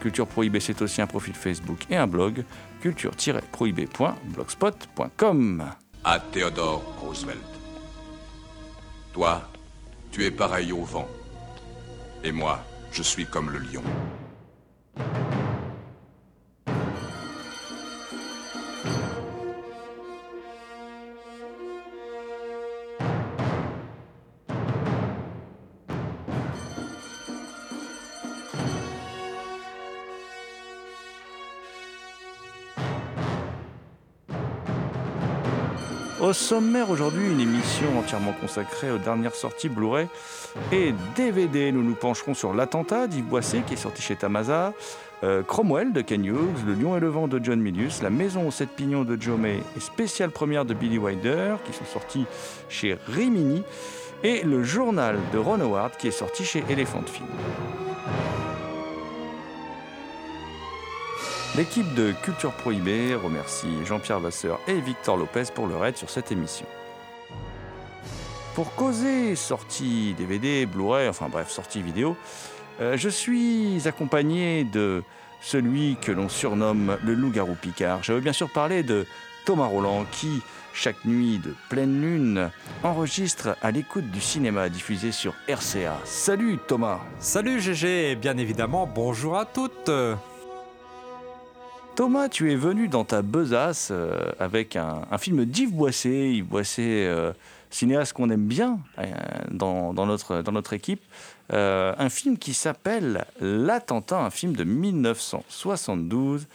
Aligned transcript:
Culture 0.00 0.26
Prohibée, 0.26 0.60
c'est 0.60 0.80
aussi 0.82 1.00
un 1.02 1.06
profil 1.06 1.34
Facebook 1.34 1.86
et 1.90 1.96
un 1.96 2.06
blog, 2.06 2.44
culture-prohibée.blogspot.com. 2.80 5.64
À 6.04 6.20
Theodore 6.20 6.82
Roosevelt. 7.00 7.38
Toi, 9.12 9.42
tu 10.12 10.24
es 10.24 10.30
pareil 10.30 10.70
au 10.72 10.84
vent. 10.84 11.08
Et 12.24 12.32
moi, 12.32 12.64
je 12.92 13.02
suis 13.02 13.26
comme 13.26 13.50
le 13.50 13.58
lion. 13.58 13.82
Au 36.20 36.32
sommaire 36.32 36.90
aujourd'hui, 36.90 37.30
une 37.30 37.38
émission 37.38 37.96
entièrement 37.96 38.32
consacrée 38.40 38.90
aux 38.90 38.98
dernières 38.98 39.36
sorties 39.36 39.68
Blu-ray 39.68 40.08
et 40.72 40.92
DVD. 41.14 41.70
Nous 41.70 41.84
nous 41.84 41.94
pencherons 41.94 42.34
sur 42.34 42.52
L'attentat 42.52 43.06
d'Yves 43.06 43.24
Boisset 43.24 43.62
qui 43.64 43.74
est 43.74 43.76
sorti 43.76 44.02
chez 44.02 44.16
Tamasa, 44.16 44.72
euh, 45.22 45.44
Cromwell 45.44 45.92
de 45.92 46.00
Ken 46.00 46.24
Hughes, 46.24 46.64
Le 46.66 46.74
lion 46.74 46.96
et 46.96 47.00
le 47.00 47.06
vent 47.06 47.28
de 47.28 47.38
John 47.40 47.60
Milius, 47.60 48.02
La 48.02 48.10
maison 48.10 48.48
aux 48.48 48.50
sept 48.50 48.70
pignons 48.70 49.04
de 49.04 49.16
Joe 49.20 49.38
May 49.38 49.62
et 49.76 49.80
spéciale 49.80 50.30
première 50.30 50.64
de 50.64 50.74
Billy 50.74 50.98
Wilder 50.98 51.54
qui 51.64 51.72
sont 51.72 51.84
sortis 51.84 52.26
chez 52.68 52.98
Rimini 53.06 53.62
et 54.24 54.42
Le 54.42 54.64
journal 54.64 55.20
de 55.32 55.38
Ron 55.38 55.60
Howard 55.60 55.92
qui 55.98 56.08
est 56.08 56.10
sorti 56.10 56.44
chez 56.44 56.64
Elephant 56.68 57.02
Film. 57.06 57.28
L'équipe 61.56 61.92
de 61.94 62.12
Culture 62.22 62.52
Prohibée 62.52 63.14
remercie 63.14 63.84
Jean-Pierre 63.84 64.20
Vasseur 64.20 64.60
et 64.68 64.80
Victor 64.80 65.16
Lopez 65.16 65.44
pour 65.54 65.66
leur 65.66 65.84
aide 65.84 65.96
sur 65.96 66.10
cette 66.10 66.30
émission. 66.30 66.66
Pour 68.54 68.74
causer 68.74 69.34
sortie 69.34 70.14
DVD, 70.16 70.66
Blu-ray, 70.66 71.08
enfin 71.08 71.28
bref, 71.28 71.48
sortie 71.48 71.82
vidéo, 71.82 72.16
euh, 72.80 72.96
je 72.96 73.08
suis 73.08 73.80
accompagné 73.88 74.64
de 74.64 75.02
celui 75.40 75.96
que 76.00 76.12
l'on 76.12 76.28
surnomme 76.28 76.96
le 77.02 77.14
loup-garou 77.14 77.54
Picard. 77.54 78.02
Je 78.02 78.12
veux 78.12 78.20
bien 78.20 78.32
sûr 78.32 78.50
parler 78.50 78.82
de 78.82 79.06
Thomas 79.44 79.66
Roland 79.66 80.04
qui, 80.12 80.42
chaque 80.74 81.04
nuit 81.06 81.38
de 81.38 81.54
pleine 81.70 82.00
lune, 82.00 82.50
enregistre 82.84 83.56
à 83.62 83.70
l'écoute 83.70 84.10
du 84.10 84.20
cinéma 84.20 84.68
diffusé 84.68 85.12
sur 85.12 85.34
RCA. 85.48 85.98
Salut 86.04 86.58
Thomas 86.68 87.00
Salut 87.18 87.60
GG, 87.60 88.10
et 88.10 88.16
bien 88.16 88.36
évidemment, 88.36 88.86
bonjour 88.86 89.38
à 89.38 89.44
toutes 89.44 89.90
Thomas, 91.98 92.28
tu 92.28 92.52
es 92.52 92.54
venu 92.54 92.86
dans 92.86 93.02
ta 93.02 93.22
besace 93.22 93.88
euh, 93.90 94.30
avec 94.38 94.76
un, 94.76 95.02
film 95.18 95.44
d'Yves 95.44 95.74
Boisset. 95.74 96.30
Yves 96.30 96.46
euh, 96.78 97.32
cinéaste 97.70 98.12
qu'on 98.12 98.30
aime 98.30 98.46
bien 98.46 98.78
euh, 99.00 99.04
dans, 99.50 99.92
notre, 100.06 100.72
équipe. 100.74 101.02
Un 101.50 102.08
film 102.08 102.38
qui 102.38 102.54
s'appelle 102.54 103.24
L'attentat, 103.40 104.20
un 104.20 104.30
film 104.30 104.54
de 104.54 104.62
1972, 104.62 106.46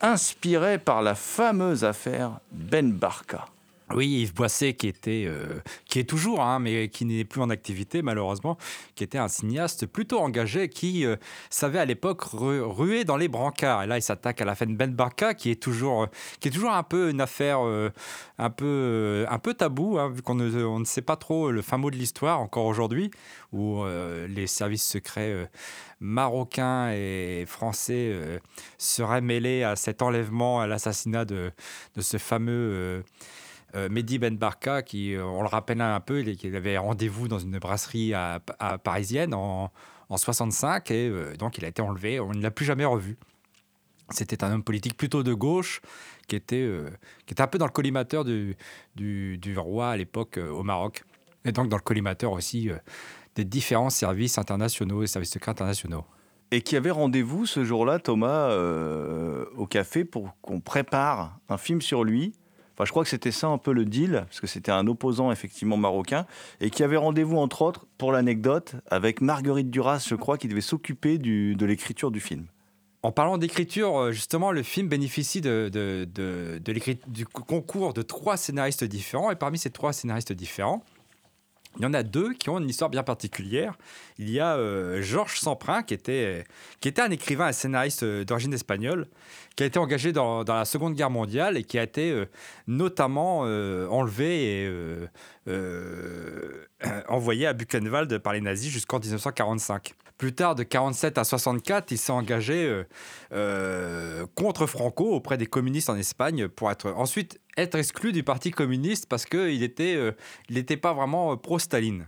inspiré 0.00 0.78
par 0.78 1.02
la 1.02 1.16
fameuse 1.16 1.82
affaire 1.82 2.38
Ben 2.52 2.92
Barka. 2.92 3.46
Oui, 3.94 4.20
Yves 4.20 4.34
Boisset, 4.34 4.74
qui 4.74 4.86
était, 4.86 5.24
euh, 5.26 5.60
qui 5.86 5.98
est 5.98 6.04
toujours, 6.04 6.42
hein, 6.42 6.58
mais 6.58 6.88
qui 6.90 7.06
n'est 7.06 7.24
plus 7.24 7.40
en 7.40 7.48
activité 7.48 8.02
malheureusement, 8.02 8.58
qui 8.94 9.02
était 9.02 9.16
un 9.16 9.28
cinéaste 9.28 9.86
plutôt 9.86 10.18
engagé, 10.18 10.68
qui 10.68 11.06
euh, 11.06 11.16
savait 11.48 11.78
à 11.78 11.86
l'époque 11.86 12.22
ru- 12.22 12.60
ruer 12.60 13.04
dans 13.04 13.16
les 13.16 13.28
brancards. 13.28 13.84
Et 13.84 13.86
là, 13.86 13.96
il 13.96 14.02
s'attaque 14.02 14.42
à 14.42 14.44
la 14.44 14.54
fin 14.54 14.66
de 14.66 14.74
Ben 14.74 14.92
Barka, 14.92 15.32
qui 15.32 15.50
est 15.50 15.62
toujours, 15.62 16.02
euh, 16.02 16.06
qui 16.38 16.48
est 16.48 16.50
toujours 16.50 16.72
un 16.72 16.82
peu 16.82 17.08
une 17.10 17.22
affaire 17.22 17.60
un 18.38 18.50
peu, 18.50 19.24
un 19.28 19.38
peu 19.38 19.54
tabou, 19.54 19.98
hein, 19.98 20.10
vu 20.10 20.20
qu'on 20.20 20.34
ne, 20.34 20.64
on 20.64 20.80
ne 20.80 20.84
sait 20.84 21.02
pas 21.02 21.16
trop 21.16 21.50
le 21.50 21.62
fin 21.62 21.78
mot 21.78 21.90
de 21.90 21.96
l'histoire 21.96 22.40
encore 22.40 22.66
aujourd'hui, 22.66 23.10
où 23.52 23.82
les 24.28 24.46
services 24.46 24.86
secrets 24.86 25.48
marocains 26.00 26.90
et 26.92 27.44
français 27.46 28.40
seraient 28.76 29.20
mêlés 29.20 29.62
à 29.62 29.76
cet 29.76 30.02
enlèvement, 30.02 30.60
à 30.60 30.66
l'assassinat 30.66 31.24
de, 31.24 31.50
de 31.96 32.00
ce 32.00 32.18
fameux 32.18 33.02
euh, 33.74 33.88
Mehdi 33.88 34.18
Ben 34.18 34.36
Barka, 34.36 34.82
qui, 34.82 35.14
euh, 35.14 35.24
on 35.24 35.42
le 35.42 35.48
rappelle 35.48 35.80
un 35.80 36.00
peu, 36.00 36.22
il, 36.22 36.56
avait 36.56 36.78
rendez-vous 36.78 37.28
dans 37.28 37.38
une 37.38 37.58
brasserie 37.58 38.12
parisienne 38.82 39.34
en, 39.34 39.70
en 40.08 40.16
65 40.16 40.90
et 40.90 41.08
euh, 41.08 41.36
donc 41.36 41.58
il 41.58 41.64
a 41.64 41.68
été 41.68 41.82
enlevé. 41.82 42.20
On 42.20 42.32
ne 42.32 42.42
l'a 42.42 42.50
plus 42.50 42.64
jamais 42.64 42.84
revu. 42.84 43.16
C'était 44.10 44.42
un 44.42 44.52
homme 44.52 44.64
politique 44.64 44.96
plutôt 44.96 45.22
de 45.22 45.34
gauche 45.34 45.82
qui 46.28 46.36
était, 46.36 46.56
euh, 46.56 46.88
qui 47.26 47.34
était 47.34 47.42
un 47.42 47.46
peu 47.46 47.58
dans 47.58 47.66
le 47.66 47.72
collimateur 47.72 48.24
du, 48.24 48.56
roi 49.56 49.90
à 49.90 49.96
l'époque 49.96 50.38
au 50.38 50.62
Maroc. 50.62 51.04
Et 51.44 51.52
donc 51.52 51.68
dans 51.68 51.76
le 51.76 51.82
collimateur 51.82 52.32
aussi 52.32 52.70
des 53.34 53.44
différents 53.44 53.90
services 53.90 54.38
internationaux 54.38 55.02
et 55.02 55.06
services 55.06 55.32
secrets 55.32 55.50
internationaux. 55.50 56.04
Et 56.50 56.62
qui 56.62 56.76
avait 56.76 56.90
rendez-vous 56.90 57.44
ce 57.44 57.64
jour-là, 57.64 57.98
Thomas, 57.98 58.54
au 59.56 59.66
café 59.66 60.04
pour 60.04 60.34
qu'on 60.40 60.60
prépare 60.60 61.38
un 61.50 61.58
film 61.58 61.82
sur 61.82 62.02
lui. 62.02 62.32
Je 62.84 62.90
crois 62.90 63.02
que 63.04 63.10
c'était 63.10 63.32
ça 63.32 63.48
un 63.48 63.58
peu 63.58 63.72
le 63.72 63.84
deal, 63.84 64.24
parce 64.28 64.40
que 64.40 64.46
c'était 64.46 64.72
un 64.72 64.86
opposant 64.86 65.32
effectivement 65.32 65.76
marocain, 65.76 66.26
et 66.60 66.70
qui 66.70 66.82
avait 66.82 66.96
rendez-vous 66.96 67.36
entre 67.38 67.62
autres, 67.62 67.86
pour 67.98 68.12
l'anecdote, 68.12 68.76
avec 68.90 69.20
Marguerite 69.20 69.70
Duras, 69.70 70.06
je 70.08 70.14
crois, 70.14 70.38
qui 70.38 70.48
devait 70.48 70.60
s'occuper 70.60 71.18
de 71.18 71.66
l'écriture 71.66 72.10
du 72.10 72.20
film. 72.20 72.46
En 73.02 73.12
parlant 73.12 73.38
d'écriture, 73.38 73.96
euh, 73.96 74.12
justement, 74.12 74.50
le 74.50 74.64
film 74.64 74.88
bénéficie 74.88 75.40
de, 75.40 75.70
du 77.06 77.26
concours 77.26 77.94
de 77.94 78.02
trois 78.02 78.36
scénaristes 78.36 78.82
différents. 78.82 79.30
Et 79.30 79.36
parmi 79.36 79.56
ces 79.56 79.70
trois 79.70 79.92
scénaristes 79.92 80.32
différents, 80.32 80.82
il 81.76 81.82
y 81.82 81.86
en 81.86 81.94
a 81.94 82.02
deux 82.02 82.32
qui 82.34 82.50
ont 82.50 82.58
une 82.58 82.68
histoire 82.68 82.90
bien 82.90 83.02
particulière. 83.02 83.74
Il 84.18 84.30
y 84.30 84.40
a 84.40 84.56
euh, 84.56 85.00
Georges 85.02 85.38
Semprin, 85.38 85.82
qui 85.82 85.94
était, 85.94 86.44
qui 86.80 86.88
était 86.88 87.02
un 87.02 87.10
écrivain 87.10 87.48
et 87.48 87.52
scénariste 87.52 88.02
euh, 88.02 88.24
d'origine 88.24 88.52
espagnole, 88.52 89.06
qui 89.54 89.62
a 89.62 89.66
été 89.66 89.78
engagé 89.78 90.12
dans, 90.12 90.42
la 90.42 90.64
Seconde 90.64 90.94
Guerre 90.94 91.10
mondiale 91.10 91.56
et 91.56 91.62
qui 91.62 91.78
a 91.78 91.82
été 91.82 92.10
euh, 92.10 92.26
notamment 92.66 93.40
enlevé 93.40 94.64
et 94.64 94.70
euh, 95.48 96.64
envoyé 97.08 97.46
à 97.46 97.52
Buchenwald 97.52 98.18
par 98.18 98.32
les 98.32 98.40
nazis 98.40 98.70
jusqu'en 98.70 98.98
1945. 98.98 99.94
Plus 100.18 100.34
tard, 100.34 100.54
de 100.54 100.64
47 100.64 101.16
à 101.16 101.24
64, 101.24 101.92
il 101.92 101.98
s'est 101.98 102.12
engagé 102.12 102.66
euh, 102.66 102.84
euh, 103.32 104.26
contre 104.34 104.66
Franco 104.66 105.12
auprès 105.12 105.38
des 105.38 105.46
communistes 105.46 105.90
en 105.90 105.96
Espagne 105.96 106.48
pour 106.48 106.70
être 106.70 106.90
ensuite 106.90 107.40
être 107.56 107.76
exclu 107.76 108.12
du 108.12 108.22
parti 108.24 108.50
communiste 108.50 109.06
parce 109.08 109.24
qu'il 109.24 109.62
était, 109.62 109.96
il 110.48 110.56
n'était 110.56 110.76
pas 110.76 110.92
vraiment 110.92 111.36
pro-Staline. 111.36 112.06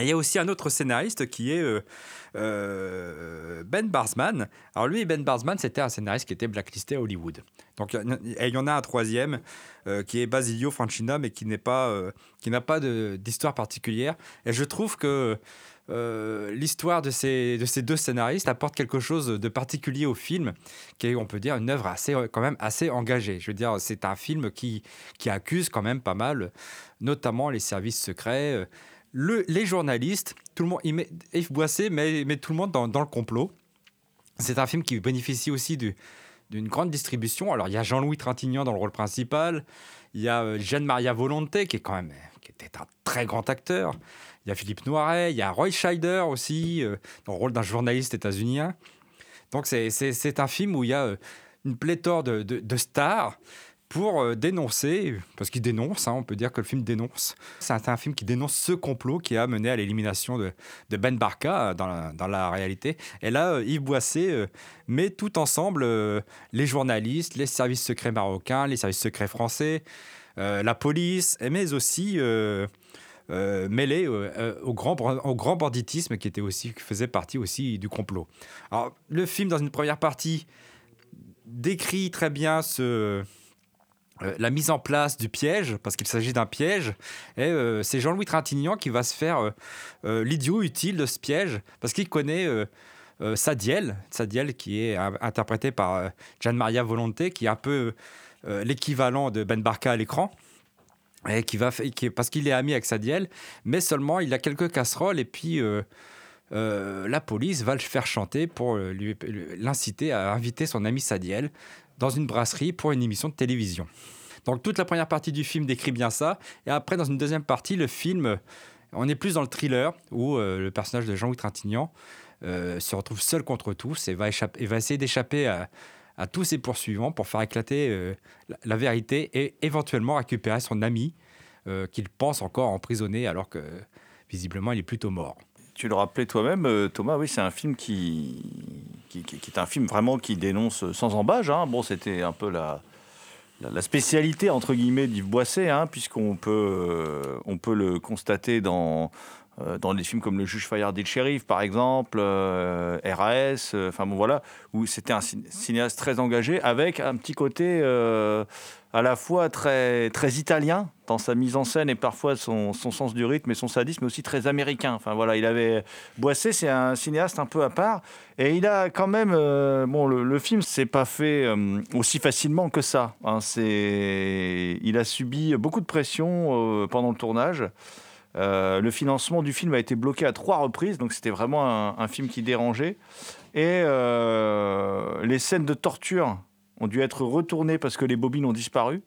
Il 0.00 0.06
y 0.06 0.12
a 0.12 0.16
aussi 0.16 0.38
un 0.38 0.48
autre 0.48 0.70
scénariste 0.70 1.28
qui 1.28 1.52
est 1.52 1.62
Ben 2.34 3.88
Barsman. 3.88 4.48
Alors 4.74 4.88
lui, 4.88 5.04
Ben 5.04 5.22
Barsman, 5.22 5.58
c'était 5.58 5.82
un 5.82 5.90
scénariste 5.90 6.26
qui 6.26 6.32
était 6.32 6.48
blacklisté 6.48 6.96
à 6.96 7.00
Hollywood. 7.02 7.42
Donc 7.76 7.94
il 7.94 8.48
y 8.48 8.56
en 8.56 8.66
a 8.66 8.74
un 8.74 8.80
troisième 8.80 9.40
euh, 9.86 10.02
qui 10.02 10.20
est 10.20 10.26
Basilio 10.26 10.70
Francina, 10.70 11.18
mais 11.18 11.30
qui 11.30 11.46
n'est 11.46 11.58
pas, 11.58 11.92
qui 12.40 12.50
n'a 12.50 12.60
pas 12.60 12.80
d'histoire 12.80 13.54
particulière. 13.54 14.14
Et 14.46 14.52
je 14.52 14.64
trouve 14.64 14.96
que 14.96 15.38
l'histoire 16.52 17.02
de 17.02 17.10
ces, 17.10 17.58
de 17.58 17.66
ces 17.66 17.82
deux 17.82 17.96
scénaristes 17.96 18.48
apporte 18.48 18.74
quelque 18.74 19.00
chose 19.00 19.26
de 19.26 19.48
particulier 19.48 20.06
au 20.06 20.14
film, 20.14 20.54
qui 20.96 21.08
est, 21.08 21.14
on 21.14 21.26
peut 21.26 21.40
dire, 21.40 21.56
une 21.56 21.68
œuvre 21.68 21.86
assez, 21.86 22.14
quand 22.30 22.40
même 22.40 22.56
assez 22.60 22.88
engagée. 22.88 23.40
Je 23.40 23.50
veux 23.50 23.54
dire, 23.54 23.76
c'est 23.78 24.04
un 24.04 24.16
film 24.16 24.50
qui, 24.50 24.82
qui 25.18 25.28
accuse 25.28 25.68
quand 25.68 25.82
même 25.82 26.00
pas 26.00 26.14
mal, 26.14 26.52
notamment 27.00 27.50
les 27.50 27.60
services 27.60 28.00
secrets 28.00 28.66
les 29.14 29.66
journalistes, 29.66 30.34
tout 30.54 30.62
le 30.62 30.68
monde, 30.70 30.80
met, 30.84 31.08
Yves 31.32 31.52
Boisset 31.52 31.90
met, 31.90 32.36
tout 32.36 32.52
le 32.52 32.56
monde 32.56 32.72
dans, 32.72 32.86
le 32.86 33.06
complot. 33.06 33.52
C'est 34.38 34.58
un 34.58 34.66
film 34.66 34.82
qui 34.82 34.98
bénéficie 35.00 35.50
aussi 35.50 35.76
d'une 36.52 36.68
grande 36.68 36.90
distribution. 36.90 37.52
Alors, 37.52 37.66
il 37.68 37.74
y 37.74 37.78
a 37.78 37.82
Jean-Louis 37.82 38.18
Trintignant 38.18 38.62
dans 38.62 38.72
le 38.72 38.78
rôle 38.78 38.92
principal. 38.92 39.64
Il 40.12 40.20
y 40.20 40.28
a 40.28 40.42
euh, 40.42 40.58
Jeanne-Maria 40.58 41.14
Volonté, 41.14 41.66
qui 41.66 41.76
est 41.76 41.80
quand 41.80 41.94
même 41.94 42.12
qui 42.42 42.50
était 42.50 42.78
un 42.78 42.86
très 43.04 43.24
grand 43.24 43.48
acteur. 43.48 43.94
Il 44.44 44.50
y 44.50 44.52
a 44.52 44.54
Philippe 44.54 44.84
Noiret. 44.84 45.32
Il 45.32 45.36
y 45.36 45.42
a 45.42 45.50
Roy 45.50 45.70
Scheider 45.70 46.24
aussi, 46.28 46.84
euh, 46.84 46.96
dans 47.24 47.32
le 47.32 47.38
rôle 47.38 47.52
d'un 47.52 47.62
journaliste 47.62 48.12
états-unien. 48.12 48.74
Donc, 49.50 49.66
c'est 49.66 50.40
un 50.40 50.46
film 50.46 50.76
où 50.76 50.84
il 50.84 50.90
y 50.90 50.94
a 50.94 51.04
euh, 51.04 51.16
une 51.64 51.76
pléthore 51.76 52.22
de, 52.22 52.42
de 52.42 52.76
stars 52.76 53.38
pour 53.92 54.22
euh, 54.22 54.34
dénoncer, 54.34 55.14
parce 55.36 55.50
qu'il 55.50 55.60
dénonce, 55.60 56.08
hein, 56.08 56.12
on 56.12 56.22
peut 56.22 56.34
dire 56.34 56.50
que 56.50 56.62
le 56.62 56.66
film 56.66 56.82
dénonce. 56.82 57.34
C'est 57.60 57.88
un, 57.88 57.96
film 57.98 58.14
qui 58.14 58.24
dénonce 58.24 58.54
ce 58.54 58.72
complot 58.72 59.18
qui 59.18 59.36
a 59.36 59.46
mené 59.46 59.68
à 59.68 59.76
l'élimination 59.76 60.38
de, 60.38 60.52
Ben 60.96 61.18
Barka 61.18 61.70
euh, 61.70 61.74
dans 61.74 62.26
la, 62.26 62.50
réalité. 62.50 62.96
Et 63.20 63.30
là, 63.30 63.52
euh, 63.52 63.64
Yves 63.64 63.82
Boisset 63.82 64.48
met 64.88 65.10
tout 65.10 65.38
ensemble 65.38 65.84
les 66.52 66.66
journalistes, 66.66 67.36
les 67.36 67.44
services 67.44 67.82
secrets 67.82 68.12
marocains, 68.12 68.66
les 68.66 68.78
services 68.78 69.00
secrets 69.00 69.28
français, 69.28 69.82
la 70.36 70.74
police, 70.74 71.36
mais 71.40 71.74
aussi 71.74 72.18
mêlé 73.28 74.08
au, 74.08 74.74
grand, 74.74 74.98
au 75.00 75.34
grand 75.34 75.56
banditisme 75.56 76.16
qui, 76.16 76.28
était 76.28 76.40
aussi, 76.40 76.72
qui 76.72 76.80
faisait 76.80 77.06
partie 77.06 77.36
aussi 77.36 77.78
du 77.78 77.88
complot. 77.88 78.26
Alors, 78.70 78.96
le 79.08 79.26
film, 79.26 79.48
dans 79.48 79.58
une 79.58 79.70
première 79.70 79.98
partie, 79.98 80.46
décrit 81.44 82.10
très 82.10 82.30
bien 82.30 82.62
ce 82.62 83.24
la 84.38 84.50
mise 84.50 84.70
en 84.70 84.78
place 84.78 85.16
du 85.16 85.28
piège, 85.28 85.76
parce 85.76 85.96
qu'il 85.96 86.06
s'agit 86.06 86.32
d'un 86.32 86.46
piège, 86.46 86.94
et 87.36 87.42
euh, 87.42 87.82
c'est 87.82 88.00
Jean-Louis 88.00 88.24
Trintignant 88.24 88.76
qui 88.76 88.90
va 88.90 89.02
se 89.02 89.14
faire 89.14 89.52
euh, 90.04 90.24
l'idiot 90.24 90.62
utile 90.62 90.96
de 90.96 91.06
ce 91.06 91.18
piège, 91.18 91.60
parce 91.80 91.92
qu'il 91.92 92.08
connaît 92.08 92.46
Sadiel, 93.34 93.96
Sadiel 94.10 94.54
qui 94.54 94.80
est 94.82 94.96
interprété 94.96 95.70
par 95.70 96.10
Gian 96.40 96.54
Maria 96.54 96.82
Volonté, 96.82 97.30
qui 97.30 97.44
est 97.44 97.48
un 97.48 97.56
peu 97.56 97.94
l'équivalent 98.44 99.30
de 99.30 99.44
Ben 99.44 99.62
Barka 99.62 99.92
à 99.92 99.96
l'écran. 99.96 100.32
Et 101.28 101.44
qui 101.44 101.56
va, 101.56 101.70
parce 102.16 102.30
qu'il 102.30 102.48
est 102.48 102.52
ami 102.52 102.72
avec 102.72 102.84
Sadiel, 102.84 103.28
mais 103.64 103.80
seulement 103.80 104.18
il 104.18 104.34
a 104.34 104.38
quelques 104.38 104.72
casseroles 104.72 105.20
et 105.20 105.24
puis 105.24 105.60
la 106.50 107.20
police 107.20 107.62
va 107.62 107.74
le 107.74 107.80
faire 107.80 108.06
chanter 108.06 108.48
pour 108.48 108.76
l'inciter 108.76 110.10
à 110.10 110.32
inviter 110.32 110.66
son 110.66 110.84
ami 110.84 111.00
Sadiel 111.00 111.50
dans 112.02 112.10
une 112.10 112.26
brasserie 112.26 112.72
pour 112.72 112.90
une 112.90 113.00
émission 113.00 113.28
de 113.28 113.34
télévision. 113.34 113.86
Donc 114.44 114.60
toute 114.60 114.76
la 114.76 114.84
première 114.84 115.06
partie 115.06 115.30
du 115.30 115.44
film 115.44 115.66
décrit 115.66 115.92
bien 115.92 116.10
ça. 116.10 116.40
Et 116.66 116.70
après, 116.70 116.96
dans 116.96 117.04
une 117.04 117.16
deuxième 117.16 117.44
partie, 117.44 117.76
le 117.76 117.86
film, 117.86 118.40
on 118.92 119.08
est 119.08 119.14
plus 119.14 119.34
dans 119.34 119.40
le 119.40 119.46
thriller 119.46 119.92
où 120.10 120.36
euh, 120.36 120.58
le 120.58 120.72
personnage 120.72 121.06
de 121.06 121.14
Jean-Louis 121.14 121.36
Trintignant 121.36 121.92
euh, 122.42 122.80
se 122.80 122.96
retrouve 122.96 123.22
seul 123.22 123.44
contre 123.44 123.72
tous 123.72 124.08
et 124.08 124.14
va, 124.14 124.28
essayer 124.28 124.98
d'échapper 124.98 125.46
à, 125.46 125.70
tous 126.32 126.42
ses 126.42 126.58
poursuivants 126.58 127.12
pour 127.12 127.28
faire 127.28 127.42
éclater 127.42 127.88
euh, 127.90 128.14
la, 128.64 128.76
vérité 128.76 129.30
et 129.32 129.54
éventuellement 129.62 130.16
récupérer 130.16 130.58
son 130.60 130.82
ami 130.82 131.14
qu'il 131.92 132.08
pense 132.08 132.42
encore 132.42 132.70
emprisonné 132.70 133.28
alors 133.28 133.48
que 133.48 133.62
visiblement 134.28 134.72
il 134.72 134.80
est 134.80 134.82
plutôt 134.82 135.10
mort 135.10 135.38
tu 135.74 135.88
le 135.88 135.94
rappelais 135.94 136.26
toi-même, 136.26 136.66
euh, 136.66 136.88
Thomas, 136.88 137.16
oui, 137.16 137.28
c'est 137.28 137.40
un 137.40 137.50
film 137.50 137.76
qui, 137.76 138.42
qui, 139.08 139.20
est 139.20 139.58
un 139.58 139.66
film 139.66 139.86
vraiment 139.86 140.18
qui 140.18 140.36
dénonce 140.36 140.90
sans 140.92 141.14
embâge. 141.14 141.50
Hein. 141.50 141.66
Bon, 141.66 141.82
c'était 141.82 142.22
un 142.22 142.32
peu 142.32 142.50
la, 142.50 142.82
la, 143.60 143.82
spécialité, 143.82 144.50
entre 144.50 144.74
guillemets, 144.74 145.06
d'Yves 145.06 145.28
Boisset, 145.28 145.70
hein, 145.70 145.86
puisqu'on 145.86 146.36
peut, 146.36 146.50
euh, 146.50 147.38
on 147.46 147.58
peut 147.58 147.74
le 147.74 147.98
constater 147.98 148.60
dans, 148.60 149.10
dans 149.80 149.94
des 149.94 150.02
films 150.02 150.20
comme 150.20 150.38
Le 150.38 150.44
Juge 150.44 150.66
Fayard 150.66 150.92
et 150.96 151.00
le 151.00 151.06
Shérif, 151.06 151.44
par 151.44 151.60
exemple, 151.60 152.18
RAS, 152.20 153.74
enfin 153.74 154.06
bon, 154.06 154.16
voilà, 154.16 154.42
où 154.72 154.86
c'était 154.86 155.12
un 155.12 155.20
cinéaste 155.20 155.98
très 155.98 156.18
engagé, 156.18 156.60
avec 156.62 157.00
un 157.00 157.16
petit 157.16 157.32
côté 157.32 157.82
à 158.92 159.02
la 159.02 159.16
fois 159.16 159.48
très, 159.48 160.10
très 160.10 160.32
italien 160.32 160.90
dans 161.06 161.18
sa 161.18 161.34
mise 161.34 161.56
en 161.56 161.64
scène 161.64 161.88
et 161.88 161.94
parfois 161.94 162.36
son, 162.36 162.72
son, 162.72 162.90
sens 162.90 163.14
du 163.14 163.24
rythme 163.24 163.50
et 163.50 163.54
son 163.54 163.68
sadisme, 163.68 164.00
mais 164.02 164.06
aussi 164.06 164.22
très 164.22 164.46
américain. 164.46 164.92
Enfin 164.94 165.14
voilà, 165.14 165.36
il 165.36 165.46
avait 165.46 165.84
Boissé, 166.18 166.52
c'est 166.52 166.68
un 166.68 166.94
cinéaste 166.94 167.38
un 167.38 167.46
peu 167.46 167.64
à 167.64 167.70
part, 167.70 168.02
et 168.38 168.54
il 168.54 168.66
a 168.66 168.90
quand 168.90 169.06
même 169.06 169.32
euh, 169.34 169.86
bon, 169.86 170.06
le, 170.06 170.22
le 170.24 170.38
film 170.38 170.62
s'est 170.62 170.86
pas 170.86 171.04
fait 171.04 171.44
euh, 171.44 171.80
aussi 171.94 172.18
facilement 172.18 172.68
que 172.68 172.82
ça. 172.82 173.14
Hein. 173.24 173.38
il 173.56 174.96
a 174.98 175.04
subi 175.04 175.56
beaucoup 175.56 175.80
de 175.80 175.86
pression 175.86 176.82
euh, 176.82 176.86
pendant 176.86 177.10
le 177.10 177.16
tournage. 177.16 177.64
Le 178.34 178.90
financement 178.90 179.42
du 179.42 179.52
film 179.52 179.74
a 179.74 179.78
été 179.78 179.94
bloqué 179.94 180.26
à 180.26 180.32
trois 180.32 180.58
reprises, 180.58 180.98
donc 180.98 181.12
c'était 181.12 181.30
vraiment 181.30 181.98
un, 181.98 182.08
film 182.08 182.28
qui 182.28 182.42
dérangeait. 182.42 182.96
Et 183.54 183.82
les 185.22 185.38
scènes 185.38 185.66
de 185.66 185.74
torture 185.74 186.38
ont 186.80 186.88
dû 186.88 187.00
être 187.00 187.22
retournés 187.22 187.78
parce 187.78 187.96
que 187.96 188.04
les 188.04 188.16
bobines 188.16 188.44
ont 188.44 188.52
disparu. 188.52 189.02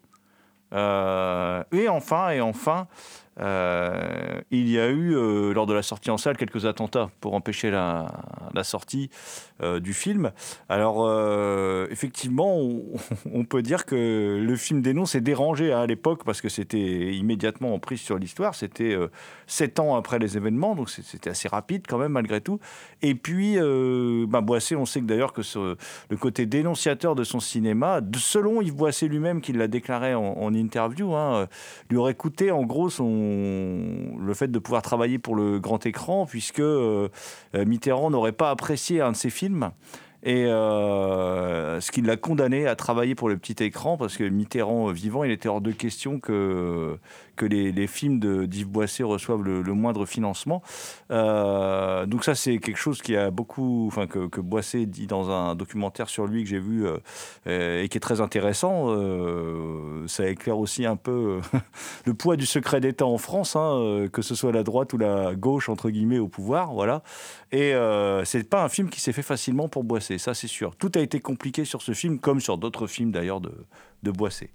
Euh, 0.73 1.63
et 1.71 1.89
enfin, 1.89 2.29
et 2.31 2.41
enfin, 2.41 2.87
euh, 3.39 4.39
il 4.49 4.69
y 4.69 4.79
a 4.79 4.87
eu, 4.87 5.15
euh, 5.15 5.53
lors 5.53 5.65
de 5.65 5.73
la 5.73 5.81
sortie 5.81 6.09
en 6.09 6.17
salle, 6.17 6.37
quelques 6.37 6.65
attentats 6.65 7.09
pour 7.19 7.33
empêcher 7.33 7.69
la, 7.69 8.11
sortie 8.63 9.09
euh, 9.61 9.79
du 9.79 9.93
film. 9.93 10.31
Alors, 10.69 11.05
effectivement, 11.89 12.57
on, 13.33 13.43
peut 13.43 13.61
dire 13.61 13.85
que 13.85 14.41
le 14.41 14.55
film 14.55 14.81
dénonce 14.81 15.15
est 15.15 15.21
dérangé 15.21 15.73
hein, 15.73 15.81
à 15.81 15.85
l'époque 15.85 16.23
parce 16.23 16.41
que 16.41 16.49
c'était 16.49 17.13
immédiatement 17.13 17.73
en 17.73 17.79
prise 17.79 18.01
sur 18.01 18.17
l'histoire. 18.17 18.55
C'était 18.55 18.95
sept 19.47 19.79
ans 19.79 19.95
après 19.95 20.19
les 20.19 20.37
événements, 20.37 20.75
donc 20.75 20.89
c'était 20.89 21.29
assez 21.29 21.47
rapide 21.47 21.83
quand 21.87 21.97
même, 21.97 22.13
malgré 22.13 22.41
tout. 22.41 22.59
Et 23.01 23.15
puis, 23.15 23.57
bah, 24.27 24.41
Boissé, 24.41 24.75
on 24.75 24.85
sait 24.85 25.01
que 25.01 25.05
d'ailleurs 25.05 25.33
que 25.33 25.41
le 26.09 26.17
côté 26.17 26.45
dénonciateur 26.45 27.15
de 27.15 27.23
son 27.23 27.39
cinéma, 27.39 27.99
selon 28.17 28.61
Yves 28.61 28.75
Boissé 28.75 29.07
lui-même, 29.07 29.41
qui 29.41 29.53
l'a 29.53 29.67
déclaré 29.67 30.15
en, 30.15 30.53
interview, 30.53 31.13
hein, 31.15 31.47
lui 31.89 31.97
aurait 31.97 32.13
coûté 32.13 32.51
en 32.51 32.63
gros 32.63 32.89
son 32.89 33.24
le 34.19 34.33
fait 34.33 34.49
de 34.49 34.59
pouvoir 34.59 34.81
travailler 34.81 35.19
pour 35.19 35.35
le 35.35 35.59
grand 35.59 35.85
écran, 35.85 36.25
puisque 36.25 36.59
euh, 36.59 37.09
Mitterrand 37.53 38.09
n'aurait 38.09 38.31
pas 38.31 38.49
apprécié 38.49 39.01
un 39.01 39.11
de 39.11 39.17
ses 39.17 39.29
films. 39.29 39.71
Et 40.23 40.45
euh, 40.45 41.79
ce 41.79 41.91
qui 41.91 42.01
l'a 42.01 42.17
condamné 42.17 42.65
à 42.65 42.75
travailler 42.75 43.13
pour 43.13 43.29
le 43.29 43.37
petit 43.37 43.63
écran, 43.63 43.95
parce 43.95 44.17
que 44.17 44.23
Mitterrand 44.23 44.91
vivant, 44.91 45.23
il 45.23 45.29
était 45.29 45.47
hors 45.47 45.61
de 45.61 45.71
question 45.71 46.19
que 46.19 46.97
que 47.35 47.45
les, 47.45 47.87
films 47.87 48.19
de 48.19 48.45
d'Yves 48.45 48.67
Boisset 48.67 49.03
reçoivent 49.03 49.43
le, 49.43 49.61
moindre 49.73 50.05
financement. 50.05 50.61
Euh, 51.11 52.05
donc 52.05 52.23
ça, 52.23 52.35
c'est 52.35 52.57
quelque 52.57 52.77
chose 52.77 53.01
qui 53.01 53.15
a 53.15 53.29
beaucoup, 53.31 53.85
enfin 53.87 54.07
que, 54.07 54.27
que, 54.27 54.41
Boisset 54.41 54.85
dit 54.85 55.07
dans 55.07 55.29
un 55.29 55.55
documentaire 55.55 56.09
sur 56.09 56.25
lui 56.27 56.43
que 56.43 56.49
j'ai 56.49 56.59
vu 56.59 56.85
euh, 57.47 57.83
et 57.83 57.89
qui 57.89 57.97
est 57.97 58.01
très 58.01 58.21
intéressant. 58.21 58.85
Euh, 58.89 60.07
ça 60.07 60.27
éclaire 60.27 60.57
aussi 60.57 60.85
un 60.85 60.95
peu 60.95 61.39
le 62.05 62.13
poids 62.13 62.37
du 62.37 62.45
secret 62.45 62.79
d'État 62.79 63.05
en 63.05 63.17
France, 63.17 63.55
hein, 63.55 64.07
que 64.11 64.21
ce 64.21 64.35
soit 64.35 64.51
la 64.51 64.63
droite 64.63 64.93
ou 64.93 64.97
la 64.97 65.35
gauche 65.35 65.69
entre 65.69 65.89
guillemets 65.89 66.19
au 66.19 66.27
pouvoir, 66.27 66.73
voilà. 66.73 67.03
Et 67.51 67.73
c'est 68.23 68.49
pas 68.49 68.63
un 68.63 68.69
film 68.69 68.89
qui 68.89 69.01
s'est 69.01 69.13
fait 69.13 69.21
facilement 69.21 69.67
pour 69.67 69.83
Boisset, 69.83 70.17
ça 70.17 70.33
c'est 70.33 70.47
sûr. 70.47 70.75
Tout 70.75 70.91
a 70.95 70.99
été 70.99 71.19
compliqué 71.19 71.65
sur 71.65 71.81
ce 71.81 71.93
film, 71.93 72.19
comme 72.19 72.39
sur 72.39 72.57
d'autres 72.57 72.87
films 72.87 73.11
d'ailleurs 73.11 73.41
de, 73.41 73.51
de 74.03 74.11
Boisset. 74.11 74.51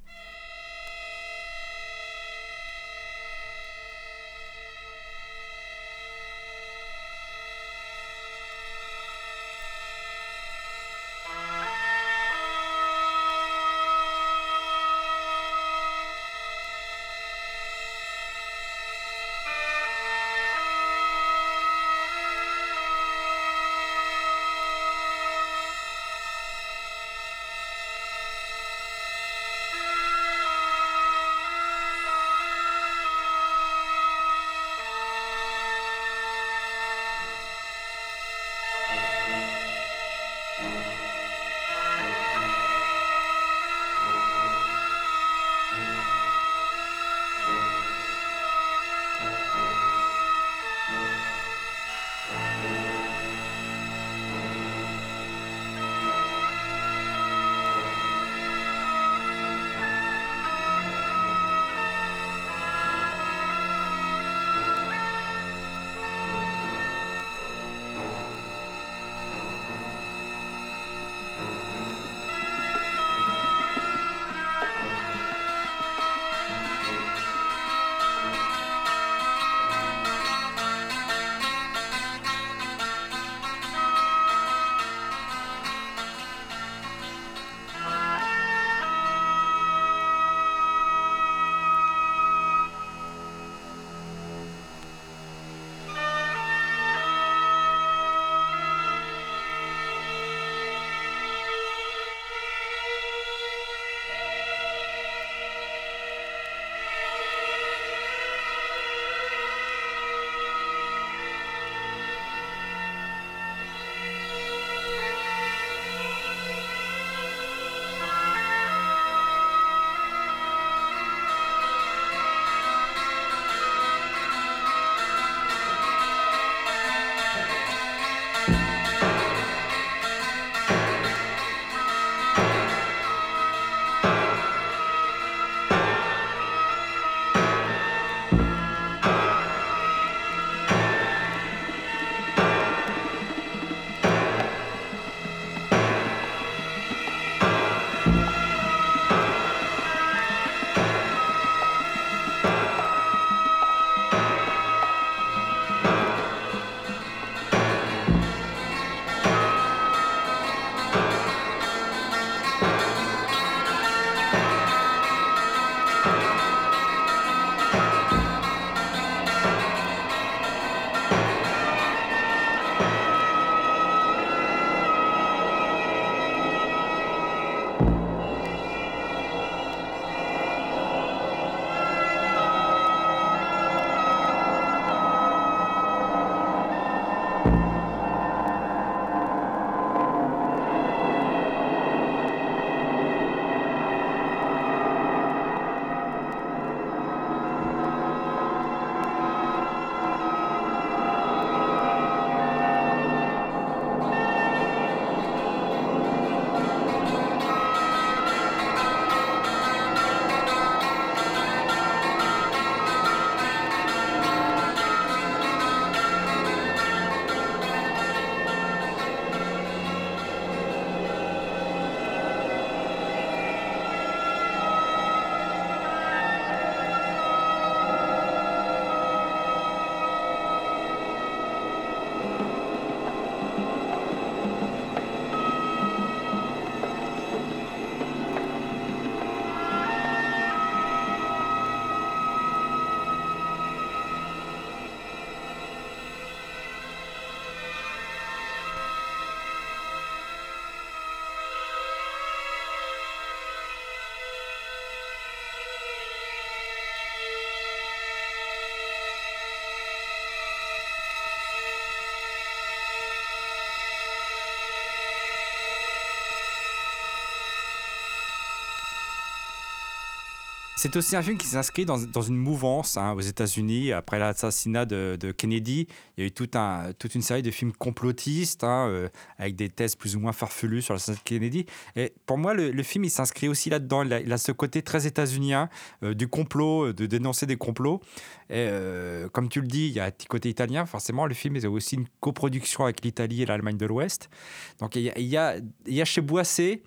C'est 270.82 270.96
aussi 270.96 271.14
un 271.14 271.20
film 271.20 271.36
qui 271.36 271.46
s'inscrit 271.46 271.84
dans, 271.84 271.98
une 271.98 272.38
mouvance 272.38 272.96
hein, 272.96 273.12
aux 273.12 273.20
États-Unis. 273.20 273.92
Après 273.92 274.18
l'assassinat 274.18 274.86
de, 274.86 275.34
Kennedy, 275.36 275.86
il 276.16 276.22
y 276.22 276.24
a 276.24 276.26
eu 276.28 276.30
toute 276.30 277.14
une 277.14 277.20
série 277.20 277.42
de 277.42 277.50
films 277.50 277.72
complotistes 277.72 278.64
hein, 278.64 278.88
euh, 278.88 279.10
avec 279.36 279.56
des 279.56 279.68
thèses 279.68 279.94
plus 279.94 280.16
ou 280.16 280.20
moins 280.20 280.32
farfelues 280.32 280.80
sur 280.80 280.94
l'assassinat 280.94 281.18
de 281.18 281.22
Kennedy. 281.22 281.66
Et 281.96 282.14
pour 282.24 282.38
moi, 282.38 282.54
le, 282.54 282.82
film, 282.82 283.04
il 283.04 283.10
s'inscrit 283.10 283.46
aussi 283.46 283.68
là-dedans. 283.68 284.04
Il, 284.04 284.32
a 284.32 284.38
ce 284.38 284.52
côté 284.52 284.80
très 284.80 285.06
états-unien 285.06 285.68
euh, 286.02 286.14
du 286.14 286.28
complot, 286.28 286.94
de 286.94 287.04
dénoncer 287.04 287.44
des 287.44 287.58
complots. 287.58 288.00
Et 288.48 288.54
euh, 288.56 289.28
comme 289.28 289.50
tu 289.50 289.60
le 289.60 289.66
dis, 289.66 289.88
il 289.88 289.92
y 289.92 290.00
a 290.00 290.06
un 290.06 290.10
petit 290.10 290.28
côté 290.28 290.48
italien. 290.48 290.86
Forcément, 290.86 291.26
le 291.26 291.34
film 291.34 291.56
est 291.56 291.66
aussi 291.66 291.96
une 291.96 292.06
coproduction 292.20 292.84
avec 292.84 293.04
l'Italie 293.04 293.42
et 293.42 293.44
l'Allemagne 293.44 293.76
de 293.76 293.84
l'Ouest. 293.84 294.30
Donc 294.78 294.96
il, 294.96 295.02
y 295.02 295.36
a, 295.36 295.58
il 295.58 295.94
y 295.94 296.00
a 296.00 296.04
chez 296.06 296.22
Boissé 296.22 296.82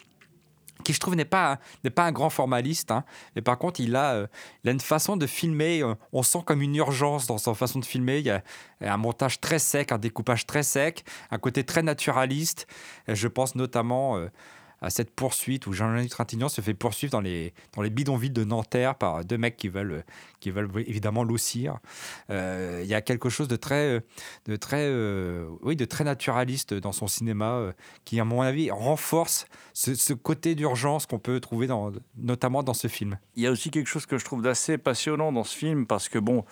qui 0.84 0.94
je 0.94 1.00
trouve 1.00 1.16
n'est 1.16 1.25
pas, 1.25 1.60
n'est 1.84 1.90
pas 1.90 2.06
un 2.06 2.12
grand 2.12 2.30
formaliste, 2.30 2.92
hein. 2.92 3.04
mais 3.36 3.42
par 3.42 3.58
contre 3.58 3.80
il 3.80 3.96
a, 3.96 4.13
euh, 4.13 4.28
il 4.63 4.70
a 4.70 4.74
une 4.74 4.80
façon 4.80 5.18
de 5.18 5.25
filmer, 5.25 5.82
euh, 5.82 5.96
on 6.12 6.24
sent 6.24 6.40
comme 6.46 6.62
une 6.62 6.75
urgence 6.75 7.25
dans 7.28 7.38
sa 7.38 7.54
façon 7.54 7.80
de 7.80 7.86
filmer, 7.86 8.20
il 8.20 8.25
y 8.25 8.30
a 8.30 8.44
un 8.82 8.98
montage 8.98 9.40
très 9.42 9.60
sec, 9.60 9.92
un 9.92 9.98
découpage 9.98 10.46
très 10.46 10.63
sec, 10.63 11.04
un 11.32 11.38
côté 11.38 11.63
très 11.63 11.82
naturaliste, 11.82 12.68
je 13.08 13.28
pense 13.28 13.56
notamment... 13.56 14.18
Euh, 14.18 14.30
à 14.84 14.90
cette 14.90 15.12
poursuite 15.12 15.66
où 15.66 15.74
Jean-Louis 15.74 16.10
Trintignant 16.10 16.50
se 16.50 16.60
fait 16.60 16.74
poursuivre 16.74 17.12
dans 17.12 17.22
les, 17.22 17.54
dans 17.74 17.82
les 17.82 17.90
bidonvilles 17.90 18.32
de 18.32 18.44
Nanterre 18.44 18.96
par 18.96 19.24
deux 19.24 19.38
mecs 19.38 19.56
qui 19.56 19.70
veulent, 19.70 20.04
évidemment 20.46 21.24
l'oussir. 21.24 21.80
Euh, 22.30 22.82
il 22.84 22.90
y 22.90 22.94
a 22.94 23.02
quelque 23.02 23.30
chose 23.30 23.48
de 23.48 23.56
très, 23.56 24.02
de 24.46 24.56
très, 24.58 24.86
euh, 24.86 25.48
oui, 25.62 25.78
de 25.78 25.86
très 25.86 26.04
naturaliste 26.04 26.74
dans 26.74 26.92
son 26.92 27.08
cinéma 27.08 27.54
euh, 27.54 27.72
qui, 28.04 28.20
à 28.20 28.25
mon 28.25 28.42
avis, 28.42 28.72
renforce 28.72 29.46
ce, 29.74 30.13
côté 30.13 30.54
d'urgence 30.54 31.06
qu'on 31.06 31.20
peut 31.20 31.40
trouver 31.40 31.66
dans, 31.66 31.94
notamment 32.18 32.62
dans 32.62 32.74
ce 32.74 32.90
film. 32.90 33.18
Il 33.36 33.44
y 33.44 33.48
a 33.48 33.52
aussi 33.52 33.72
quelque 33.72 33.88
chose 33.88 34.06
que 34.06 34.18
je 34.18 34.25
trouve 34.25 34.42
d'assez 34.42 34.78
passionnant 34.78 35.32
dans 35.32 35.46
ce 35.46 35.58
film 35.58 35.88
parce 35.88 36.10
que 36.10 36.20
bon. 36.20 36.44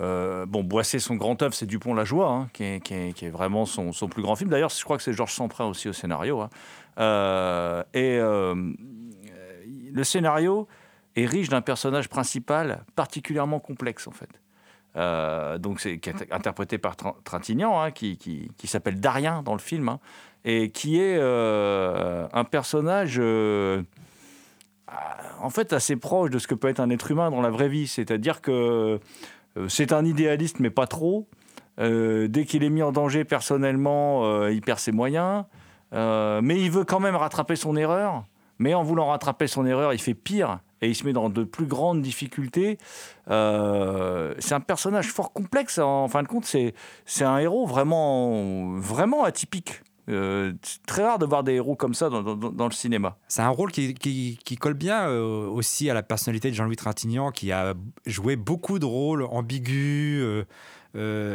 Euh, 0.00 0.46
bon, 0.46 0.64
Boissé, 0.64 0.98
son 0.98 1.16
grand 1.16 1.42
œuvre, 1.42 1.52
c'est 1.52 1.66
Dupont 1.66 1.92
la 1.92 2.04
joie, 2.04 2.30
hein, 2.30 2.48
qui, 2.54 2.64
est, 2.64 3.30
vraiment 3.30 3.66
son, 3.66 3.92
plus 4.08 4.22
grand 4.22 4.34
film. 4.34 4.48
D'ailleurs, 4.48 4.70
je 4.70 4.82
crois 4.82 4.96
que 4.96 5.02
c'est 5.02 5.12
Georges 5.12 5.34
Samprin 5.34 5.66
aussi 5.66 5.88
au 5.88 5.92
scénario. 5.92 6.40
Hein. 6.40 6.48
Euh, 6.98 7.82
et 7.94 8.18
euh, 8.18 8.54
le 9.92 10.04
scénario 10.04 10.68
est 11.16 11.26
riche 11.26 11.48
d'un 11.48 11.60
personnage 11.60 12.08
principal 12.08 12.84
particulièrement 12.94 13.60
complexe, 13.60 14.06
en 14.06 14.12
fait. 14.12 14.30
Euh, 14.96 15.58
donc 15.58 15.80
c'est 15.80 16.00
interprété 16.32 16.78
par 16.78 16.96
Trintignant, 16.96 17.80
hein, 17.80 17.90
qui, 17.92 18.16
qui, 18.16 18.66
s'appelle 18.66 18.98
Darien 18.98 19.42
dans 19.42 19.52
le 19.52 19.60
film, 19.60 19.88
hein, 19.88 20.00
et 20.44 20.70
qui 20.70 20.98
est 21.00 21.20
un 21.20 22.44
personnage 22.44 23.20
en 25.40 25.50
fait 25.50 25.72
assez 25.72 25.94
proche 25.96 26.30
de 26.30 26.38
ce 26.38 26.48
que 26.48 26.56
peut 26.56 26.68
être 26.68 26.80
un 26.80 26.90
être 26.90 27.10
humain 27.10 27.30
dans 27.30 27.40
la 27.40 27.50
vraie 27.50 27.68
vie. 27.68 27.86
C'est-à-dire 27.86 28.40
que 28.40 28.98
c'est 29.68 29.92
un 29.92 30.04
idéaliste, 30.04 30.58
mais 30.58 30.70
pas 30.70 30.88
trop. 30.88 31.28
dès 31.78 32.44
qu'il 32.48 32.64
est 32.64 32.70
mis 32.70 32.82
en 32.82 32.90
danger 32.90 33.24
personnellement, 33.24 34.48
il 34.48 34.60
perd 34.60 34.80
ses 34.80 34.92
moyens. 34.92 35.44
Euh, 35.92 36.40
mais 36.42 36.60
il 36.60 36.70
veut 36.70 36.84
quand 36.84 37.00
même 37.00 37.16
rattraper 37.16 37.56
son 37.56 37.76
erreur. 37.76 38.24
Mais 38.58 38.74
en 38.74 38.82
voulant 38.82 39.08
rattraper 39.08 39.46
son 39.46 39.64
erreur, 39.64 39.94
il 39.94 40.00
fait 40.00 40.14
pire 40.14 40.60
et 40.82 40.88
il 40.88 40.94
se 40.94 41.04
met 41.04 41.14
dans 41.14 41.30
de 41.30 41.44
plus 41.44 41.64
grandes 41.64 42.02
difficultés. 42.02 42.78
Euh, 43.30 44.34
c'est 44.38 44.54
un 44.54 44.60
personnage 44.60 45.08
fort 45.08 45.32
complexe. 45.32 45.78
En 45.78 46.08
fin 46.08 46.22
de 46.22 46.28
compte, 46.28 46.44
c'est, 46.44 46.74
c'est 47.06 47.24
un 47.24 47.38
héros 47.38 47.66
vraiment, 47.66 48.76
vraiment 48.76 49.24
atypique. 49.24 49.80
Euh, 50.10 50.52
c'est 50.62 50.84
très 50.84 51.04
rare 51.04 51.18
de 51.18 51.24
voir 51.24 51.42
des 51.42 51.54
héros 51.54 51.74
comme 51.74 51.94
ça 51.94 52.10
dans, 52.10 52.22
dans, 52.34 52.66
le 52.66 52.72
cinéma. 52.72 53.16
C'est 53.28 53.42
un 53.42 53.48
rôle 53.48 53.70
qui, 53.70 53.94
qui, 53.94 54.56
colle 54.56 54.74
bien 54.74 55.08
aussi 55.08 55.88
à 55.88 55.94
la 55.94 56.02
personnalité 56.02 56.50
de 56.50 56.54
Jean-Louis 56.54 56.76
Trintignant, 56.76 57.30
qui 57.30 57.52
a 57.52 57.74
joué 58.06 58.36
beaucoup 58.36 58.78
de 58.78 58.86
rôles 58.86 59.22
ambigus, 59.22 60.44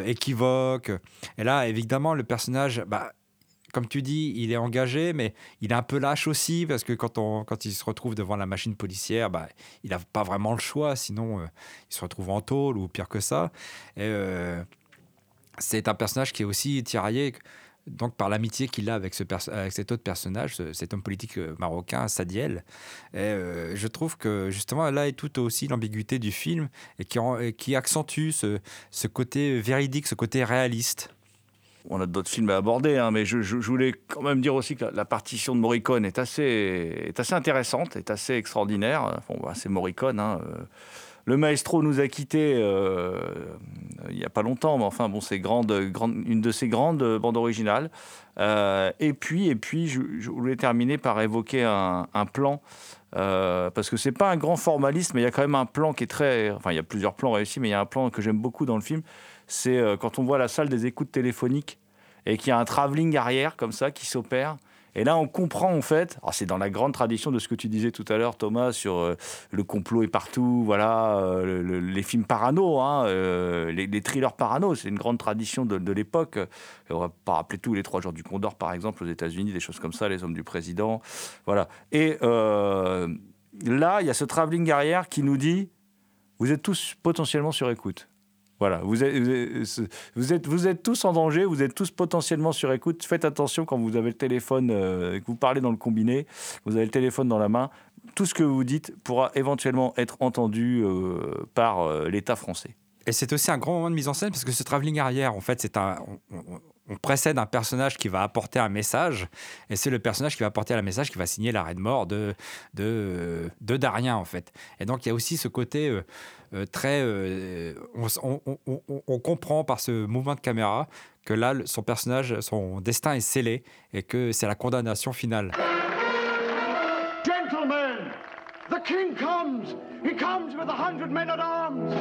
équivoques. 0.05 0.91
Et 1.39 1.43
là, 1.43 1.67
évidemment, 1.67 2.13
le 2.13 2.23
personnage... 2.23 2.83
Bah, 2.85 3.11
comme 3.75 3.89
tu 3.89 4.01
dis, 4.01 4.31
il 4.37 4.53
est 4.53 4.57
engagé, 4.57 5.11
mais 5.11 5.33
il 5.59 5.73
est 5.73 5.75
un 5.75 5.83
peu 5.83 5.97
lâche 5.97 6.27
aussi, 6.27 6.65
parce 6.65 6.85
que 6.85 6.93
quand, 6.93 7.17
on, 7.17 7.43
quand 7.43 7.65
il 7.65 7.73
se 7.73 7.83
retrouve 7.83 8.15
devant 8.15 8.37
la 8.37 8.45
machine 8.45 8.73
policière, 8.73 9.29
bah, 9.29 9.49
il 9.83 9.89
n'a 9.89 9.99
pas 9.99 10.23
vraiment 10.23 10.53
le 10.53 10.59
choix, 10.59 10.95
sinon 10.95 11.41
euh, 11.41 11.45
il 11.91 11.93
se 11.93 11.99
retrouve 11.99 12.29
en 12.29 12.39
tôle 12.39 12.77
ou 12.77 12.87
pire 12.87 13.09
que 13.09 13.19
ça. 13.19 13.51
Euh, 13.97 14.63
c'est 15.57 15.89
un 15.89 15.93
personnage 15.93 16.31
qui 16.31 16.43
est 16.43 16.45
aussi 16.45 16.81
tiraillé 16.85 17.33
donc 17.85 18.15
par 18.15 18.29
l'amitié 18.29 18.69
qu'il 18.69 18.89
a 18.89 18.95
avec, 18.95 19.13
ce 19.13 19.23
avec 19.51 19.73
cet 19.73 19.91
autre 19.91 20.03
personnage, 20.03 20.55
ce, 20.55 20.71
cet 20.71 20.93
homme 20.93 21.03
politique 21.03 21.37
euh, 21.37 21.53
marocain, 21.59 22.07
Sadiel. 22.07 22.63
Je 23.13 23.87
trouve 23.87 24.15
que 24.17 24.51
justement 24.51 24.89
là 24.89 25.09
est 25.09 25.17
tout 25.17 25.37
aussi 25.39 25.67
l'ambiguïté 25.67 26.17
du 26.17 26.31
film 26.31 26.69
et 26.97 27.03
qui, 27.03 27.19
qui 27.57 27.75
accentue 27.75 28.29
ce, 28.29 28.59
ce 28.89 29.07
côté 29.09 29.59
véridique, 29.59 30.07
ce 30.07 30.15
côté 30.15 30.45
réaliste 30.45 31.14
on 31.89 32.01
a 32.01 32.05
d'autres 32.05 32.29
films 32.29 32.49
à 32.49 32.57
aborder, 32.57 32.97
hein, 32.97 33.11
mais 33.11 33.25
je, 33.25 33.37
voulais 33.55 33.93
quand 34.07 34.21
même 34.21 34.41
dire 34.41 34.55
aussi 34.55 34.75
que 34.75 34.85
la, 34.85 35.05
partition 35.05 35.55
de 35.55 35.59
Morricone 35.59 36.05
est 36.05 36.19
assez, 36.19 37.13
intéressante, 37.31 37.95
est 37.95 38.09
assez 38.09 38.33
extraordinaire. 38.33 39.21
Bon, 39.29 39.37
bah, 39.41 39.53
c'est 39.55 39.69
Morricone. 39.69 40.19
Hein, 40.19 40.41
euh. 40.43 40.63
Le 41.27 41.37
maestro 41.37 41.81
nous 41.81 41.99
a 41.99 42.07
quittés 42.07 42.53
euh, 42.55 43.19
il 44.11 44.15
n'y 44.15 44.25
a 44.25 44.29
pas 44.29 44.43
longtemps, 44.43 44.77
mais 44.77 44.83
enfin, 44.83 45.09
bon, 45.09 45.21
c'est 45.21 45.37
une 45.37 46.41
de 46.41 46.51
ses 46.51 46.67
grandes 46.67 47.17
bandes 47.17 47.37
originales. 47.37 47.89
Euh, 48.37 48.91
et 48.99 49.13
puis, 49.13 49.49
et 49.49 49.55
puis 49.55 49.87
je, 49.87 50.29
voulais 50.29 50.55
terminer 50.55 50.99
par 50.99 51.19
évoquer 51.21 51.63
un, 51.63 52.25
plan. 52.31 52.61
Parce 53.11 53.89
que 53.89 53.97
c'est 53.97 54.11
pas 54.11 54.29
un 54.29 54.37
grand 54.37 54.55
formaliste, 54.55 55.15
mais 55.15 55.21
il 55.21 55.23
y 55.23 55.27
a 55.27 55.31
quand 55.31 55.41
même 55.41 55.55
un 55.55 55.65
plan 55.65 55.93
qui 55.93 56.03
est 56.03 56.07
très. 56.07 56.51
Enfin, 56.51 56.71
il 56.71 56.75
y 56.75 56.79
a 56.79 56.83
plusieurs 56.83 57.15
plans 57.15 57.31
réussis, 57.31 57.59
mais 57.59 57.69
il 57.69 57.71
y 57.71 57.75
a 57.75 57.79
un 57.79 57.85
plan 57.85 58.11
que 58.11 58.21
j'aime 58.21 58.37
beaucoup 58.37 58.67
dans 58.67 58.75
le 58.75 58.83
film 58.83 59.01
c'est 59.47 59.77
euh, 59.77 59.97
quand 59.97 60.19
on 60.19 60.23
voit 60.23 60.37
la 60.37 60.47
salle 60.47 60.69
des 60.69 60.85
écoutes 60.85 61.11
téléphoniques 61.11 61.79
et 62.25 62.37
qu'il 62.37 62.49
y 62.49 62.51
a 62.51 62.57
un 62.57 62.65
travelling 62.65 63.15
arrière 63.17 63.55
comme 63.55 63.71
ça 63.71 63.91
qui 63.91 64.05
s'opère. 64.05 64.57
Et 64.97 65.03
là, 65.03 65.17
on 65.17 65.27
comprend 65.27 65.73
en 65.73 65.81
fait, 65.81 66.17
c'est 66.31 66.45
dans 66.45 66.57
la 66.57 66.69
grande 66.69 66.93
tradition 66.93 67.29
de 67.29 67.37
ce 67.37 67.49
que 67.49 67.55
tu 67.55 67.67
disais 67.67 67.91
tout 67.91 68.05
à 68.07 68.17
l'heure, 68.17 68.37
Thomas, 68.37 68.71
sur 68.71 68.95
euh, 68.95 69.17
le 69.51 69.63
complot 69.63 70.03
est 70.03 70.07
partout, 70.07 70.63
voilà, 70.63 71.17
euh, 71.17 71.61
le, 71.61 71.79
les 71.81 72.01
films 72.01 72.23
parano, 72.23 72.79
hein, 72.79 73.05
les, 73.71 74.01
thrillers 74.01 74.31
parano, 74.31 74.73
c'est 74.73 74.87
une 74.87 74.97
grande 74.97 75.17
tradition 75.17 75.65
de, 75.65 75.79
de 75.79 75.91
l'époque. 75.91 76.39
On 76.89 76.99
va 76.99 77.11
pas 77.25 77.33
rappeler 77.33 77.59
tous 77.59 77.73
les 77.73 77.83
trois 77.83 77.99
jours 77.99 78.13
du 78.13 78.23
Condor, 78.23 78.55
par 78.55 78.71
exemple, 78.71 79.03
aux 79.03 79.07
États-Unis, 79.07 79.51
des 79.51 79.59
choses 79.59 79.79
comme 79.79 79.93
ça, 79.93 80.07
les 80.07 80.23
hommes 80.23 80.33
du 80.33 80.45
président, 80.45 81.01
voilà. 81.45 81.67
Et 81.91 82.17
là, 82.21 83.99
il 83.99 84.07
y 84.07 84.09
a 84.09 84.13
ce 84.13 84.23
travelling 84.23 84.71
arrière 84.71 85.09
qui 85.09 85.23
nous 85.23 85.35
dit, 85.35 85.69
vous 86.39 86.53
êtes 86.53 86.61
tous 86.61 86.95
potentiellement 87.03 87.51
sur 87.51 87.69
écoute. 87.69 88.07
Voilà, 88.59 88.81
vous 88.83 89.03
êtes, 89.03 90.83
tous 90.83 91.03
en 91.03 91.11
danger, 91.11 91.43
vous 91.43 91.61
êtes 91.61 91.75
tous 91.75 91.91
potentiellement 91.91 92.53
sur 92.53 92.71
écoute. 92.71 93.03
Faites 93.03 93.25
attention 93.25 93.65
quand 93.65 93.77
vous 93.77 93.97
avez 93.97 94.09
le 94.09 94.17
téléphone, 94.17 94.69
euh, 94.71 95.19
que 95.19 95.25
vous 95.25 95.35
parlez 95.35 95.59
dans 95.59 95.71
le 95.71 95.77
combiné, 95.77 96.25
vous 96.65 96.75
avez 96.75 96.85
le 96.85 96.91
téléphone 96.91 97.27
dans 97.27 97.37
la 97.37 97.49
main. 97.49 97.69
Tout 98.15 98.25
ce 98.25 98.33
que 98.33 98.43
vous 98.43 98.63
dites 98.63 98.93
pourra 99.03 99.31
éventuellement 99.35 99.93
être 99.97 100.15
entendu 100.21 100.83
euh, 100.85 101.45
par 101.53 101.81
euh, 101.81 102.07
l'État 102.07 102.37
français. 102.37 102.75
Et 103.05 103.11
c'est 103.11 103.33
aussi 103.33 103.51
un 103.51 103.57
grand 103.57 103.73
moment 103.73 103.89
de 103.89 103.95
mise 103.95 104.07
en 104.07 104.13
scène 104.13 104.29
parce 104.29 104.45
que 104.45 104.51
ce 104.51 104.63
travelling 104.63 104.99
arrière, 104.99 105.35
en 105.35 105.41
fait, 105.41 105.61
c'est 105.61 105.75
un. 105.75 105.97
On, 106.89 106.95
précède 106.97 107.37
un 107.37 107.45
personnage 107.45 107.97
qui 107.97 108.07
va 108.07 108.23
apporter 108.23 108.59
un 108.59 108.69
message, 108.69 109.27
et 109.69 109.75
c'est 109.75 109.89
le 109.89 109.99
personnage 109.99 110.35
qui 110.35 110.43
va 110.43 110.47
apporter 110.47 110.73
un 110.73 110.81
message 110.81 111.11
qui 111.11 111.17
va 111.17 111.25
signer 111.25 111.51
l'arrêt 111.51 111.75
de 111.75 111.79
mort 111.79 112.05
de, 112.05 112.35
de, 112.73 113.49
Darien, 113.61 114.15
en 114.15 114.25
fait. 114.25 114.51
Et 114.79 114.85
donc, 114.85 115.05
il 115.05 115.09
y 115.09 115.11
a 115.11 115.15
aussi 115.15 115.37
ce 115.37 115.47
côté. 115.47 115.89
Euh, 115.89 116.05
euh, 116.53 116.65
très. 116.65 117.01
Euh, 117.01 117.73
on, 117.95 118.39
on, 118.67 118.81
on, 119.07 119.19
comprend 119.19 119.63
par 119.63 119.79
ce 119.79 120.05
mouvement 120.05 120.35
de 120.35 120.39
caméra 120.39 120.87
que 121.25 121.33
là, 121.33 121.53
son 121.65 121.81
personnage, 121.81 122.39
son 122.39 122.79
destin 122.81 123.13
est 123.13 123.19
scellé 123.19 123.63
et 123.93 124.03
que 124.03 124.31
c'est 124.31 124.47
la 124.47 124.55
condamnation 124.55 125.11
finale. 125.11 125.51
Gentlemen, 127.25 128.11
the 128.69 128.79
king 128.85 129.15
comes. 129.15 129.75
He 130.03 130.15
comes 130.15 130.55
with 130.55 130.69
a 130.69 130.75
hundred 130.75 131.09
men 131.09 131.29
at 131.29 131.39
arms. 131.39 131.93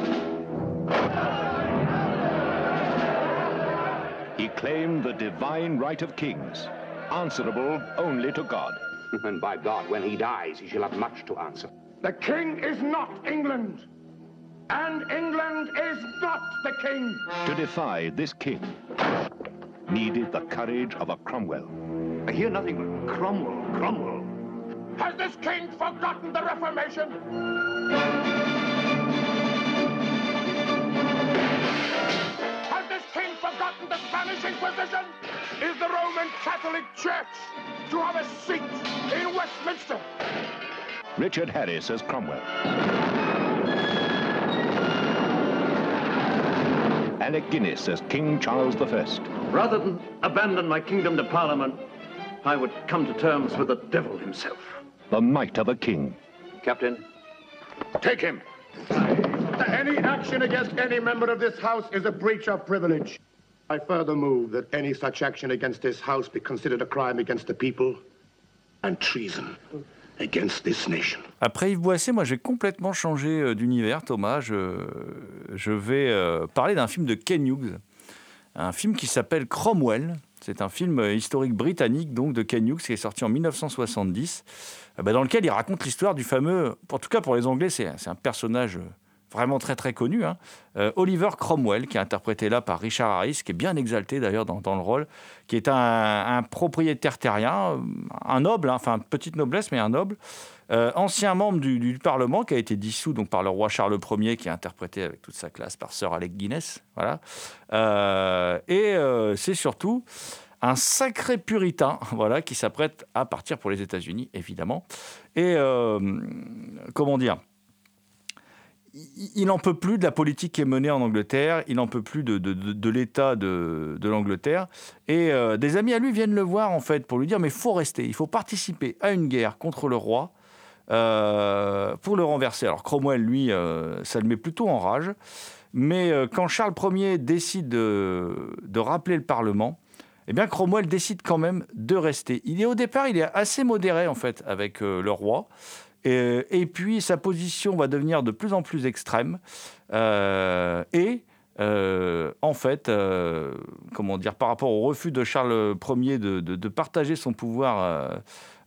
He 4.65 4.71
claimed 4.71 5.03
the 5.03 5.13
divine 5.13 5.77
right 5.77 6.01
of 6.01 6.15
kings, 6.15 6.67
answerable 7.11 7.79
only 7.99 8.31
to 8.31 8.41
God. 8.41 8.73
And 9.23 9.39
by 9.39 9.57
God, 9.57 9.87
when 9.91 10.01
he 10.01 10.17
dies, 10.17 10.57
he 10.57 10.67
shall 10.67 10.81
have 10.81 10.93
much 10.93 11.23
to 11.27 11.37
answer. 11.37 11.69
The 12.01 12.13
king 12.13 12.63
is 12.63 12.81
not 12.81 13.11
England. 13.27 13.85
And 14.71 15.03
England 15.11 15.69
is 15.69 16.03
not 16.19 16.41
the 16.63 16.71
king. 16.81 17.15
To 17.45 17.53
defy 17.53 18.09
this 18.15 18.33
king 18.33 18.59
needed 19.91 20.31
the 20.31 20.41
courage 20.41 20.95
of 20.95 21.09
a 21.09 21.17
Cromwell. 21.17 21.69
I 22.27 22.31
hear 22.31 22.49
nothing 22.49 22.77
but 22.77 23.13
Cromwell, 23.13 23.77
Cromwell. 23.77 24.25
Has 24.97 25.13
this 25.15 25.35
king 25.43 25.69
forgotten 25.77 26.33
the 26.33 26.41
Reformation? 26.41 28.64
threatened 33.85 33.91
the 33.91 34.07
Spanish 34.07 34.43
Inquisition? 34.43 35.05
Is 35.61 35.77
the 35.79 35.87
Roman 35.87 36.29
Catholic 36.43 36.83
Church 36.95 37.27
to 37.89 37.99
have 38.01 38.15
a 38.15 38.25
seat 38.41 38.61
in 39.13 39.35
Westminster? 39.35 39.99
Richard 41.17 41.49
Harris 41.49 41.89
as 41.89 42.01
Cromwell. 42.01 42.41
Alec 47.21 47.49
Guinness 47.49 47.87
as 47.87 48.01
King 48.09 48.39
Charles 48.39 48.75
I. 48.75 49.19
Rather 49.51 49.79
than 49.79 49.99
abandon 50.21 50.67
my 50.67 50.79
kingdom 50.79 51.17
to 51.17 51.23
Parliament, 51.23 51.75
I 52.43 52.55
would 52.55 52.71
come 52.87 53.05
to 53.07 53.13
terms 53.13 53.55
with 53.57 53.69
the 53.69 53.77
devil 53.89 54.17
himself. 54.17 54.59
The 55.09 55.21
might 55.21 55.57
of 55.57 55.69
a 55.69 55.75
king. 55.75 56.15
Captain. 56.61 57.03
Take 58.01 58.21
him. 58.21 58.41
Any 58.89 59.97
action 59.97 60.41
against 60.41 60.77
any 60.77 60.99
member 60.99 61.31
of 61.31 61.39
this 61.39 61.57
House 61.59 61.85
is 61.93 62.05
a 62.05 62.11
breach 62.11 62.47
of 62.47 62.65
privilege. 62.65 63.19
I 63.69 63.79
further 63.79 64.15
move 64.15 64.51
that 64.51 64.73
any 64.73 64.93
such 64.93 65.21
action 65.21 65.51
against 65.51 65.81
this 65.81 66.01
House 66.01 66.29
be 66.29 66.39
considered 66.39 66.81
a 66.81 66.85
crime 66.85 67.19
against 67.19 67.47
the 67.47 67.53
people 67.53 67.95
and 68.83 68.95
treason 68.99 69.57
against 70.19 70.63
this 70.63 70.87
nation. 70.87 71.19
Après 71.41 71.71
Yves 71.71 71.79
Boisset, 71.79 72.11
moi 72.11 72.23
j'ai 72.23 72.37
complètement 72.37 72.93
changé 72.93 73.41
euh, 73.41 73.55
d'univers, 73.55 74.03
Thomas. 74.03 74.39
Je, 74.39 75.71
vais 75.71 76.09
euh, 76.09 76.45
parler 76.47 76.75
d'un 76.75 76.87
film 76.87 77.05
de 77.05 77.15
Ken 77.15 77.45
Hughes, 77.47 77.79
un 78.55 78.71
film 78.71 78.95
qui 78.95 79.07
s'appelle 79.07 79.47
Cromwell. 79.47 80.15
C'est 80.41 80.61
un 80.61 80.69
film 80.69 80.99
euh, 80.99 81.13
historique 81.13 81.53
britannique 81.53 82.13
donc 82.13 82.33
de 82.33 82.43
Ken 82.43 82.67
Hughes 82.67 82.81
qui 82.81 82.93
est 82.93 82.97
sorti 82.97 83.23
en 83.23 83.29
1970, 83.29 84.43
euh, 84.99 85.01
bah, 85.01 85.11
dans 85.11 85.23
lequel 85.23 85.43
il 85.43 85.49
raconte 85.49 85.83
l'histoire 85.83 86.13
du 86.13 86.23
fameux, 86.23 86.75
en 86.91 86.99
tout 86.99 87.09
cas 87.09 87.21
pour 87.21 87.35
les 87.35 87.47
Anglais, 87.47 87.69
c'est 87.71 87.87
un 88.07 88.15
personnage 88.15 88.79
vraiment 89.35 89.59
très 89.59 89.75
très 89.75 89.93
connu, 89.93 90.23
hein, 90.23 90.37
euh, 90.77 90.91
Oliver 90.95 91.29
Cromwell, 91.37 91.87
qui 91.87 91.97
est 91.97 91.99
interprété 91.99 92.49
là 92.49 92.61
par 92.61 92.79
Richard 92.79 93.11
Harris, 93.11 93.41
qui 93.45 93.51
est 93.51 93.55
bien 93.55 93.75
exalté 93.75 94.19
d'ailleurs 94.19 94.45
dans, 94.45 94.75
le 94.75 94.81
rôle, 94.81 95.07
qui 95.47 95.57
est 95.57 95.67
un, 95.67 96.43
propriétaire 96.49 97.17
terrien, 97.17 97.79
un 98.23 98.39
noble, 98.39 98.69
hein, 98.69 98.75
enfin 98.75 98.99
petite 98.99 99.35
noblesse 99.35 99.71
mais 99.71 99.79
un 99.79 99.89
noble, 99.89 100.17
euh, 100.71 100.91
ancien 100.95 101.35
membre 101.35 101.59
du, 101.59 101.99
Parlement 102.01 102.43
qui 102.43 102.53
a 102.53 102.57
été 102.57 102.75
dissous 102.75 103.13
donc 103.13 103.29
par 103.29 103.43
le 103.43 103.49
roi 103.49 103.67
Charles 103.67 103.97
Ier, 104.19 104.37
qui 104.37 104.47
est 104.47 104.51
interprété 104.51 105.03
avec 105.03 105.21
toute 105.21 105.35
sa 105.35 105.49
classe 105.49 105.75
par 105.75 105.91
Sir 105.91 106.13
Alec 106.13 106.35
Guinness. 106.35 106.83
Voilà. 106.95 107.19
Euh, 107.73 108.59
et 108.67 108.95
c'est 109.37 109.53
surtout 109.53 110.03
un 110.61 110.75
sacré 110.75 111.37
puritain 111.37 111.99
voilà, 112.11 112.41
qui 112.41 112.55
s'apprête 112.55 113.05
à 113.13 113.25
partir 113.25 113.57
pour 113.57 113.69
les 113.69 113.81
États-Unis, 113.81 114.29
évidemment. 114.33 114.85
Et 115.35 115.55
comment 116.93 117.17
dire 117.17 117.37
il- 119.35 119.45
n'en 119.45 119.59
peut 119.59 119.73
plus 119.73 119.97
de 119.97 120.03
la 120.03 120.11
politique 120.11 120.53
qui 120.53 120.61
est 120.61 120.65
menée 120.65 120.89
en 120.89 121.01
Angleterre, 121.01 121.63
il 121.67 121.75
n'en 121.75 121.87
peut 121.87 122.01
plus 122.01 122.23
de, 122.23 122.37
de- 122.37 122.53
de- 122.53 122.89
l'état 122.89 123.35
de, 123.35 123.97
l'Angleterre. 124.03 124.67
Et 125.07 125.31
euh, 125.31 125.57
des 125.57 125.77
amis 125.77 125.93
à 125.93 125.99
lui 125.99 126.11
viennent 126.11 126.33
le 126.33 126.41
voir, 126.41 126.71
en 126.71 126.79
fait, 126.79 127.05
pour 127.05 127.19
lui 127.19 127.27
dire, 127.27 127.39
mais 127.39 127.49
il 127.49 127.53
faut 127.53 127.73
rester, 127.73 128.05
il 128.05 128.13
faut 128.13 128.27
participer 128.27 128.95
à 129.01 129.11
une 129.11 129.27
guerre 129.27 129.57
contre 129.57 129.89
le 129.89 129.95
roi 129.95 130.31
euh, 130.91 131.95
pour 131.97 132.15
le 132.15 132.23
renverser. 132.23 132.67
Alors 132.67 132.83
Cromwell, 132.83 133.21
lui, 133.21 133.51
euh, 133.51 134.03
ça 134.03 134.19
le 134.19 134.27
met 134.27 134.37
plutôt 134.37 134.69
en 134.69 134.79
rage. 134.79 135.11
Mais 135.73 136.13
quand 136.33 136.47
Charles 136.47 136.73
Ier 136.93 137.17
décide 137.17 137.67
de, 137.67 138.33
rappeler 138.77 139.17
le 139.17 139.23
Parlement, 139.23 139.77
eh 140.29 140.31
bien 140.31 140.47
Cromwell 140.47 140.87
décide 140.87 141.21
quand 141.21 141.37
même 141.37 141.65
de 141.73 141.97
rester. 141.97 142.41
Il 142.45 142.61
est 142.61 142.65
au 142.65 142.75
départ, 142.75 143.09
il 143.09 143.17
est 143.17 143.29
assez 143.33 143.65
modéré 143.65 144.07
en 144.07 144.15
fait 144.15 144.41
avec 144.47 144.79
le 144.79 145.11
roi. 145.11 145.49
Et, 146.05 146.45
et 146.51 146.65
puis 146.65 147.01
sa 147.01 147.17
position 147.17 147.75
va 147.75 147.87
devenir 147.87 148.23
de 148.23 148.31
plus 148.31 148.53
en 148.53 148.61
plus 148.61 148.85
extrême. 148.85 149.39
Euh, 149.91 150.83
et 150.93 151.23
euh, 151.59 152.31
en 152.41 152.53
fait, 152.53 152.89
euh, 152.89 153.53
comment 153.93 154.17
dire, 154.17 154.35
par 154.35 154.49
rapport 154.49 154.69
au 154.71 154.81
refus 154.81 155.11
de 155.11 155.23
Charles 155.23 155.75
Ier 155.97 156.17
de, 156.19 156.67
partager 156.67 157.15
son 157.15 157.33
pouvoir 157.33 157.81
euh, 157.81 158.15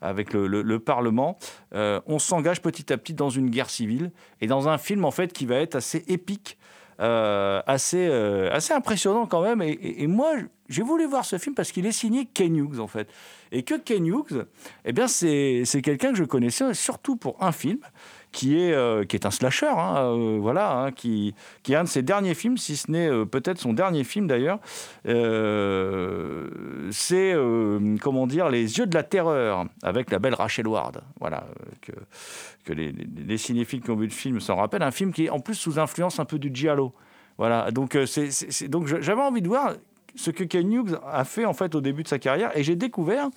avec 0.01 0.33
le, 0.33 0.46
le- 0.46 0.62
le 0.62 0.79
Parlement, 0.79 1.38
euh, 1.74 2.01
on 2.07 2.18
s'engage 2.18 2.62
petit 2.62 2.92
à 2.92 2.96
petit 2.96 3.14
dans 3.14 3.31
une 3.31 3.51
guerre 3.51 3.70
civile 3.70 4.11
et 4.40 4.46
dans 4.46 4.68
un 4.68 4.79
film 4.79 5.05
en 5.05 5.11
fait 5.11 5.33
qui 5.33 5.46
va 5.46 5.57
être 5.57 5.74
assez 5.77 6.05
épique. 6.09 6.59
Euh, 7.00 7.62
assez, 7.66 8.08
euh, 8.08 8.50
assez 8.52 8.74
impressionnant 8.74 9.26
quand 9.26 9.42
même. 9.42 9.62
Et, 9.62 10.06
moi, 10.06 10.32
j'ai 10.68 10.82
voulu 10.82 11.06
voir 11.06 11.24
ce 11.24 11.38
film 11.38 11.54
parce 11.54 11.70
qu'il 11.70 11.87
est 11.87 11.92
signé 11.92 12.26
Ken 12.26 12.56
Hughes, 12.56 12.80
en 12.80 12.88
fait. 12.88 13.08
Et 13.52 13.62
que 13.62 13.74
Ken 13.74 14.04
Hughes, 14.04 14.46
eh 14.84 14.92
bien, 14.92 15.06
c'est 15.06 15.64
quelqu'un 15.82 16.11
que 16.11 16.18
je 16.18 16.24
connaissais 16.24 16.74
surtout 16.74 17.16
pour 17.16 17.42
un 17.42 17.52
film 17.52 17.78
qui 18.30 18.60
est, 18.60 18.72
euh, 18.72 19.04
qui 19.04 19.16
est 19.16 19.24
un 19.26 19.30
slasher, 19.30 19.66
hein, 19.66 19.96
euh, 19.98 20.38
voilà, 20.40 20.78
hein, 20.78 20.92
qui, 20.92 21.34
qui 21.62 21.72
est 21.72 21.76
un 21.76 21.84
de 21.84 21.88
ses 21.88 22.02
derniers 22.02 22.34
films, 22.34 22.58
si 22.58 22.76
ce 22.76 22.90
n'est 22.90 23.08
euh, 23.08 23.24
peut-être 23.24 23.58
son 23.58 23.72
dernier 23.72 24.04
film 24.04 24.26
d'ailleurs. 24.26 24.58
C'est, 26.90 27.34
comment 28.00 28.26
dire, 28.26 28.48
Les 28.48 28.78
Yeux 28.78 28.86
de 28.86 28.94
la 28.94 29.02
Terreur, 29.02 29.64
avec 29.82 30.10
la 30.10 30.18
belle 30.18 30.34
Rachel 30.34 30.68
Ward, 30.68 31.02
voilà, 31.20 31.46
que, 31.82 31.92
que 32.64 32.72
les, 32.72 32.92
les- 32.92 33.06
les 33.26 33.38
cinéphiles 33.38 33.80
qui 33.80 33.90
ont 33.90 33.96
vu 33.96 34.06
le 34.06 34.12
film 34.12 34.40
s'en 34.40 34.56
rappellent, 34.56 34.82
un 34.82 34.90
film 34.90 35.12
qui 35.12 35.26
est 35.26 35.30
en 35.30 35.40
plus 35.40 35.54
sous 35.54 35.78
influence 35.78 36.18
un 36.20 36.24
peu 36.24 36.38
du 36.38 36.50
giallo. 36.52 36.92
Voilà, 37.38 37.70
donc, 37.70 37.96
c'est, 38.06 38.68
donc 38.68 38.86
j'avais 38.86 39.22
envie 39.22 39.42
de 39.42 39.48
voir 39.48 39.74
ce 40.14 40.30
que 40.32 40.42
Ken 40.42 40.72
Hughes 40.72 40.98
a 41.06 41.24
fait 41.24 41.44
en 41.44 41.52
fait 41.52 41.74
au 41.76 41.80
début 41.80 42.02
de 42.02 42.08
sa 42.08 42.18
carrière, 42.18 42.50
et 42.56 42.64
j'ai 42.64 42.74
découvert 42.74 43.28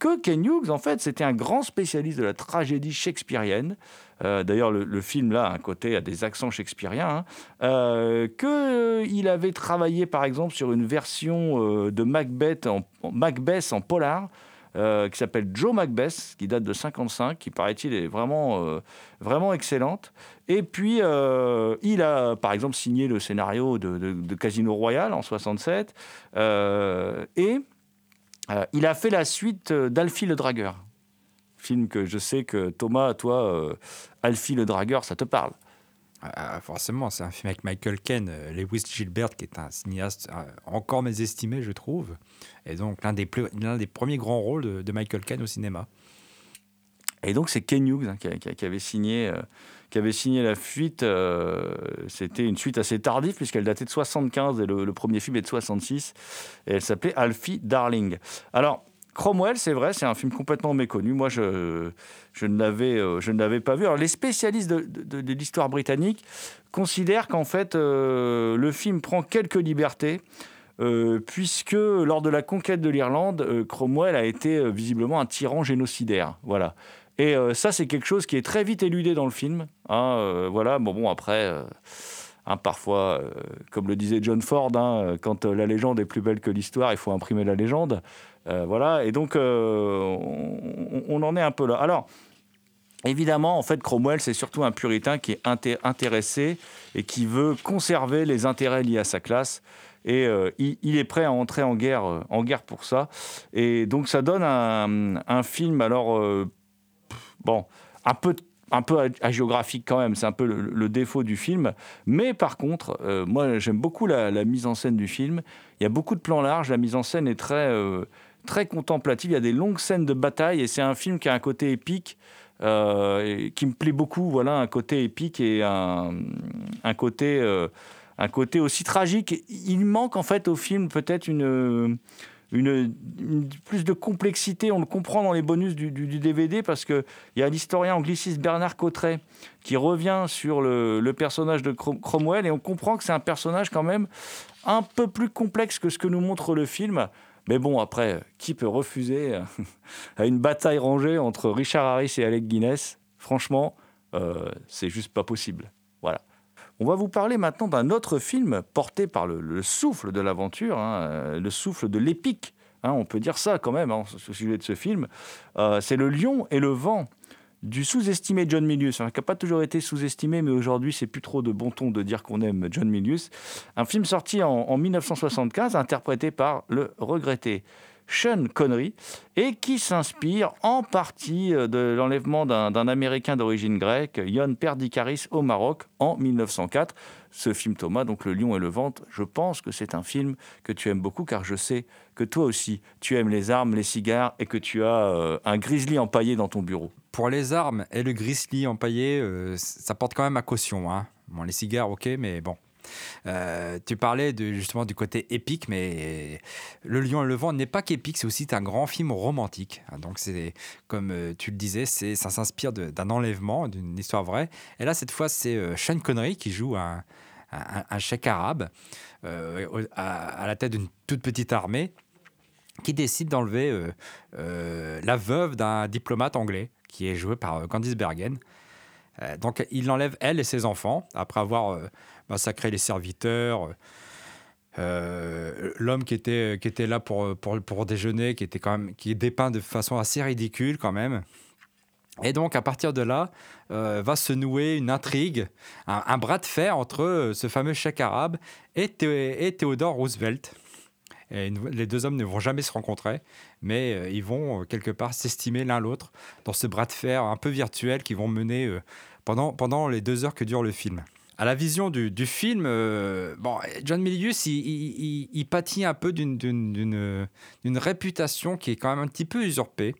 que 0.00 0.18
Ken 0.18 0.44
Hughes, 0.44 0.70
en 0.70 0.78
fait, 0.78 1.00
c'était 1.00 1.22
un 1.22 1.34
grand 1.34 1.62
spécialiste 1.62 2.18
de 2.18 2.24
la 2.24 2.34
tragédie 2.34 2.92
shakespearienne. 2.92 3.76
Euh, 4.24 4.42
D'ailleurs, 4.42 4.72
le, 4.72 5.00
film, 5.00 5.30
là, 5.30 5.44
à 5.46 5.54
un 5.54 5.58
côté, 5.58 5.94
a 5.94 6.00
des 6.00 6.24
accents 6.24 6.50
shakespeariens. 6.50 7.08
hein. 7.08 7.24
Euh, 7.62 8.26
que, 8.36 8.46
euh, 8.46 9.30
avait 9.30 9.52
travaillé, 9.52 10.06
par 10.06 10.24
exemple, 10.24 10.54
sur 10.54 10.72
une 10.72 10.84
version 10.86 11.62
euh, 11.86 11.92
de 11.92 12.02
Macbeth 12.02 12.66
en, 12.66 12.80
Macbeth 13.12 13.72
en 13.72 13.80
polar, 13.80 14.28
qui 14.74 15.18
s'appelle 15.18 15.50
Joe 15.52 15.74
Macbeth, 15.74 16.36
qui 16.38 16.46
date 16.48 16.62
de 16.62 16.72
55, 16.72 17.38
qui, 17.38 17.50
paraît-il, 17.50 17.92
est 17.92 18.06
vraiment, 18.06 18.78
vraiment 19.20 19.52
excellente. 19.52 20.12
Et 20.46 20.62
puis, 20.62 20.98
il 20.98 22.02
a, 22.02 22.36
par 22.36 22.52
exemple, 22.52 22.76
signé 22.76 23.08
le 23.08 23.18
scénario 23.18 23.78
de, 23.78 24.34
Casino 24.36 24.72
Royale 24.74 25.12
en 25.12 25.22
67. 25.22 25.92
euh, 26.36 27.26
et 27.36 27.60
euh, 28.50 28.66
il 28.72 28.86
a 28.86 28.94
fait 28.94 29.10
la 29.10 29.24
suite 29.24 29.70
euh, 29.70 29.88
d'Alfie 29.88 30.26
le 30.26 30.36
Dragueur. 30.36 30.84
Film 31.56 31.88
que 31.88 32.06
je 32.06 32.18
sais 32.18 32.44
que 32.44 32.70
Thomas, 32.70 33.14
toi, 33.14 33.54
euh, 33.54 33.74
Alfie 34.22 34.54
le 34.54 34.64
Dragueur, 34.66 35.04
ça 35.04 35.16
te 35.16 35.24
parle. 35.24 35.52
Ah, 36.22 36.60
forcément, 36.60 37.08
c'est 37.08 37.24
un 37.24 37.30
film 37.30 37.48
avec 37.48 37.64
Michael 37.64 37.98
Caine, 38.00 38.28
euh, 38.30 38.52
Lewis 38.52 38.82
Gilbert, 38.86 39.30
qui 39.30 39.44
est 39.44 39.58
un 39.58 39.70
cinéaste 39.70 40.28
encore 40.66 41.02
mésestimé, 41.02 41.62
je 41.62 41.72
trouve. 41.72 42.16
Et 42.66 42.74
donc, 42.74 43.02
l'un 43.02 43.14
des, 43.14 43.24
plus- 43.26 43.48
l'un 43.58 43.78
des 43.78 43.86
premiers 43.86 44.18
grands 44.18 44.40
rôles 44.40 44.62
de, 44.62 44.82
de 44.82 44.92
Michael 44.92 45.24
Caine 45.24 45.42
au 45.42 45.46
cinéma. 45.46 45.86
Et 47.22 47.34
donc 47.34 47.50
c'est 47.50 47.60
Ken 47.60 47.86
Hughes 47.86 48.08
hein, 48.08 48.16
qui, 48.16 48.64
avait 48.64 48.78
signé, 48.78 49.28
euh, 49.28 49.42
qui 49.90 49.98
avait 49.98 50.12
signé 50.12 50.42
la 50.42 50.54
fuite. 50.54 51.02
euh, 51.02 51.74
C'était 52.08 52.44
une 52.44 52.56
suite 52.56 52.78
assez 52.78 52.98
tardive 52.98 53.34
puisqu'elle 53.34 53.64
datait 53.64 53.84
de 53.84 53.90
75 53.90 54.60
et 54.60 54.66
le, 54.66 54.92
premier 54.92 55.20
film 55.20 55.36
est 55.36 55.42
de 55.42 55.46
66. 55.46 56.14
Et 56.66 56.74
elle 56.74 56.82
s'appelait 56.82 57.14
Alfie 57.16 57.60
Darling. 57.62 58.16
Alors 58.52 58.84
Cromwell, 59.14 59.58
c'est 59.58 59.72
vrai, 59.72 59.92
c'est 59.92 60.06
un 60.06 60.14
film 60.14 60.32
complètement 60.32 60.72
méconnu. 60.72 61.12
Moi, 61.12 61.28
je, 61.28 61.90
je 62.32 62.46
ne 62.46 62.56
l'avais, 62.56 62.96
euh, 62.96 63.20
ne 63.26 63.38
l'avais 63.38 63.60
pas 63.60 63.74
vu. 63.74 63.84
Alors 63.84 63.96
les 63.96 64.08
spécialistes 64.08 64.70
de, 64.70 65.32
l'histoire 65.32 65.68
britannique 65.68 66.24
considèrent 66.70 67.26
qu'en 67.26 67.44
fait 67.44 67.74
euh, 67.74 68.56
le 68.56 68.72
film 68.72 69.00
prend 69.00 69.22
quelques 69.22 69.56
libertés. 69.56 70.20
puisque 71.26 71.72
lors 71.72 72.22
de 72.22 72.30
la 72.30 72.40
conquête 72.40 72.80
de 72.80 72.88
l'Irlande, 72.88 73.66
Cromwell 73.68 74.16
a 74.16 74.24
été 74.24 74.70
visiblement 74.70 75.20
un 75.20 75.26
tyran 75.26 75.62
génocidaire. 75.62 76.38
Voilà. 76.42 76.74
Et 77.20 77.36
euh, 77.36 77.52
ça, 77.52 77.70
c'est 77.70 77.86
quelque 77.86 78.06
chose 78.06 78.24
qui 78.24 78.38
est 78.38 78.42
très 78.42 78.64
vite 78.64 78.82
éludé 78.82 79.12
dans 79.12 79.26
le 79.26 79.30
film. 79.30 79.66
hein, 79.90 80.14
euh, 80.16 80.48
voilà, 80.50 80.78
bon, 80.78 80.94
bon 80.94 81.10
après, 81.10 81.44
euh, 81.44 81.64
hein, 82.46 82.56
parfois, 82.56 83.20
euh, 83.20 83.30
comme 83.70 83.88
le 83.88 83.94
disait 83.94 84.20
John 84.22 84.40
Ford, 84.40 84.70
hein, 84.74 85.16
quand 85.20 85.44
la 85.44 85.66
légende 85.66 86.00
est 86.00 86.06
plus 86.06 86.22
belle 86.22 86.40
que 86.40 86.50
l'histoire, 86.50 86.92
il 86.92 86.96
faut 86.96 87.12
imprimer 87.12 87.44
la 87.44 87.54
légende. 87.54 88.02
Voilà, 88.46 89.04
et 89.04 89.12
donc, 89.12 89.36
on, 89.36 91.22
en 91.22 91.36
est 91.36 91.42
un 91.42 91.50
peu 91.50 91.66
là. 91.66 91.76
Alors, 91.76 92.08
Évidemment, 93.06 93.58
en 93.58 93.62
fait, 93.62 93.82
Cromwell, 93.82 94.20
c'est 94.20 94.34
surtout 94.34 94.62
un 94.62 94.72
puritain 94.72 95.16
qui 95.16 95.32
est 95.32 95.46
inté- 95.46 95.78
intéressé 95.84 96.58
et 96.94 97.02
qui 97.02 97.24
veut 97.24 97.56
conserver 97.62 98.26
les 98.26 98.44
intérêts 98.44 98.82
liés 98.82 98.98
à 98.98 99.04
sa 99.04 99.20
classe. 99.20 99.62
Et 100.04 100.28
il, 100.58 100.98
est 100.98 101.04
prêt 101.04 101.24
à 101.24 101.32
entrer 101.32 101.62
en 101.62 101.76
guerre, 101.76 102.02
en 102.28 102.44
guerre 102.44 102.60
pour 102.60 102.84
ça. 102.84 103.08
Et 103.54 103.86
donc, 103.86 104.06
ça 104.06 104.20
donne 104.20 104.42
un, 104.42 105.42
film, 105.42 105.80
alors, 105.80 106.20
bon, 107.44 107.64
un 108.04 108.14
peu, 108.14 108.34
un 108.70 108.82
peu 108.82 109.10
hagiographique 109.20 109.84
quand 109.86 109.98
même. 109.98 110.14
C'est 110.14 110.26
un 110.26 110.32
peu 110.32 110.44
le, 110.46 110.88
défaut 110.88 111.22
du 111.22 111.36
film. 111.36 111.72
Mais 112.06 112.34
par 112.34 112.56
contre, 112.56 112.98
euh, 113.02 113.26
moi, 113.26 113.58
j'aime 113.58 113.78
beaucoup 113.78 114.06
la, 114.06 114.30
mise 114.44 114.66
en 114.66 114.74
scène 114.74 114.96
du 114.96 115.08
film. 115.08 115.42
Il 115.80 115.84
y 115.84 115.86
a 115.86 115.90
beaucoup 115.90 116.14
de 116.14 116.20
plans 116.20 116.42
larges. 116.42 116.70
La 116.70 116.76
mise 116.76 116.94
en 116.94 117.02
scène 117.02 117.26
est 117.28 117.38
très, 117.38 117.68
euh, 117.68 118.04
très 118.46 118.66
contemplative. 118.66 119.30
Il 119.30 119.34
y 119.34 119.36
a 119.36 119.40
des 119.40 119.52
longues 119.52 119.78
scènes 119.78 120.06
de 120.06 120.14
bataille. 120.14 120.60
Et 120.60 120.66
c'est 120.66 120.82
un 120.82 120.94
film 120.94 121.18
qui 121.18 121.28
a 121.28 121.34
un 121.34 121.38
côté 121.38 121.72
épique. 121.72 122.16
euh, 122.62 123.48
qui 123.54 123.64
me 123.64 123.72
plaît 123.72 123.90
beaucoup, 123.90 124.28
voilà, 124.28 124.58
un 124.58 124.66
côté 124.66 125.02
épique 125.02 125.40
et 125.40 125.62
un, 125.62 126.10
un 126.84 126.92
côté, 126.92 127.40
un 128.18 128.28
côté 128.28 128.60
aussi 128.60 128.84
tragique. 128.84 129.42
Il 129.48 129.86
manque 129.86 130.16
en 130.16 130.22
fait 130.22 130.46
au 130.46 130.56
film 130.56 130.88
peut-être 130.88 131.26
une, 131.26 131.96
une, 132.52 132.94
plus 133.64 133.84
de 133.84 133.92
complexité. 133.92 134.72
On 134.72 134.80
le 134.80 134.86
comprend 134.86 135.22
dans 135.22 135.32
les 135.32 135.42
bonus 135.42 135.74
du, 135.74 135.90
DVD 135.90 136.62
parce 136.62 136.84
qu'il 136.84 137.04
y 137.36 137.42
a 137.42 137.48
l'historien 137.48 137.94
angliciste 137.94 138.40
Bernard 138.40 138.76
Cotteret 138.76 139.20
qui 139.62 139.76
revient 139.76 140.24
sur 140.26 140.60
le, 140.60 141.12
personnage 141.16 141.62
de 141.62 141.72
Crom- 141.72 142.00
Cromwell 142.00 142.46
et 142.46 142.50
on 142.50 142.58
comprend 142.58 142.96
que 142.96 143.04
c'est 143.04 143.12
un 143.12 143.20
personnage 143.20 143.70
quand 143.70 143.82
même 143.82 144.06
un 144.64 144.82
peu 144.82 145.06
plus 145.06 145.28
complexe 145.28 145.78
que 145.78 145.88
ce 145.88 145.98
que 145.98 146.08
nous 146.08 146.20
montre 146.20 146.54
le 146.54 146.66
film. 146.66 147.08
Mais 147.48 147.58
bon, 147.58 147.78
après, 147.80 148.22
qui 148.38 148.54
peut 148.54 148.68
refuser 148.68 149.34
euh, 149.34 149.40
à 150.16 150.26
une 150.26 150.38
bataille 150.38 150.78
rangée 150.78 151.18
entre 151.18 151.50
Richard 151.50 151.84
Harris 151.84 152.14
et 152.18 152.24
Alec 152.24 152.46
Guinness? 152.46 152.98
Franchement, 153.16 153.74
euh, 154.14 154.50
c'est 154.66 154.88
juste 154.88 155.12
pas 155.12 155.24
possible. 155.24 155.70
Voilà. 156.02 156.20
On 156.82 156.86
va 156.86 156.94
vous 156.94 157.08
parler 157.08 157.36
maintenant 157.36 157.68
d'un 157.68 157.90
autre 157.90 158.18
film 158.18 158.62
porté 158.72 159.06
par 159.06 159.26
le, 159.26 159.38
le 159.40 159.62
souffle 159.62 160.12
de 160.12 160.20
l'aventure, 160.22 160.78
hein, 160.78 161.02
euh, 161.02 161.38
le 161.38 161.50
souffle 161.50 161.90
de 161.90 161.98
l'épique. 161.98 162.54
hein, 162.82 162.92
on 162.92 163.04
peut 163.04 163.20
dire 163.20 163.36
ça 163.36 163.58
quand 163.58 163.70
même, 163.70 163.90
hein, 163.90 164.04
au 164.14 164.32
sujet 164.32 164.56
de 164.56 164.62
ce 164.62 164.74
film. 164.74 165.06
Euh, 165.58 165.82
c'est 165.82 165.96
Le 165.96 166.08
Lion 166.08 166.46
et 166.50 166.58
le 166.58 166.68
Vent 166.68 167.04
du 167.62 167.84
sous-estimé 167.84 168.46
John 168.48 168.64
Milius, 168.64 169.02
hein, 169.02 169.10
qui 169.10 169.18
n'a 169.20 169.24
pas 169.24 169.36
toujours 169.36 169.62
été 169.62 169.82
sous-estimé, 169.82 170.40
mais 170.40 170.50
aujourd'hui 170.50 170.94
c'est 170.94 171.06
plus 171.06 171.20
trop 171.20 171.42
de 171.42 171.52
bon 171.52 171.70
ton 171.70 171.90
de 171.90 172.02
dire 172.02 172.22
qu'on 172.22 172.40
aime 172.40 172.68
John 172.70 172.88
Milius. 172.88 173.28
Un 173.76 173.84
film 173.84 174.06
sorti 174.06 174.42
en, 174.42 174.50
en 174.50 174.78
1975, 174.78 175.76
interprété 175.76 176.30
par 176.30 176.64
le 176.68 176.94
regretté 176.96 177.62
Sean 178.10 178.46
Connery, 178.52 178.92
et 179.36 179.54
qui 179.54 179.78
s'inspire 179.78 180.52
en 180.62 180.82
partie 180.82 181.54
euh, 181.54 181.68
de 181.68 181.94
l'enlèvement 181.96 182.44
d'un 182.44 182.88
Américain 182.88 183.36
d'origine 183.36 183.78
grecque, 183.78 184.20
Ion 184.24 184.54
Perdikaris, 184.54 185.26
au 185.30 185.42
Maroc 185.42 185.84
en 186.00 186.16
1904. 186.16 186.94
Ce 187.30 187.52
film, 187.52 187.76
Thomas, 187.76 188.04
donc 188.04 188.24
Le 188.24 188.34
Lion 188.34 188.56
et 188.56 188.58
le 188.58 188.68
Ventre, 188.68 189.04
je 189.08 189.22
pense 189.22 189.60
que 189.60 189.70
c'est 189.70 189.94
un 189.94 190.02
film 190.02 190.34
que 190.64 190.72
tu 190.72 190.88
aimes 190.88 191.00
beaucoup, 191.00 191.24
car 191.24 191.44
je 191.44 191.54
sais 191.54 191.86
que 192.16 192.24
toi 192.24 192.44
aussi, 192.44 192.80
tu 192.98 193.16
aimes 193.16 193.28
les 193.28 193.52
armes, 193.52 193.76
les 193.76 193.84
cigares, 193.84 194.34
et 194.40 194.46
que 194.46 194.58
tu 194.58 194.82
as 194.82 195.06
euh, 195.06 195.38
un 195.44 195.58
grizzly 195.58 195.98
empaillé 195.98 196.34
dans 196.34 196.48
ton 196.48 196.62
bureau. 196.62 196.90
Pour 197.12 197.30
les 197.30 197.52
armes 197.52 197.86
et 197.92 198.02
le 198.02 198.12
grizzly 198.12 198.66
empaillé, 198.66 199.20
euh, 199.20 199.54
ça 199.56 199.94
porte 199.94 200.14
quand 200.14 200.24
même 200.24 200.36
à 200.36 200.42
caution. 200.42 200.90
Hein. 200.90 201.06
Les 201.46 201.52
cigares, 201.52 201.88
ok, 201.88 202.08
mais 202.18 202.40
bon. 202.40 202.56
Euh, 203.26 203.78
tu 203.84 203.96
parlais 203.96 204.34
justement 204.36 204.84
du 204.84 204.94
côté 204.94 205.32
épique, 205.34 205.68
mais 205.68 206.40
Le 206.84 207.00
Lion 207.00 207.24
et 207.24 207.26
le 207.26 207.34
Vent 207.34 207.52
n'est 207.52 207.66
pas 207.66 207.82
qu'épique, 207.82 208.18
c'est 208.18 208.26
aussi 208.26 208.46
un 208.52 208.62
grand 208.62 208.86
film 208.86 209.12
romantique. 209.12 209.82
hein. 209.90 209.98
Donc, 209.98 210.18
comme 210.88 211.10
euh, 211.10 211.34
tu 211.36 211.50
le 211.50 211.56
disais, 211.56 211.86
ça 211.86 212.30
s'inspire 212.30 212.72
d'un 212.72 213.10
enlèvement, 213.10 213.68
d'une 213.68 213.98
histoire 213.98 214.24
vraie. 214.24 214.48
Et 214.78 214.84
là, 214.84 214.94
cette 214.94 215.10
fois, 215.10 215.28
c'est 215.28 215.56
euh, 215.56 215.76
Sean 215.76 215.98
Connery 215.98 216.36
qui 216.36 216.52
joue 216.52 216.76
un, 216.76 217.02
un, 217.52 217.98
cheikh 217.98 218.26
arabe 218.26 218.68
à, 219.22 220.46
la 220.46 220.56
tête 220.56 220.72
d'une 220.72 220.88
toute 221.06 221.22
petite 221.22 221.52
armée 221.52 221.92
qui 222.84 222.94
décide 222.94 223.28
d'enlever 223.28 223.88
la 224.32 225.16
veuve 225.16 225.56
d'un 225.56 225.88
diplomate 225.88 226.36
anglais 226.36 226.70
qui 226.88 227.08
est 227.08 227.16
joué 227.16 227.36
par 227.36 227.66
Candice 227.68 227.96
Bergen. 227.96 228.38
Donc 229.40 229.66
il 229.70 229.90
enlève 229.90 230.16
elle 230.20 230.38
et 230.40 230.44
ses 230.44 230.64
enfants 230.64 231.08
après 231.12 231.40
avoir 231.40 231.78
massacré 232.30 232.70
les 232.70 232.78
serviteurs. 232.78 233.74
euh, 234.78 235.72
L'homme 235.76 236.04
qui 236.04 236.14
était, 236.14 236.86
là 236.86 237.00
pour, 237.00 237.36
déjeuner, 237.86 238.34
qui, 238.34 238.44
était 238.44 238.58
quand 238.58 238.78
même, 238.78 238.94
qui 238.94 239.10
est 239.10 239.14
dépeint 239.16 239.50
de 239.50 239.60
façon 239.60 239.98
assez 239.98 240.22
ridicule 240.22 240.78
quand 240.78 240.92
même. 240.92 241.22
Et 242.22 242.32
donc, 242.32 242.54
à 242.54 242.62
partir 242.62 242.92
de 242.92 243.02
là, 243.02 243.30
euh, 243.70 244.02
va 244.04 244.14
se 244.16 244.32
nouer 244.32 244.76
une 244.76 244.90
intrigue, 244.90 245.48
un, 245.86 246.18
bras 246.18 246.38
de 246.38 246.46
fer 246.46 246.76
entre 246.76 247.02
euh, 247.02 247.34
ce 247.34 247.48
fameux 247.48 247.72
chèque 247.72 248.00
arabe 248.00 248.36
et, 248.76 248.88
Thé- 248.88 249.44
et 249.46 249.56
Theodore 249.56 249.94
Roosevelt. 249.94 250.54
Et 251.32 251.50
les 251.70 251.86
deux 251.86 252.06
hommes 252.06 252.16
ne 252.16 252.24
vont 252.24 252.40
jamais 252.40 252.62
se 252.62 252.72
rencontrer, 252.72 253.20
mais 253.62 254.12
ils 254.12 254.24
vont 254.24 254.64
quelque 254.64 254.90
part 254.90 255.14
s'estimer 255.14 255.64
l'un 255.64 255.78
l'autre 255.78 256.10
dans 256.44 256.52
ce 256.52 256.66
bras 256.66 256.86
de 256.86 256.92
fer 256.92 257.22
un 257.22 257.36
peu 257.36 257.50
virtuel 257.50 258.02
qu'ils 258.02 258.16
vont 258.16 258.26
mener 258.26 258.68
pendant 259.24 259.86
les 259.88 260.00
deux 260.00 260.24
heures 260.24 260.34
que 260.34 260.42
dure 260.42 260.64
le 260.64 260.72
film. 260.72 261.04
À 261.40 261.46
la 261.46 261.54
vision 261.54 261.88
du, 261.88 262.26
film, 262.26 262.64
euh, 262.66 263.34
bon, 263.38 263.56
John 263.82 264.02
Milius, 264.02 264.44
il, 264.44 265.28
il- 265.32 265.46
pâtit 265.46 265.86
un 265.86 265.94
peu 265.94 266.12
d'une- 266.12 266.36
réputation 267.64 268.58
qui 268.58 268.72
est 268.72 268.76
quand 268.76 268.90
même 268.94 269.02
un 269.02 269.08
petit 269.08 269.24
peu 269.24 269.42
usurpée. 269.42 269.94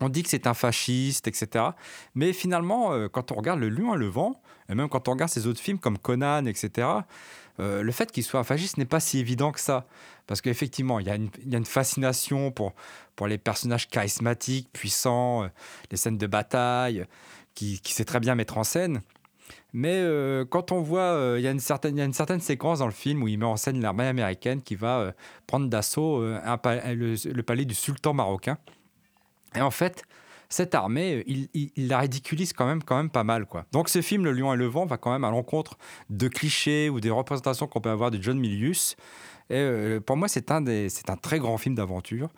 On 0.00 0.08
dit 0.08 0.24
que 0.24 0.28
c'est 0.28 0.48
un 0.48 0.54
fasciste, 0.54 1.28
etc. 1.28 1.66
Mais 2.16 2.32
finalement, 2.32 2.92
euh, 2.92 3.06
quand 3.08 3.30
on 3.30 3.36
regarde 3.36 3.60
Le 3.60 3.68
Lion 3.68 3.94
et 3.94 3.98
le 3.98 4.08
Vent, 4.08 4.42
et 4.68 4.74
même 4.74 4.88
quand 4.88 5.06
on 5.06 5.12
regarde 5.12 5.30
ses 5.30 5.46
autres 5.46 5.60
films 5.60 5.78
comme 5.78 5.96
Conan, 5.96 6.46
etc., 6.46 6.88
euh, 7.60 7.82
le 7.84 7.92
fait 7.92 8.10
qu'il 8.10 8.24
soit 8.24 8.40
un 8.40 8.44
fasciste 8.44 8.78
n'est 8.78 8.84
pas 8.84 8.98
si 8.98 9.20
évident 9.20 9.52
que 9.52 9.60
ça. 9.60 9.86
Parce 10.26 10.40
qu'effectivement, 10.40 10.98
il 10.98 11.06
y, 11.06 11.10
a 11.10 11.14
une- 11.14 11.64
fascination 11.64 12.50
pour, 12.50 12.74
les 13.28 13.38
personnages 13.38 13.88
charismatiques, 13.88 14.72
puissants, 14.72 15.48
les 15.92 15.96
scènes 15.96 16.18
de 16.18 16.26
bataille, 16.26 17.06
qui, 17.54 17.78
qui 17.80 17.92
sait 17.92 18.04
très 18.04 18.18
bien 18.18 18.34
mettre 18.34 18.58
en 18.58 18.64
scène. 18.64 19.02
Mais 19.72 20.00
euh, 20.00 20.44
quand 20.44 20.70
on 20.70 20.80
voit, 20.82 21.00
euh, 21.00 21.36
il 21.38 21.42
y, 21.42 21.48
a 21.48 21.50
une 21.50 21.60
certaine- 21.60 21.96
il 21.96 21.98
y 21.98 22.02
a 22.02 22.04
une 22.04 22.12
certaine 22.12 22.40
séquence 22.40 22.80
dans 22.80 22.86
le 22.86 22.92
film 22.92 23.22
où 23.22 23.28
il 23.28 23.38
met 23.38 23.46
en 23.46 23.56
scène 23.56 23.80
l'armée 23.80 24.06
américaine 24.06 24.60
qui 24.62 24.74
va 24.74 24.98
euh, 24.98 25.12
prendre 25.46 25.68
d'assaut 25.68 26.22
le, 26.22 27.40
palais 27.42 27.64
du 27.64 27.74
sultan 27.74 28.12
marocain. 28.12 28.58
Et 29.54 29.60
en 29.60 29.70
fait, 29.70 30.02
cette 30.48 30.74
armée, 30.74 31.24
il 31.26 31.88
la 31.88 31.98
ridiculise 32.00 32.52
quand 32.52 32.66
même, 32.66 32.82
quand 32.82 32.96
même 32.96 33.10
pas 33.10 33.24
mal. 33.24 33.46
Quoi. 33.46 33.64
Donc 33.72 33.88
ce 33.88 34.02
film, 34.02 34.24
Le 34.24 34.32
Lion 34.32 34.52
et 34.52 34.56
le 34.56 34.66
Vent, 34.66 34.84
va 34.84 34.98
quand 34.98 35.10
même 35.10 35.24
à 35.24 35.30
l'encontre 35.30 35.78
de 36.10 36.28
clichés 36.28 36.90
ou 36.90 37.00
des 37.00 37.10
représentations 37.10 37.66
qu'on 37.66 37.80
peut 37.80 37.90
avoir 37.90 38.10
de 38.10 38.20
John 38.22 38.38
Milius. 38.38 38.96
Euh, 39.50 40.00
pour 40.00 40.16
moi, 40.16 40.28
c'est 40.28 40.50
un, 40.50 40.62
très 41.20 41.38
grand 41.38 41.58
film 41.58 41.74
d'aventure, 41.74 42.30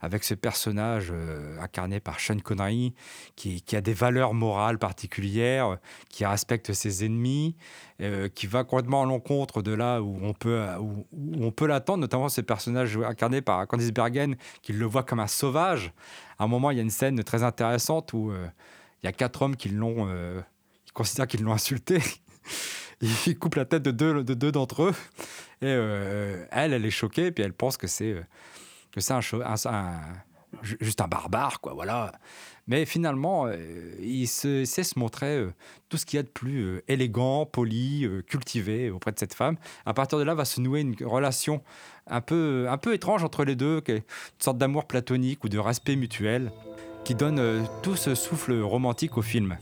avec 0.00 0.24
ce 0.24 0.34
personnage 0.34 1.08
euh, 1.10 1.58
incarné 1.60 2.00
par 2.00 2.20
Sean 2.20 2.38
Connery, 2.38 2.94
qui, 3.36 3.62
a 3.72 3.80
des 3.80 3.94
valeurs 3.94 4.34
morales 4.34 4.78
particulières, 4.78 5.78
qui 6.08 6.24
respecte 6.24 6.72
ses 6.72 7.04
ennemis, 7.04 7.56
euh, 8.00 8.28
qui 8.28 8.46
va 8.46 8.64
complètement 8.64 9.02
à 9.02 9.06
l'encontre 9.06 9.62
de 9.62 9.72
là 9.72 10.00
où 10.00 10.18
on 10.22 10.32
peut, 10.32 11.66
l'attendre, 11.66 12.00
notamment 12.00 12.28
ce 12.28 12.40
personnage 12.40 12.96
incarné 12.96 13.42
par 13.42 13.66
Candice 13.66 13.92
Bergen, 13.92 14.36
qui 14.62 14.72
le 14.72 14.86
voit 14.86 15.02
comme 15.02 15.20
un 15.20 15.26
sauvage. 15.26 15.92
À 16.38 16.44
un 16.44 16.46
moment, 16.46 16.70
il 16.70 16.76
y 16.76 16.80
a 16.80 16.82
une 16.82 16.90
scène 16.90 17.22
très 17.24 17.42
intéressante 17.42 18.12
où 18.12 18.32
il 18.32 19.06
y 19.06 19.08
a 19.08 19.12
quatre 19.12 19.42
hommes 19.42 19.56
qui 19.56 19.68
l'ont, 19.68 20.08
considèrent 20.94 21.26
qu'ils 21.26 21.42
l'ont 21.42 21.52
insulté. 21.52 22.00
Il 23.26 23.38
coupe 23.38 23.54
la 23.54 23.64
tête 23.64 23.82
de 23.82 23.90
deux, 23.90 24.22
de 24.22 24.34
deux 24.34 24.52
d'entre 24.52 24.84
eux. 24.84 24.94
Et 25.62 25.66
euh, 25.66 26.44
elle, 26.50 26.72
elle 26.72 26.84
est 26.84 26.90
choquée, 26.90 27.30
puis 27.30 27.44
elle 27.44 27.52
pense 27.52 27.76
que 27.76 27.86
c'est 27.86 28.12
euh, 28.12 28.22
que 28.92 29.00
c'est 29.00 29.14
un, 29.14 29.20
juste 30.62 31.00
un 31.00 31.08
barbare, 31.08 31.60
quoi. 31.60 31.74
Voilà. 31.74 32.12
Mais 32.66 32.84
finalement, 32.84 33.46
euh, 33.46 33.94
il 34.00 34.26
se, 34.26 34.64
sait 34.64 34.82
se 34.82 34.98
montrer 34.98 35.46
tout 35.88 35.96
ce 35.96 36.04
qu'il 36.04 36.16
y 36.16 36.20
a 36.20 36.22
de 36.22 36.28
plus 36.28 36.82
élégant, 36.88 37.46
poli, 37.46 38.06
cultivé 38.26 38.90
auprès 38.90 39.12
de 39.12 39.18
cette 39.18 39.34
femme. 39.34 39.56
À 39.86 39.94
partir 39.94 40.18
de 40.18 40.24
là, 40.24 40.34
va 40.34 40.44
se 40.44 40.60
nouer 40.60 40.80
une 40.80 40.96
relation 41.04 41.62
un 42.06 42.20
peu, 42.20 42.66
un 42.68 42.78
peu 42.78 42.94
étrange 42.94 43.22
entre 43.24 43.44
les 43.44 43.54
deux, 43.54 43.82
une 43.88 44.02
sorte 44.38 44.58
d'amour 44.58 44.86
platonique 44.86 45.44
ou 45.44 45.48
de 45.48 45.58
respect 45.58 45.96
mutuel, 45.96 46.52
qui 47.04 47.14
donne 47.14 47.66
tout 47.82 47.96
ce 47.96 48.14
souffle 48.14 48.60
romantique 48.60 49.16
au 49.16 49.22
film. 49.22 49.56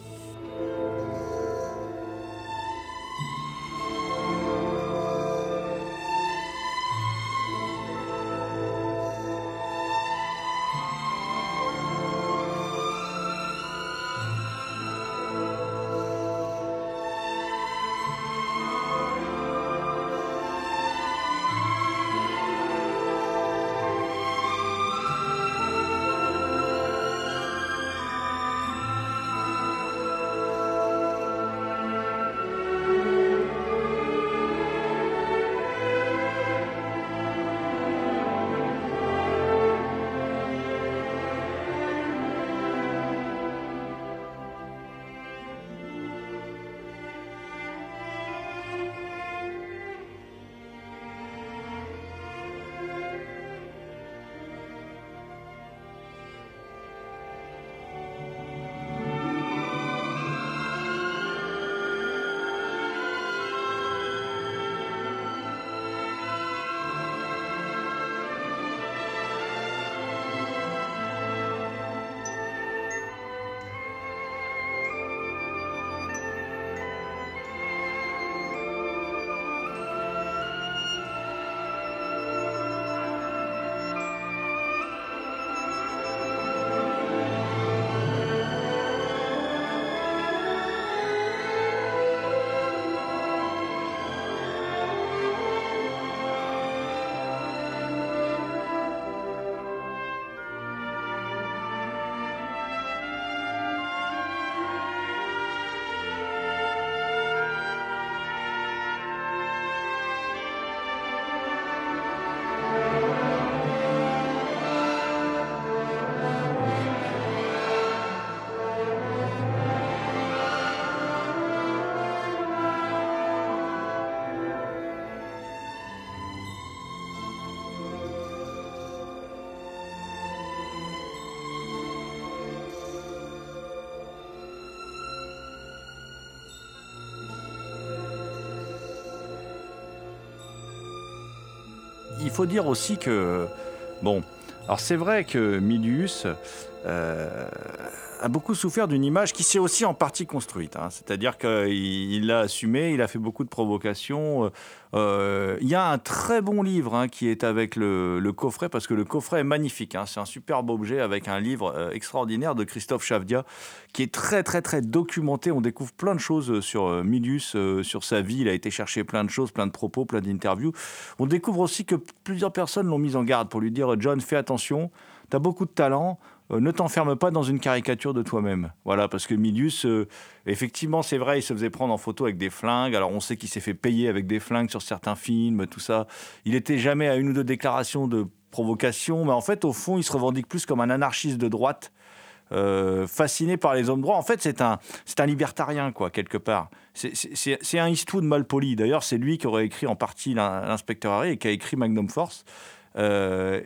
Faut 142.38 142.46
dire 142.46 142.68
aussi 142.68 142.98
que, 142.98 143.48
bon, 144.01 144.22
alors 144.66 144.79
c'est 144.79 144.94
vrai 144.94 145.24
que 145.24 145.59
Milius 145.59 146.24
euh, 146.87 147.48
a 148.20 148.28
beaucoup 148.28 148.54
souffert 148.54 148.88
d'une 148.88 149.04
image 149.04 149.33
qui 149.33 149.42
s'est 149.42 149.59
aussi 149.59 149.85
en 149.85 149.94
partie 149.94 150.26
construite. 150.26 150.76
hein. 150.76 150.88
C'est-à-dire 150.90 151.38
qu'il 151.38 152.26
l'a 152.26 152.40
assumé, 152.40 152.92
il 152.92 153.02
a 153.02 153.09
fait 153.09 153.18
beaucoup 153.18 153.44
de 153.44 153.48
provocations. 153.48 154.50
Euh, 154.94 155.57
il 155.61 155.68
y 155.68 155.74
a 155.74 155.90
un 155.90 155.98
très 155.98 156.40
bon 156.40 156.62
livre 156.62 156.94
hein, 156.94 157.09
qui 157.09 157.28
est 157.28 157.44
avec 157.44 157.76
le, 157.76 158.31
coffret, 158.37 158.68
parce 158.68 158.87
que 158.87 158.94
le 158.94 159.04
coffret 159.04 159.40
est 159.40 159.44
magnifique. 159.44 159.94
hein. 159.94 160.04
C'est 160.07 160.20
un 160.20 160.24
superbe 160.24 160.70
objet 160.70 161.00
avec 161.00 161.28
un 161.28 161.40
livre 161.40 161.72
euh, 161.76 161.90
extraordinaire 161.90 162.54
de 162.54 162.64
Christophe 162.64 163.04
Chavdia, 163.04 163.44
qui 163.92 164.02
est 164.02 164.12
très 164.12 164.42
très 164.42 164.62
très 164.62 164.81
documenté. 164.81 165.52
On 165.52 165.61
découvre 165.61 165.92
plein 165.92 166.14
de 166.14 166.20
choses 166.20 166.61
sur 166.61 166.87
euh, 166.87 167.02
Milius, 167.02 167.54
euh, 167.57 167.83
sur 167.83 168.04
sa 168.04 168.20
vie. 168.20 168.40
Il 168.40 168.48
a 168.48 168.52
été 168.52 168.70
chercher 168.70 169.04
plein 169.04 169.24
de 169.24 169.31
choses, 169.31 169.50
plein 169.50 169.66
de 169.66 169.72
propos, 169.72 170.04
plein 170.04 170.20
d'interviews. 170.20 170.72
On 171.18 171.26
découvre 171.26 171.61
aussi 171.61 171.85
que 171.85 171.96
plusieurs 172.24 172.52
personnes 172.52 172.87
l'ont 172.87 172.98
mis 172.98 173.16
en 173.16 173.24
garde 173.24 173.48
pour 173.48 173.61
lui 173.61 173.70
dire 173.70 173.94
John, 174.00 174.20
fais 174.20 174.37
attention, 174.37 174.90
tu 175.31 175.37
as 175.37 175.38
beaucoup 175.38 175.64
de 175.64 175.71
talent. 175.71 176.19
euh, 176.51 176.61
ne 176.61 176.71
t'enferme 176.71 177.14
pas 177.17 177.31
dans 177.31 177.43
une 177.43 177.61
caricature 177.61 178.14
de 178.14 178.23
toi-même. 178.23 178.73
Voilà, 178.87 179.07
parce 179.09 179.27
que 179.27 179.35
Milius, 179.35 179.85
euh, 179.85 180.09
effectivement, 180.47 181.03
c'est 181.03 181.19
vrai, 181.19 181.41
il 181.41 181.43
se 181.43 181.53
faisait 181.53 181.69
prendre 181.69 181.93
en 181.93 181.99
photo 181.99 182.25
avec 182.25 182.38
des 182.38 182.49
flingues. 182.49 182.95
Alors, 182.97 183.11
on 183.12 183.21
sait 183.21 183.37
qu'il 183.37 183.51
s'est 183.51 183.61
fait 183.61 183.75
payer 183.75 184.09
avec 184.09 184.27
des 184.27 184.41
flingues 184.41 184.71
sur 184.71 184.81
certains 184.81 185.14
films, 185.14 185.67
tout 185.67 185.81
ça. 185.81 186.07
Il 186.47 186.55
était 186.55 186.79
jamais 186.79 187.07
à 187.07 187.17
une 187.17 187.29
ou 187.29 187.33
deux 187.35 187.45
déclarations 187.45 188.09
de 188.09 188.27
provocation, 188.51 189.27
mais 189.27 189.33
en 189.33 189.43
fait, 189.43 189.67
au 189.67 189.75
fond, 189.75 189.99
il 189.99 190.03
se 190.03 190.12
revendique 190.12 190.49
plus 190.49 190.64
comme 190.64 190.81
un 190.81 190.88
anarchiste 190.91 191.37
de 191.38 191.49
droite. 191.49 191.93
euh, 192.51 193.07
fasciné 193.07 193.59
par 193.59 193.75
les 193.75 193.91
hommes 193.91 194.01
droits. 194.01 194.17
En 194.17 194.23
fait, 194.23 194.41
c'est 194.41 194.62
un, 194.62 194.79
c'est 195.05 195.21
un 195.21 195.27
libertarien, 195.27 195.93
quoi, 195.93 196.09
quelque 196.09 196.38
part. 196.38 196.71
C'est- 196.95 197.79
un 197.79 197.88
Eastwood 197.88 198.25
mal 198.25 198.47
poli. 198.47 198.75
D'ailleurs, 198.75 199.03
c'est 199.03 199.19
lui 199.19 199.37
qui 199.37 199.47
aurait 199.47 199.67
écrit 199.67 199.87
en 199.87 199.97
partie 199.97 200.33
l'in- 200.33 200.62
l'inspecteur 200.67 201.12
Harry 201.12 201.33
et 201.33 201.37
qui 201.37 201.47
a 201.47 201.51
écrit 201.51 201.77
Magnum 201.77 202.09
Force. 202.09 202.47
Euh, 202.96 203.61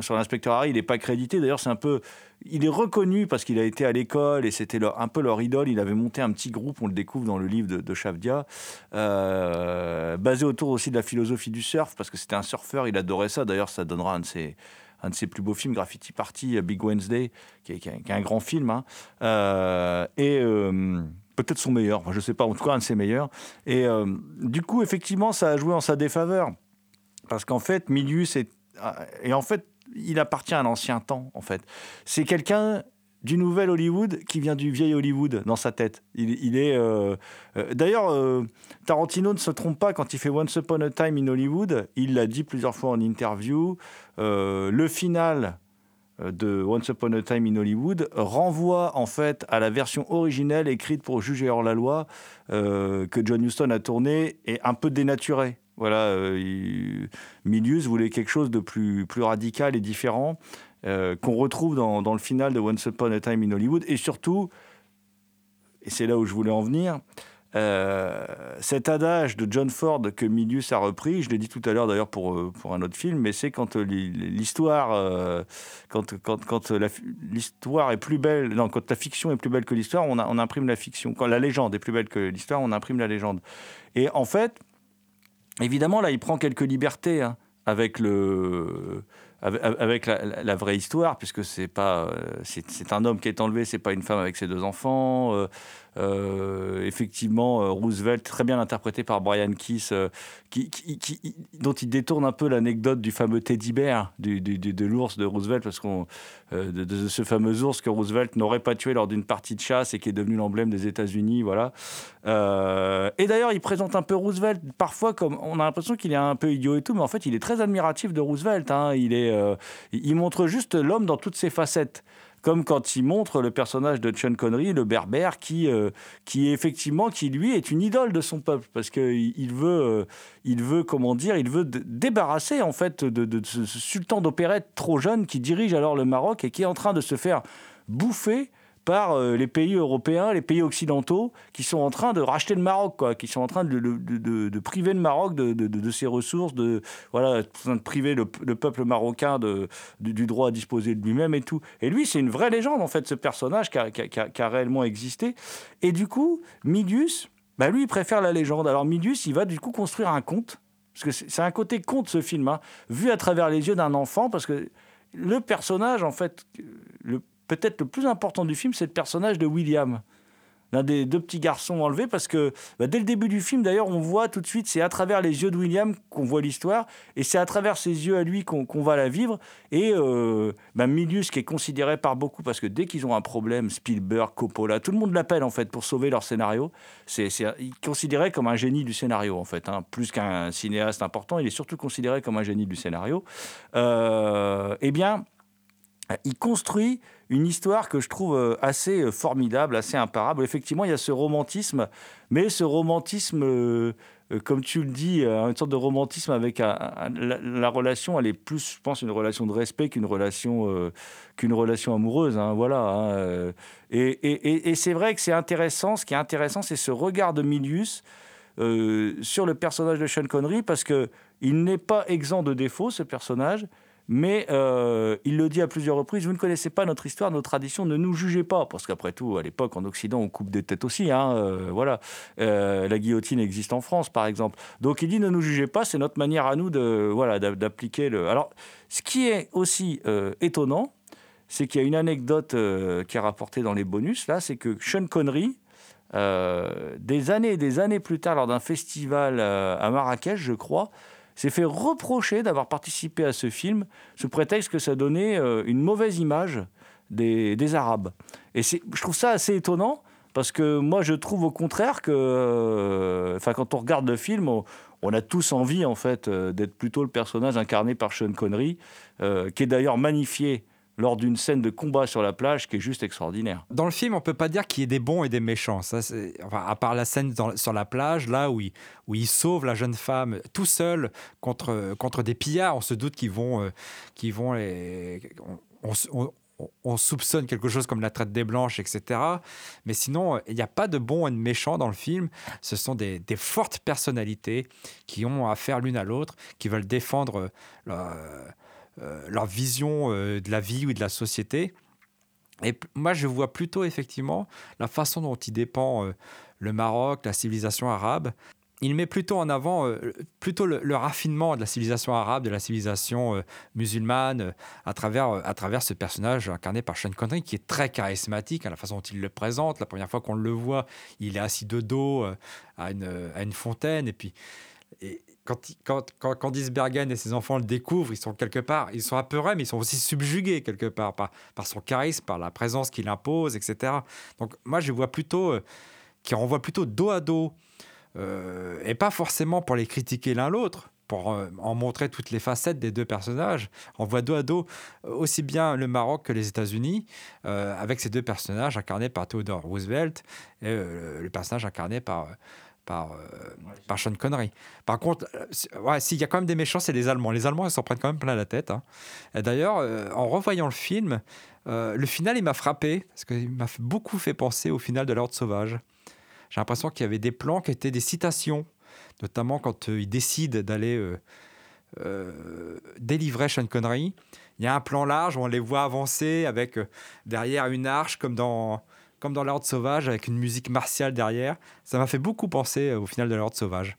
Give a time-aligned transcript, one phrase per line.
[0.00, 1.40] sur l'inspecteur Harry, il n'est pas crédité.
[1.40, 2.00] D'ailleurs, c'est un peu.
[2.44, 5.68] Il est reconnu parce qu'il a été à l'école et c'était un peu leur idole.
[5.68, 8.46] Il avait monté un petit groupe, on le découvre dans le livre de, de Chavdia,
[8.94, 12.96] euh, basé autour aussi de la philosophie du surf, parce que c'était un surfeur, il
[12.96, 13.44] adorait ça.
[13.44, 14.56] D'ailleurs, ça donnera un de ses,
[15.02, 17.30] un de ses plus beaux films, Graffiti Party, euh, Big Wednesday,
[17.62, 18.70] qui est, un grand film.
[18.70, 18.84] hein.
[20.16, 20.40] Et.
[21.34, 23.30] Peut-être son meilleur, je ne sais pas, en tout cas un de ses meilleurs.
[23.64, 23.86] Et
[24.42, 26.50] du coup, effectivement, ça a joué en sa défaveur.
[27.28, 28.50] Parce qu'en fait, Milius est.
[29.22, 31.62] Et en fait, il appartient à l'ancien temps, en fait.
[32.04, 32.82] C'est quelqu'un
[33.22, 36.02] du nouvel Hollywood qui vient du vieil Hollywood dans sa tête.
[36.14, 36.76] Il, est.
[36.76, 37.16] euh,
[37.56, 38.44] euh, D'ailleurs, euh,
[38.86, 41.88] Tarantino ne se trompe pas quand il fait Once Upon a Time in Hollywood.
[41.96, 43.76] Il l'a dit plusieurs fois en interview.
[44.18, 45.58] Le final
[46.22, 51.02] de Once Upon a Time in Hollywood renvoie en fait à la version originelle écrite
[51.02, 52.06] pour juger hors la loi
[52.48, 55.58] que John Huston a tournée et un peu dénaturée.
[55.76, 57.08] Voilà, euh, il-
[57.44, 60.38] Milius voulait quelque chose de plus, radical et différent
[60.84, 64.50] euh, qu'on retrouve dans, le final de Once Upon a Time in Hollywood et surtout,
[65.82, 67.00] et c'est là où je voulais en venir,
[67.54, 68.26] euh,
[68.60, 71.86] cet adage de John Ford que Milius a repris, je l'ai dit tout à l'heure
[71.86, 75.44] d'ailleurs pour, euh, pour un autre film, mais c'est quand l'hi- l'histoire,
[75.88, 76.70] quand, quand, quand
[77.30, 80.66] l'histoire est plus belle, non, quand la fiction est plus belle que l'histoire, on imprime
[80.66, 81.14] la fiction.
[81.14, 83.40] Quand la légende est plus belle que l'histoire, on imprime la légende.
[83.94, 84.58] Et en fait,
[85.60, 87.36] évidemment, là, il prend quelques libertés hein,
[87.66, 89.04] avec le
[89.42, 93.80] avec la, vraie histoire, puisque c'est pas euh, c'est un homme qui est enlevé, c'est
[93.80, 95.34] pas une femme avec ses deux enfants.
[95.34, 95.48] euh,
[95.96, 100.08] effectivement, euh, Roosevelt, très bien interprété par Brian Keith, euh,
[100.50, 104.84] qui, qui- dont il détourne un peu l'anecdote du fameux teddy bear, du, du- de
[104.86, 106.06] l'ours de Roosevelt, parce qu'on
[106.52, 109.94] euh, de, ce fameux ours que Roosevelt n'aurait pas tué lors d'une partie de chasse
[109.94, 111.72] et qui est devenu l'emblème des États-Unis, voilà.
[112.26, 116.16] Euh, et d'ailleurs, il présente un peu Roosevelt parfois comme on a l'impression qu'il est
[116.16, 118.70] un peu idiot et tout, mais en fait, il est très admiratif de Roosevelt.
[118.70, 118.94] hein.
[118.94, 119.56] Il est, euh,
[119.92, 122.04] il montre juste l'homme dans toutes ses facettes.
[122.42, 125.90] Comme quand il montre le personnage de Sean Connery, le berbère, qui, euh,
[126.24, 130.04] qui effectivement, qui lui est une idole de son peuple, parce qu'il il veut, euh,
[130.44, 134.98] il veut, comment dire, il veut débarrasser en fait de, de ce sultan d'opérette trop
[134.98, 137.42] jeune qui dirige alors le Maroc et qui est en train de se faire
[137.88, 138.50] bouffer
[138.84, 142.62] par euh, les pays européens, les pays occidentaux, qui sont en train de racheter le
[142.62, 147.42] Maroc, quoi, qui sont en train de, priver le Maroc de, ses ressources, de, voilà,
[147.42, 149.68] de priver le, le peuple marocain de,
[150.00, 151.60] du, droit à disposer de lui-même et tout.
[151.80, 155.34] Et lui, c'est une vraie légende, en fait, ce personnage qui a, réellement existé.
[155.82, 158.66] Et du coup, Midius, bah, lui, il préfère la légende.
[158.66, 160.58] Alors Midius, il va du coup construire un conte,
[160.94, 163.74] parce que c'est c'est un côté conte, ce film, hein, vu à travers les yeux
[163.74, 164.68] d'un enfant, parce que
[165.14, 166.46] le personnage, en fait,
[167.02, 170.00] le peut-être le plus important du film, c'est le personnage de William,
[170.72, 173.88] l'un des deux petits garçons enlevés, parce que bah, dès le début du film, d'ailleurs,
[173.88, 176.86] on voit tout de suite, c'est à travers les yeux de William qu'on voit l'histoire,
[177.14, 179.38] et c'est à travers ses yeux à lui qu'on va la vivre.
[179.70, 183.20] Et euh, bah, Milius, qui est considéré par beaucoup, parce que dès qu'ils ont un
[183.20, 186.72] problème, Spielberg, Coppola, tout le monde l'appelle en fait pour sauver leur scénario.
[187.06, 187.28] C'est,
[187.84, 189.84] considéré comme un génie du scénario en fait, hein.
[189.90, 193.24] plus qu'un cinéaste important, il est surtout considéré comme un génie du scénario.
[193.74, 195.24] Euh, eh bien,
[196.24, 200.44] il construit une histoire que je trouve euh, assez euh, formidable, assez imparable.
[200.44, 201.88] Effectivement, il y a ce romantisme,
[202.30, 203.92] mais ce romantisme, euh,
[204.44, 208.76] comme tu le dis, une sorte de romantisme avec la, la relation, elle est plus,
[208.76, 210.90] je pense, une relation de respect qu'une relation,
[211.36, 212.38] qu'une relation amoureuse.
[212.38, 212.78] hein, voilà.
[212.78, 213.52] hein,
[213.90, 215.96] et c'est vrai que c'est intéressant.
[215.96, 218.02] Ce qui est intéressant, c'est ce regard de Milius
[218.56, 221.10] sur le personnage de Sean Connery, parce que
[221.42, 223.66] il n'est pas exempt de défauts, ce personnage
[224.08, 227.42] mais euh, il le dit à plusieurs reprises, vous ne connaissez pas notre histoire, nos
[227.42, 230.62] traditions, ne nous jugez pas, parce qu'après tout, à l'époque, en Occident, on coupe des
[230.62, 232.00] têtes aussi, hein, euh, voilà.
[232.40, 234.58] Euh, la guillotine existe en France, par exemple.
[234.80, 238.08] Donc il dit, ne nous jugez pas, c'est notre manière à nous de, voilà, d'appliquer
[238.08, 238.28] le...
[238.28, 238.50] Alors,
[238.88, 240.00] ce qui est aussi
[240.40, 240.92] étonnant,
[241.48, 244.76] c'est qu'il y a une anecdote qui est rapportée dans les bonus, là, c'est que
[244.80, 245.58] Sean Connery,
[246.12, 250.90] des années et des années plus tard, lors d'un festival à Marrakech, je crois,
[251.34, 255.80] s'est fait reprocher d'avoir participé à ce film sous prétexte que ça donnait euh, une
[255.80, 256.64] mauvaise image
[257.10, 258.10] des, Arabes.
[258.54, 260.02] Et je trouve ça assez étonnant
[260.34, 264.48] parce que moi je trouve au contraire que, euh, enfin quand on regarde le film,
[264.48, 268.78] on, a tous envie en fait euh, d'être plutôt le personnage incarné par Sean Connery,
[269.20, 270.64] qui est d'ailleurs magnifié
[270.98, 273.64] lors d'une scène de combat sur la plage qui est juste extraordinaire.
[273.70, 275.80] Dans le film, on peut pas dire qu'il y ait des bons et des méchants.
[275.80, 278.72] Enfin, à part la scène sur la plage, là où il,
[279.06, 283.30] où il sauve la jeune femme tout seul contre, des pillards, on se doute qu'ils
[283.30, 284.54] vont, euh, vont
[286.84, 289.20] on, soupçonne quelque chose comme la traite des blanches, etc.
[289.84, 292.28] Mais sinon, il n'y a pas de bons et de méchants dans le film.
[292.60, 294.68] Ce sont des, fortes personnalités
[295.06, 297.50] qui ont affaire l'une à l'autre, qui veulent défendre...
[297.88, 298.46] Euh,
[298.98, 301.74] leur vision euh, de la vie ou de la société.
[302.62, 304.46] Et moi, je vois plutôt effectivement
[304.78, 306.14] la façon dont il dépend euh,
[306.58, 308.32] le Maroc, la civilisation arabe.
[308.82, 309.88] Il met plutôt en avant
[310.40, 313.40] plutôt le, raffinement de la civilisation arabe, de la civilisation
[313.76, 318.66] musulmane, à, travers, à travers ce personnage incarné par Sean Connery, qui est très charismatique,
[318.66, 319.78] à la façon dont il le présente.
[319.78, 320.86] La première fois qu'on le voit,
[321.20, 322.26] il est assis de dos
[322.76, 324.34] à, une, à une fontaine, et puis
[325.44, 329.16] quand, quand, quand Bergen et ses enfants le découvrent, ils sont quelque part, ils sont
[329.16, 332.90] apeurés, mais ils sont aussi subjugués quelque part par, par son charisme, par la présence
[332.90, 333.92] qu'il impose, etc.
[334.38, 335.64] Donc moi, je vois plutôt, euh,
[336.22, 337.52] qui renvoie plutôt dos à dos,
[338.16, 342.38] euh, et pas forcément pour les critiquer l'un l'autre, pour euh, en montrer toutes les
[342.38, 343.68] facettes des deux personnages.
[343.98, 344.66] On voit dos à dos
[345.02, 347.04] aussi bien le Maroc que les États-Unis,
[347.42, 350.22] avec ces deux personnages incarnés par Theodore Roosevelt
[350.62, 352.28] et le personnage incarné par
[352.84, 353.16] par, euh,
[353.86, 354.50] par Sean Connery.
[354.86, 357.30] Par contre, euh, ouais, s'il y a quand même des méchants, c'est les Allemands.
[357.30, 358.70] Les Allemands, ils s'en prennent quand même plein la tête.
[358.70, 358.82] Hein.
[359.34, 361.20] D'ailleurs, euh, en revoyant le film,
[361.66, 365.34] le final, il m'a frappé, parce qu'il m'a beaucoup fait penser au final de l'Ordre
[365.34, 365.78] sauvage.
[366.50, 368.66] J'ai l'impression qu'il y avait des plans qui étaient des citations,
[369.22, 371.00] notamment quand il décide d'aller
[372.98, 374.12] délivrer Sean Connery.
[374.58, 376.80] Il y a un plan large où on les voit avancer avec
[377.26, 378.82] derrière une arche, comme dans
[379.22, 381.54] comme dans l'ordre sauvage, avec une musique martiale derrière.
[381.84, 383.96] Ça m'a fait beaucoup penser euh, au final de l'ordre sauvage.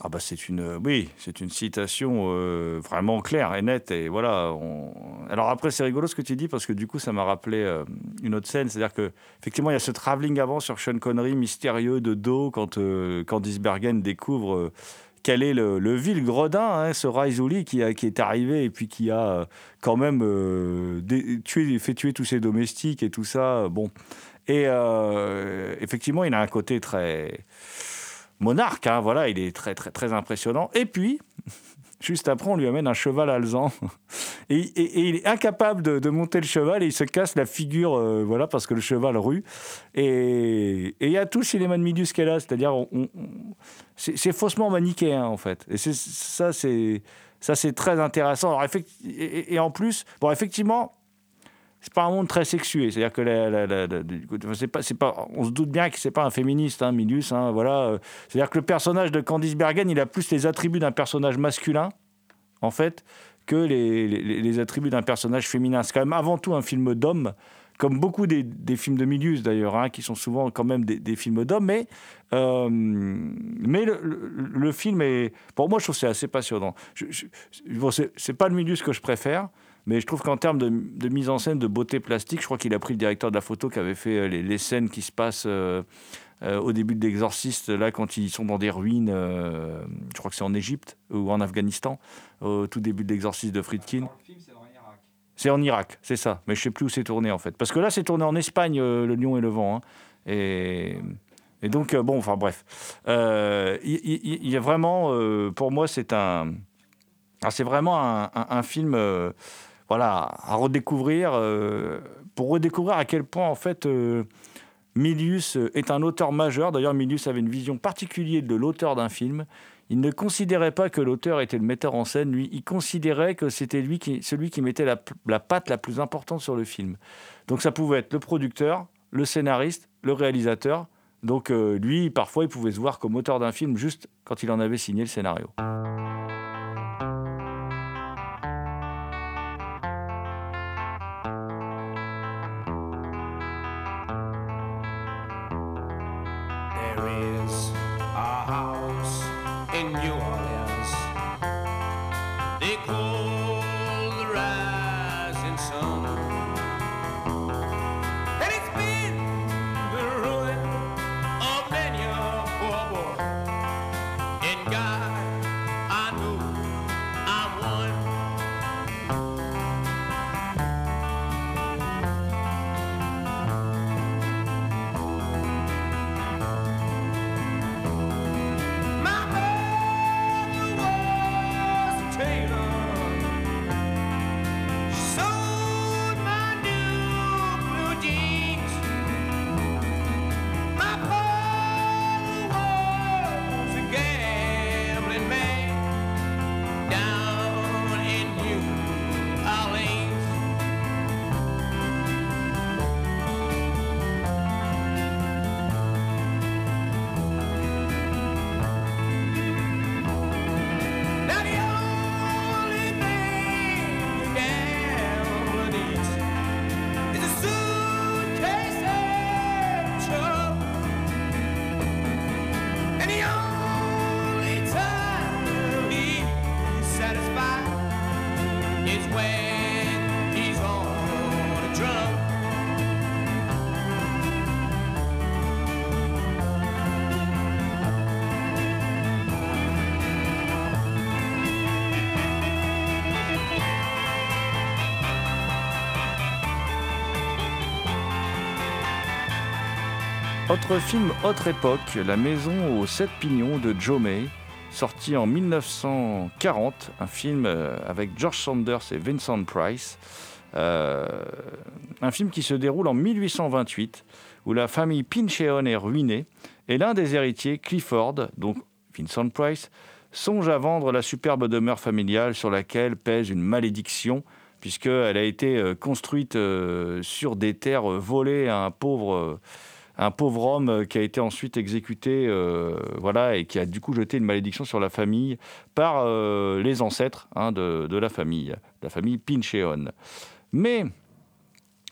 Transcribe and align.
Ah 0.00 0.08
bah 0.08 0.18
c'est 0.18 0.48
une 0.48 0.80
oui 0.82 1.10
c'est 1.16 1.40
une 1.40 1.50
citation 1.50 2.30
euh, 2.30 2.80
vraiment 2.82 3.20
claire 3.20 3.54
et 3.54 3.62
nette 3.62 3.92
et 3.92 4.08
voilà 4.08 4.52
alors 5.30 5.48
après 5.48 5.70
c'est 5.70 5.84
rigolo 5.84 6.08
ce 6.08 6.16
que 6.16 6.22
tu 6.22 6.34
dis 6.34 6.48
parce 6.48 6.66
que 6.66 6.72
du 6.72 6.88
coup 6.88 6.98
ça 6.98 7.12
m'a 7.12 7.22
rappelé 7.22 7.58
euh, 7.58 7.84
une 8.24 8.34
autre 8.34 8.48
scène 8.48 8.68
c'est-à-dire 8.68 8.92
que 8.92 9.12
effectivement 9.40 9.70
il 9.70 9.74
y 9.74 9.76
a 9.76 9.78
ce 9.78 9.92
travelling 9.92 10.40
avant 10.40 10.58
sur 10.58 10.80
Sean 10.80 10.98
Connery 10.98 11.36
mystérieux 11.36 12.00
de 12.00 12.14
dos 12.14 12.50
quand 12.50 12.80
Candice 13.26 13.60
Bergen 13.60 14.02
découvre 14.02 14.72
quel 15.22 15.42
est 15.42 15.54
le, 15.54 15.94
vil 15.94 16.24
gredin, 16.24 16.60
hein, 16.60 16.92
ce 16.92 17.06
Raizouli 17.06 17.64
qui, 17.64 17.82
qui 17.94 18.06
est 18.06 18.20
arrivé 18.20 18.64
et 18.64 18.70
puis 18.70 18.88
qui 18.88 19.10
a 19.10 19.28
euh, 19.28 19.44
quand 19.80 19.96
même 19.96 20.20
euh, 20.22 21.00
tué, 21.44 21.78
fait 21.78 21.94
tuer 21.94 22.12
tous 22.12 22.24
ses 22.24 22.40
domestiques 22.40 23.02
et 23.02 23.10
tout 23.10 23.24
ça. 23.24 23.68
Bon. 23.68 23.90
Et 24.48 24.64
euh, 24.66 25.74
effectivement, 25.80 26.24
il 26.24 26.34
a 26.34 26.40
un 26.40 26.46
côté 26.46 26.80
très 26.80 27.44
monarque, 28.40 28.88
hein, 28.88 29.00
voilà, 29.00 29.28
il 29.28 29.38
est 29.38 29.54
très, 29.54 29.74
très, 29.74 29.90
très 29.90 30.12
impressionnant. 30.12 30.70
Et 30.74 30.84
puis, 30.84 31.20
Juste 32.02 32.26
après, 32.26 32.50
on 32.50 32.56
lui 32.56 32.66
amène 32.66 32.88
un 32.88 32.94
cheval 32.94 33.30
alezan. 33.30 33.70
Et, 34.50 34.58
et, 34.58 35.08
il 35.08 35.16
est 35.16 35.26
incapable 35.26 36.00
de, 36.00 36.10
monter 36.10 36.40
le 36.40 36.46
cheval 36.46 36.82
et 36.82 36.86
il 36.86 36.92
se 36.92 37.04
casse 37.04 37.36
la 37.36 37.46
figure, 37.46 37.96
euh, 37.96 38.22
voilà, 38.26 38.46
parce 38.46 38.66
que 38.66 38.74
le 38.74 38.80
cheval 38.82 39.16
rue. 39.16 39.44
Et 39.94 40.94
il 41.00 41.10
y 41.10 41.16
a 41.16 41.24
tout 41.24 41.42
cinéma 41.42 41.78
de 41.78 41.82
Midius 41.82 42.12
qu'elle 42.12 42.28
a, 42.28 42.38
c'est-à-dire, 42.38 42.74
c'est 43.96 44.32
faussement 44.32 44.68
manichéen, 44.68 45.24
en 45.24 45.36
fait. 45.38 45.64
Et 45.70 45.78
ça, 45.78 46.52
c'est 46.52 47.72
très 47.72 48.00
intéressant. 48.00 48.58
Alors, 48.58 48.68
et, 49.04 49.58
en 49.58 49.70
plus, 49.70 50.04
bon, 50.20 50.30
effectivement, 50.30 50.92
c'est 51.82 51.92
pas 51.92 52.04
un 52.04 52.10
monde 52.10 52.28
très 52.28 52.44
sexué. 52.44 52.92
C'est-à-dire 52.92 53.12
que 53.12 53.22
on 55.36 55.44
se 55.44 55.50
doute 55.50 55.68
bien 55.68 55.90
que 55.90 55.98
c'est 55.98 56.12
pas 56.12 56.24
un 56.24 56.30
féministe, 56.30 56.80
hein, 56.80 56.92
Milius. 56.92 57.32
Hein, 57.32 57.50
voilà. 57.50 57.98
C'est-à-dire 58.28 58.50
que 58.50 58.58
le 58.58 58.64
personnage 58.64 59.10
de 59.10 59.20
Candice 59.20 59.56
Bergen, 59.56 59.90
il 59.90 59.98
a 59.98 60.06
plus 60.06 60.30
les 60.30 60.46
attributs 60.46 60.78
d'un 60.78 60.92
personnage 60.92 61.38
masculin, 61.38 61.88
en 62.60 62.70
fait, 62.70 63.04
que 63.46 63.56
les, 63.56 64.60
attributs 64.60 64.90
d'un 64.90 65.02
personnage 65.02 65.48
féminin. 65.48 65.82
C'est 65.82 65.92
quand 65.92 66.00
même 66.00 66.12
avant 66.12 66.38
tout 66.38 66.54
un 66.54 66.62
film 66.62 66.94
d'homme, 66.94 67.32
comme 67.78 67.98
beaucoup 67.98 68.28
des, 68.28 68.46
films 68.76 68.96
de 68.96 69.04
Milius 69.04 69.42
d'ailleurs, 69.42 69.74
hein, 69.74 69.90
qui 69.90 70.02
sont 70.02 70.14
souvent 70.14 70.52
quand 70.52 70.62
même 70.62 70.84
des, 70.84 71.16
films 71.16 71.44
d'hommes. 71.44 71.64
Mais, 71.64 71.88
euh, 72.32 72.68
mais 72.70 73.84
le, 73.84 74.70
film 74.70 75.02
est, 75.02 75.32
pour 75.56 75.68
moi, 75.68 75.80
je 75.80 75.86
trouve 75.86 75.96
c'est 75.96 76.06
assez 76.06 76.28
passionnant. 76.28 76.76
Je, 76.94 77.06
je, 77.10 77.26
bon, 77.70 77.90
c'est 77.90 78.34
pas 78.34 78.48
le 78.48 78.54
Milius 78.54 78.84
que 78.84 78.92
je 78.92 79.00
préfère. 79.00 79.48
Mais 79.86 80.00
je 80.00 80.06
trouve 80.06 80.22
qu'en 80.22 80.36
termes 80.36 80.58
de, 80.58 81.08
mise 81.08 81.28
en 81.28 81.38
scène, 81.38 81.58
de 81.58 81.66
beauté 81.66 81.98
plastique, 81.98 82.40
je 82.40 82.44
crois 82.44 82.58
qu'il 82.58 82.72
a 82.74 82.78
pris 82.78 82.94
le 82.94 82.98
directeur 82.98 83.30
de 83.30 83.34
la 83.34 83.40
photo 83.40 83.68
qui 83.68 83.78
avait 83.78 83.94
fait 83.94 84.16
euh, 84.16 84.28
les, 84.28 84.58
scènes 84.58 84.88
qui 84.88 85.02
se 85.02 85.10
passent 85.10 85.44
euh, 85.46 85.82
euh, 86.42 86.60
au 86.60 86.72
début 86.72 86.94
de 86.94 87.04
l'Exorciste, 87.04 87.68
là, 87.68 87.90
quand 87.90 88.16
ils 88.16 88.30
sont 88.30 88.44
dans 88.44 88.58
des 88.58 88.70
ruines, 88.70 89.10
je 89.10 90.18
crois 90.18 90.30
que 90.30 90.36
c'est 90.36 90.44
en 90.44 90.54
Égypte 90.54 90.96
ou 91.10 91.30
en 91.30 91.40
Afghanistan, 91.40 91.98
au 92.40 92.66
tout 92.66 92.80
début 92.80 93.04
de 93.04 93.12
l'Exorciste 93.12 93.54
de 93.54 93.62
Friedkin. 93.62 94.08
C'est 95.34 95.50
en 95.50 95.60
Irak, 95.62 95.98
c'est 96.02 96.16
ça. 96.16 96.42
Mais 96.46 96.54
je 96.54 96.60
ne 96.60 96.64
sais 96.64 96.70
plus 96.70 96.86
où 96.86 96.88
c'est 96.88 97.04
tourné 97.04 97.30
en 97.32 97.38
fait. 97.38 97.56
Parce 97.56 97.72
que 97.72 97.80
là, 97.80 97.90
c'est 97.90 98.04
tourné 98.04 98.24
en 98.24 98.36
Espagne, 98.36 98.78
Le 98.78 99.14
Lion 99.14 99.36
et 99.36 99.40
le 99.40 99.48
Vent. 99.48 99.76
Hein. 99.76 99.80
Et, 100.26 100.98
et, 101.62 101.68
donc, 101.68 101.96
bon, 101.96 102.18
enfin 102.18 102.36
bref. 102.36 102.64
Il 103.06 104.48
y, 104.48 104.56
a 104.56 104.60
vraiment, 104.60 105.12
pour 105.52 105.72
moi, 105.72 105.88
c'est 105.88 106.12
un. 106.12 106.54
Ah, 107.44 107.50
c'est 107.50 107.64
vraiment 107.64 108.00
un, 108.00 108.30
un 108.34 108.62
film 108.62 108.94
voilà, 109.92 110.30
à 110.38 110.54
redécouvrir, 110.54 111.32
euh, 111.34 112.00
pour 112.34 112.48
redécouvrir 112.48 112.96
à 112.96 113.04
quel 113.04 113.24
point, 113.24 113.46
en 113.46 113.54
fait, 113.54 113.84
euh, 113.84 114.24
Milius 114.94 115.58
est 115.74 115.90
un 115.90 116.00
auteur 116.00 116.32
majeur. 116.32 116.72
D'ailleurs, 116.72 116.94
Milius 116.94 117.26
avait 117.26 117.40
une 117.40 117.50
vision 117.50 117.76
particulière 117.76 118.42
de 118.42 118.54
l'auteur 118.54 118.96
d'un 118.96 119.10
film. 119.10 119.44
Il 119.90 120.00
ne 120.00 120.10
considérait 120.10 120.70
pas 120.70 120.88
que 120.88 121.02
l'auteur 121.02 121.42
était 121.42 121.58
le 121.58 121.64
metteur 121.64 121.94
en 121.94 122.06
scène, 122.06 122.32
lui. 122.32 122.48
Il 122.52 122.64
considérait 122.64 123.34
que 123.34 123.50
c'était 123.50 123.82
lui 123.82 123.98
qui, 123.98 124.22
celui 124.22 124.48
qui 124.48 124.62
mettait 124.62 124.86
la, 124.86 124.96
la 125.26 125.40
patte 125.40 125.68
la 125.68 125.76
plus 125.76 126.00
importante 126.00 126.40
sur 126.40 126.56
le 126.56 126.64
film. 126.64 126.96
Donc 127.46 127.60
ça 127.60 127.70
pouvait 127.70 127.98
être 127.98 128.14
le 128.14 128.18
producteur, 128.18 128.86
le 129.10 129.26
scénariste, 129.26 129.90
le 130.02 130.14
réalisateur. 130.14 130.86
Donc 131.22 131.50
euh, 131.50 131.76
lui, 131.78 132.08
parfois, 132.08 132.44
il 132.44 132.48
pouvait 132.48 132.72
se 132.72 132.80
voir 132.80 132.98
comme 132.98 133.14
auteur 133.14 133.38
d'un 133.40 133.52
film 133.52 133.76
juste 133.76 134.08
quand 134.24 134.42
il 134.42 134.50
en 134.50 134.58
avait 134.58 134.78
signé 134.78 135.02
le 135.02 135.08
scénario. 135.08 135.48
There 146.94 147.08
is 147.08 147.70
a 147.70 148.44
house 148.44 149.24
in 149.74 149.92
New 149.92 150.12
Orleans. 150.12 150.61
Autre 250.52 250.78
film, 250.80 251.10
autre 251.24 251.48
époque, 251.48 251.94
La 252.06 252.18
maison 252.18 252.78
aux 252.78 252.84
sept 252.84 253.08
pignons 253.20 253.56
de 253.56 253.74
Joe 253.78 253.98
May, 253.98 254.24
sorti 254.70 255.16
en 255.16 255.24
1940, 255.24 256.90
un 257.00 257.06
film 257.06 257.46
euh, 257.46 257.78
avec 257.86 258.10
George 258.18 258.36
Sanders 258.36 258.92
et 258.92 258.98
Vincent 258.98 259.42
Price. 259.44 259.98
Euh, 260.54 261.06
un 262.02 262.10
film 262.10 262.28
qui 262.28 262.42
se 262.42 262.52
déroule 262.52 262.86
en 262.86 262.92
1828, 262.92 264.04
où 264.44 264.52
la 264.52 264.68
famille 264.68 265.04
Pincheon 265.04 265.64
est 265.64 265.76
ruinée, 265.76 266.26
et 266.68 266.76
l'un 266.76 266.92
des 266.92 267.14
héritiers, 267.14 267.56
Clifford, 267.56 268.16
donc 268.36 268.58
Vincent 268.94 269.30
Price, 269.30 269.70
songe 270.10 270.50
à 270.50 270.58
vendre 270.58 270.92
la 270.92 271.00
superbe 271.00 271.48
demeure 271.48 271.80
familiale 271.80 272.34
sur 272.34 272.50
laquelle 272.50 272.96
pèse 272.96 273.30
une 273.30 273.40
malédiction, 273.40 274.22
puisqu'elle 274.60 275.16
a 275.16 275.22
été 275.22 275.56
euh, 275.56 275.74
construite 275.74 276.36
sur 277.00 277.36
des 277.36 277.54
terres 277.54 277.84
volées 277.84 278.48
à 278.48 278.58
un 278.58 278.70
pauvre... 278.70 279.40
un 279.98 280.10
pauvre 280.10 280.46
homme 280.46 280.68
euh, 280.68 280.84
qui 280.84 280.98
a 280.98 281.02
été 281.02 281.20
ensuite 281.20 281.56
exécuté, 281.56 282.26
euh, 282.26 282.78
voilà, 282.98 283.36
et 283.36 283.44
qui 283.44 283.58
a 283.58 283.66
du 283.66 283.80
coup 283.80 283.92
jeté 283.92 284.16
une 284.16 284.24
malédiction 284.24 284.64
sur 284.64 284.80
la 284.80 284.88
famille 284.88 285.38
par 285.74 286.04
euh, 286.04 286.62
les 286.62 286.82
ancêtres 286.82 287.28
hein, 287.36 287.52
de, 287.52 287.96
la 287.96 288.08
famille, 288.08 288.54
la 288.82 288.90
famille 288.90 289.18
Pincheon. 289.18 289.86
Mais 290.52 290.84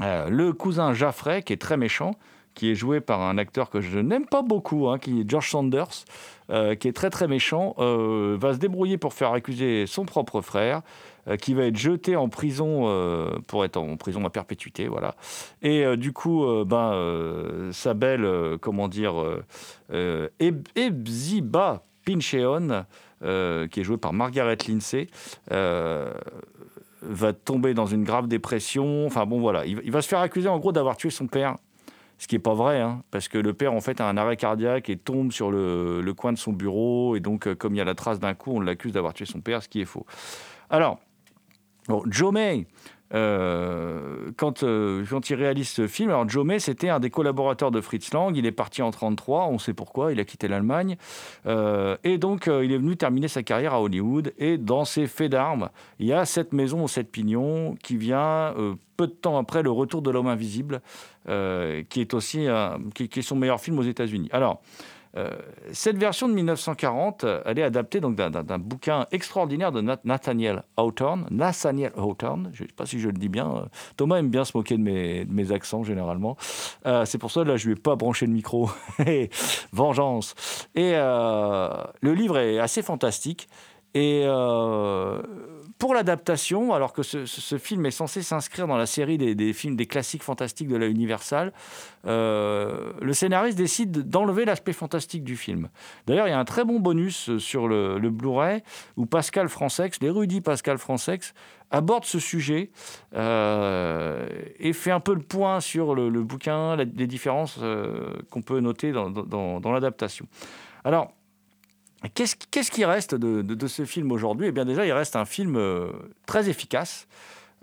le 0.00 0.52
cousin 0.52 0.94
Jaffray, 0.94 1.42
qui 1.42 1.52
est 1.52 1.60
très 1.60 1.76
méchant, 1.76 2.12
qui 2.54 2.70
est 2.70 2.74
joué 2.74 3.00
par 3.00 3.20
un 3.20 3.38
acteur 3.38 3.70
que 3.70 3.80
je 3.80 3.98
n'aime 3.98 4.26
pas 4.26 4.42
beaucoup, 4.42 4.88
hein, 4.88 4.98
qui 4.98 5.20
est 5.20 5.30
George 5.30 5.50
Sanders, 5.50 6.04
qui 6.48 6.88
est 6.88 6.94
très 6.94 7.10
très 7.10 7.28
méchant, 7.28 7.74
va 7.78 8.54
se 8.54 8.58
débrouiller 8.58 8.98
pour 8.98 9.12
faire 9.12 9.32
accuser 9.32 9.86
son 9.86 10.04
propre 10.04 10.40
frère, 10.40 10.82
qui 11.38 11.54
va 11.54 11.64
être 11.64 11.76
jeté 11.76 12.16
en 12.16 12.28
prison 12.28 12.84
euh, 12.88 13.30
pour 13.46 13.64
être 13.64 13.76
en 13.76 13.96
prison 13.96 14.24
à 14.24 14.30
perpétuité, 14.30 14.88
voilà. 14.88 15.14
Et 15.62 15.84
euh, 15.84 15.96
du 15.96 16.12
coup, 16.12 16.44
euh, 16.44 16.64
ben, 16.64 16.92
euh, 16.92 17.72
sa 17.72 17.94
belle, 17.94 18.24
euh, 18.24 18.58
comment 18.58 18.88
dire, 18.88 19.20
euh, 19.20 19.42
euh, 19.92 20.28
Eb- 20.40 20.68
Ebziba 20.76 21.84
Pincheon, 22.06 22.84
euh, 23.22 23.68
qui 23.68 23.80
est 23.80 23.84
jouée 23.84 23.98
par 23.98 24.12
Margaret 24.12 24.56
Lindsay, 24.66 25.08
euh, 25.52 26.12
va 27.02 27.32
tomber 27.32 27.74
dans 27.74 27.86
une 27.86 28.04
grave 28.04 28.26
dépression. 28.28 29.06
Enfin 29.06 29.26
bon, 29.26 29.40
voilà, 29.40 29.66
il, 29.66 29.90
va- 29.90 30.02
se 30.02 30.08
faire 30.08 30.20
accuser 30.20 30.48
en 30.48 30.58
gros 30.58 30.72
d'avoir 30.72 30.96
tué 30.96 31.10
son 31.10 31.26
père. 31.26 31.56
Ce 32.18 32.26
qui 32.26 32.34
n'est 32.34 32.40
pas 32.40 32.52
vrai, 32.52 32.80
hein, 32.80 33.02
parce 33.10 33.28
que 33.28 33.38
le 33.38 33.54
père 33.54 33.72
en 33.72 33.80
fait 33.80 33.98
a 33.98 34.06
un 34.06 34.18
arrêt 34.18 34.36
cardiaque 34.36 34.90
et 34.90 34.96
tombe 34.98 35.32
sur 35.32 35.50
le, 35.50 36.12
coin 36.14 36.34
de 36.34 36.38
son 36.38 36.52
bureau. 36.52 37.16
Et 37.16 37.20
donc, 37.20 37.46
euh, 37.46 37.54
comme 37.54 37.74
il 37.74 37.78
y 37.78 37.80
a 37.80 37.84
la 37.84 37.94
trace 37.94 38.20
d'un 38.20 38.34
coup, 38.34 38.52
on 38.54 38.60
l'accuse 38.60 38.92
d'avoir 38.92 39.14
tué 39.14 39.24
son 39.24 39.40
père, 39.40 39.62
ce 39.62 39.68
qui 39.70 39.80
est 39.80 39.86
faux. 39.86 40.04
Alors, 40.68 40.98
bon, 41.90 42.02
Joe 42.06 42.32
May, 42.32 42.66
euh, 43.12 44.30
quand, 44.36 44.62
euh, 44.62 45.04
quand 45.08 45.30
il 45.30 45.34
réalise 45.34 45.68
ce 45.68 45.88
film, 45.88 46.10
alors 46.10 46.28
Joe 46.28 46.44
May, 46.44 46.60
c'était 46.60 46.88
un 46.88 47.00
des 47.00 47.10
collaborateurs 47.10 47.70
de 47.70 47.80
Fritz 47.80 48.12
Lang. 48.12 48.36
Il 48.36 48.46
est 48.46 48.52
parti 48.52 48.82
en 48.82 48.90
33, 48.90 49.46
on 49.48 49.58
sait 49.58 49.74
pourquoi, 49.74 50.12
il 50.12 50.20
a 50.20 50.24
quitté 50.24 50.46
l'Allemagne. 50.46 50.96
Euh, 51.46 51.96
et 52.04 52.18
donc, 52.18 52.46
il 52.46 52.72
est 52.72 52.78
venu 52.78 52.96
terminer 52.96 53.28
sa 53.28 53.42
carrière 53.42 53.74
à 53.74 53.82
Hollywood. 53.82 54.32
Et 54.38 54.58
dans 54.58 54.84
ses 54.84 55.06
faits 55.06 55.32
d'armes, 55.32 55.70
il 55.98 56.06
y 56.06 56.12
a 56.12 56.24
cette 56.24 56.52
maison 56.52 56.84
aux 56.84 56.88
sept 56.88 57.10
pignons 57.10 57.74
qui 57.82 57.96
vient 57.96 58.54
peu 58.96 59.06
de 59.08 59.12
temps 59.12 59.38
après 59.38 59.62
Le 59.62 59.70
Retour 59.70 60.02
de 60.02 60.10
l'homme 60.10 60.28
invisible, 60.28 60.80
qui 61.26 62.00
est 62.00 62.14
aussi 62.14 62.46
un- 62.46 62.78
qui, 62.94 63.04
est 63.04 63.22
son 63.22 63.36
meilleur 63.36 63.60
film 63.60 63.78
aux 63.78 63.82
États-Unis. 63.82 64.28
Alors, 64.32 64.62
cette 65.72 65.96
version 65.96 66.28
de 66.28 66.34
1940, 66.34 67.24
euh, 67.24 67.42
elle 67.44 67.58
est 67.58 67.62
adaptée 67.64 68.00
donc 68.00 68.14
d'un- 68.16 68.58
bouquin 68.58 69.06
extraordinaire 69.10 69.72
de 69.72 69.80
Nath- 69.82 70.04
Nathaniel 70.04 70.62
Hawthorne. 70.76 71.26
Nathaniel 71.30 71.92
Hawthorne, 71.96 72.50
je 72.52 72.62
ne 72.62 72.68
sais 72.68 72.74
pas 72.74 72.86
si 72.86 73.00
je 73.00 73.08
le 73.08 73.14
dis 73.14 73.28
bien. 73.28 73.48
euh, 73.56 73.60
Thomas 73.96 74.18
aime 74.18 74.30
bien 74.30 74.44
se 74.44 74.56
moquer 74.56 74.76
de 74.76 74.82
mes, 74.82 75.52
accents 75.52 75.82
généralement. 75.82 76.36
Euh, 76.86 77.04
C'est 77.04 77.18
pour 77.18 77.30
ça 77.32 77.42
là, 77.44 77.56
je 77.56 77.66
lui 77.66 77.72
ai 77.72 77.76
pas 77.80 77.96
branché 77.96 78.26
le 78.26 78.32
micro. 78.32 78.70
Vengeance. 79.72 80.34
Et 80.74 80.92
euh, 80.94 81.68
le 82.00 82.14
livre 82.14 82.38
est 82.38 82.58
assez 82.58 82.82
fantastique. 82.82 83.48
Et 83.94 84.22
euh, 84.24 85.20
pour 85.80 85.94
l'adaptation, 85.94 86.74
alors 86.74 86.92
que 86.92 87.02
ce, 87.02 87.58
film 87.58 87.86
est 87.86 87.90
censé 87.90 88.20
s'inscrire 88.22 88.66
dans 88.66 88.76
la 88.76 88.84
série 88.84 89.16
des, 89.16 89.52
films, 89.54 89.76
des 89.76 89.86
classiques 89.86 90.22
fantastiques 90.22 90.68
de 90.68 90.76
la 90.76 90.86
Universal, 90.86 91.54
euh, 92.06 92.92
le 93.00 93.14
scénariste 93.14 93.56
décide 93.56 94.08
d'enlever 94.08 94.44
l'aspect 94.44 94.74
fantastique 94.74 95.24
du 95.24 95.36
film. 95.36 95.70
D'ailleurs, 96.06 96.28
il 96.28 96.32
y 96.32 96.34
a 96.34 96.38
un 96.38 96.44
très 96.44 96.64
bon 96.64 96.80
bonus 96.80 97.38
sur 97.38 97.66
le, 97.66 97.98
Blu-ray 98.10 98.62
où 98.98 99.06
Pascal 99.06 99.48
Francex, 99.48 100.00
l'érudit 100.02 100.42
Pascal 100.42 100.76
Francex, 100.76 101.32
aborde 101.70 102.04
ce 102.04 102.18
sujet 102.18 102.70
euh, 103.14 104.28
et 104.58 104.74
fait 104.74 104.90
un 104.90 105.00
peu 105.00 105.14
le 105.14 105.22
point 105.22 105.60
sur 105.60 105.94
le, 105.94 106.10
bouquin, 106.22 106.76
les 106.76 107.06
différences 107.06 107.58
euh, 107.62 108.12
qu'on 108.28 108.42
peut 108.42 108.60
noter 108.60 108.92
dans- 108.92 109.08
dans 109.08 109.72
l'adaptation. 109.72 110.26
Alors, 110.84 111.14
Qu'est-ce 112.14 112.70
qui 112.70 112.84
reste 112.84 113.14
de, 113.14 113.66
ce 113.66 113.84
film 113.84 114.10
aujourd'hui? 114.10 114.46
Eh 114.46 114.52
bien 114.52 114.64
déjà, 114.64 114.86
il 114.86 114.92
reste 114.92 115.16
un 115.16 115.26
film 115.26 115.56
euh, 115.56 115.90
très 116.24 116.48
efficace, 116.48 117.06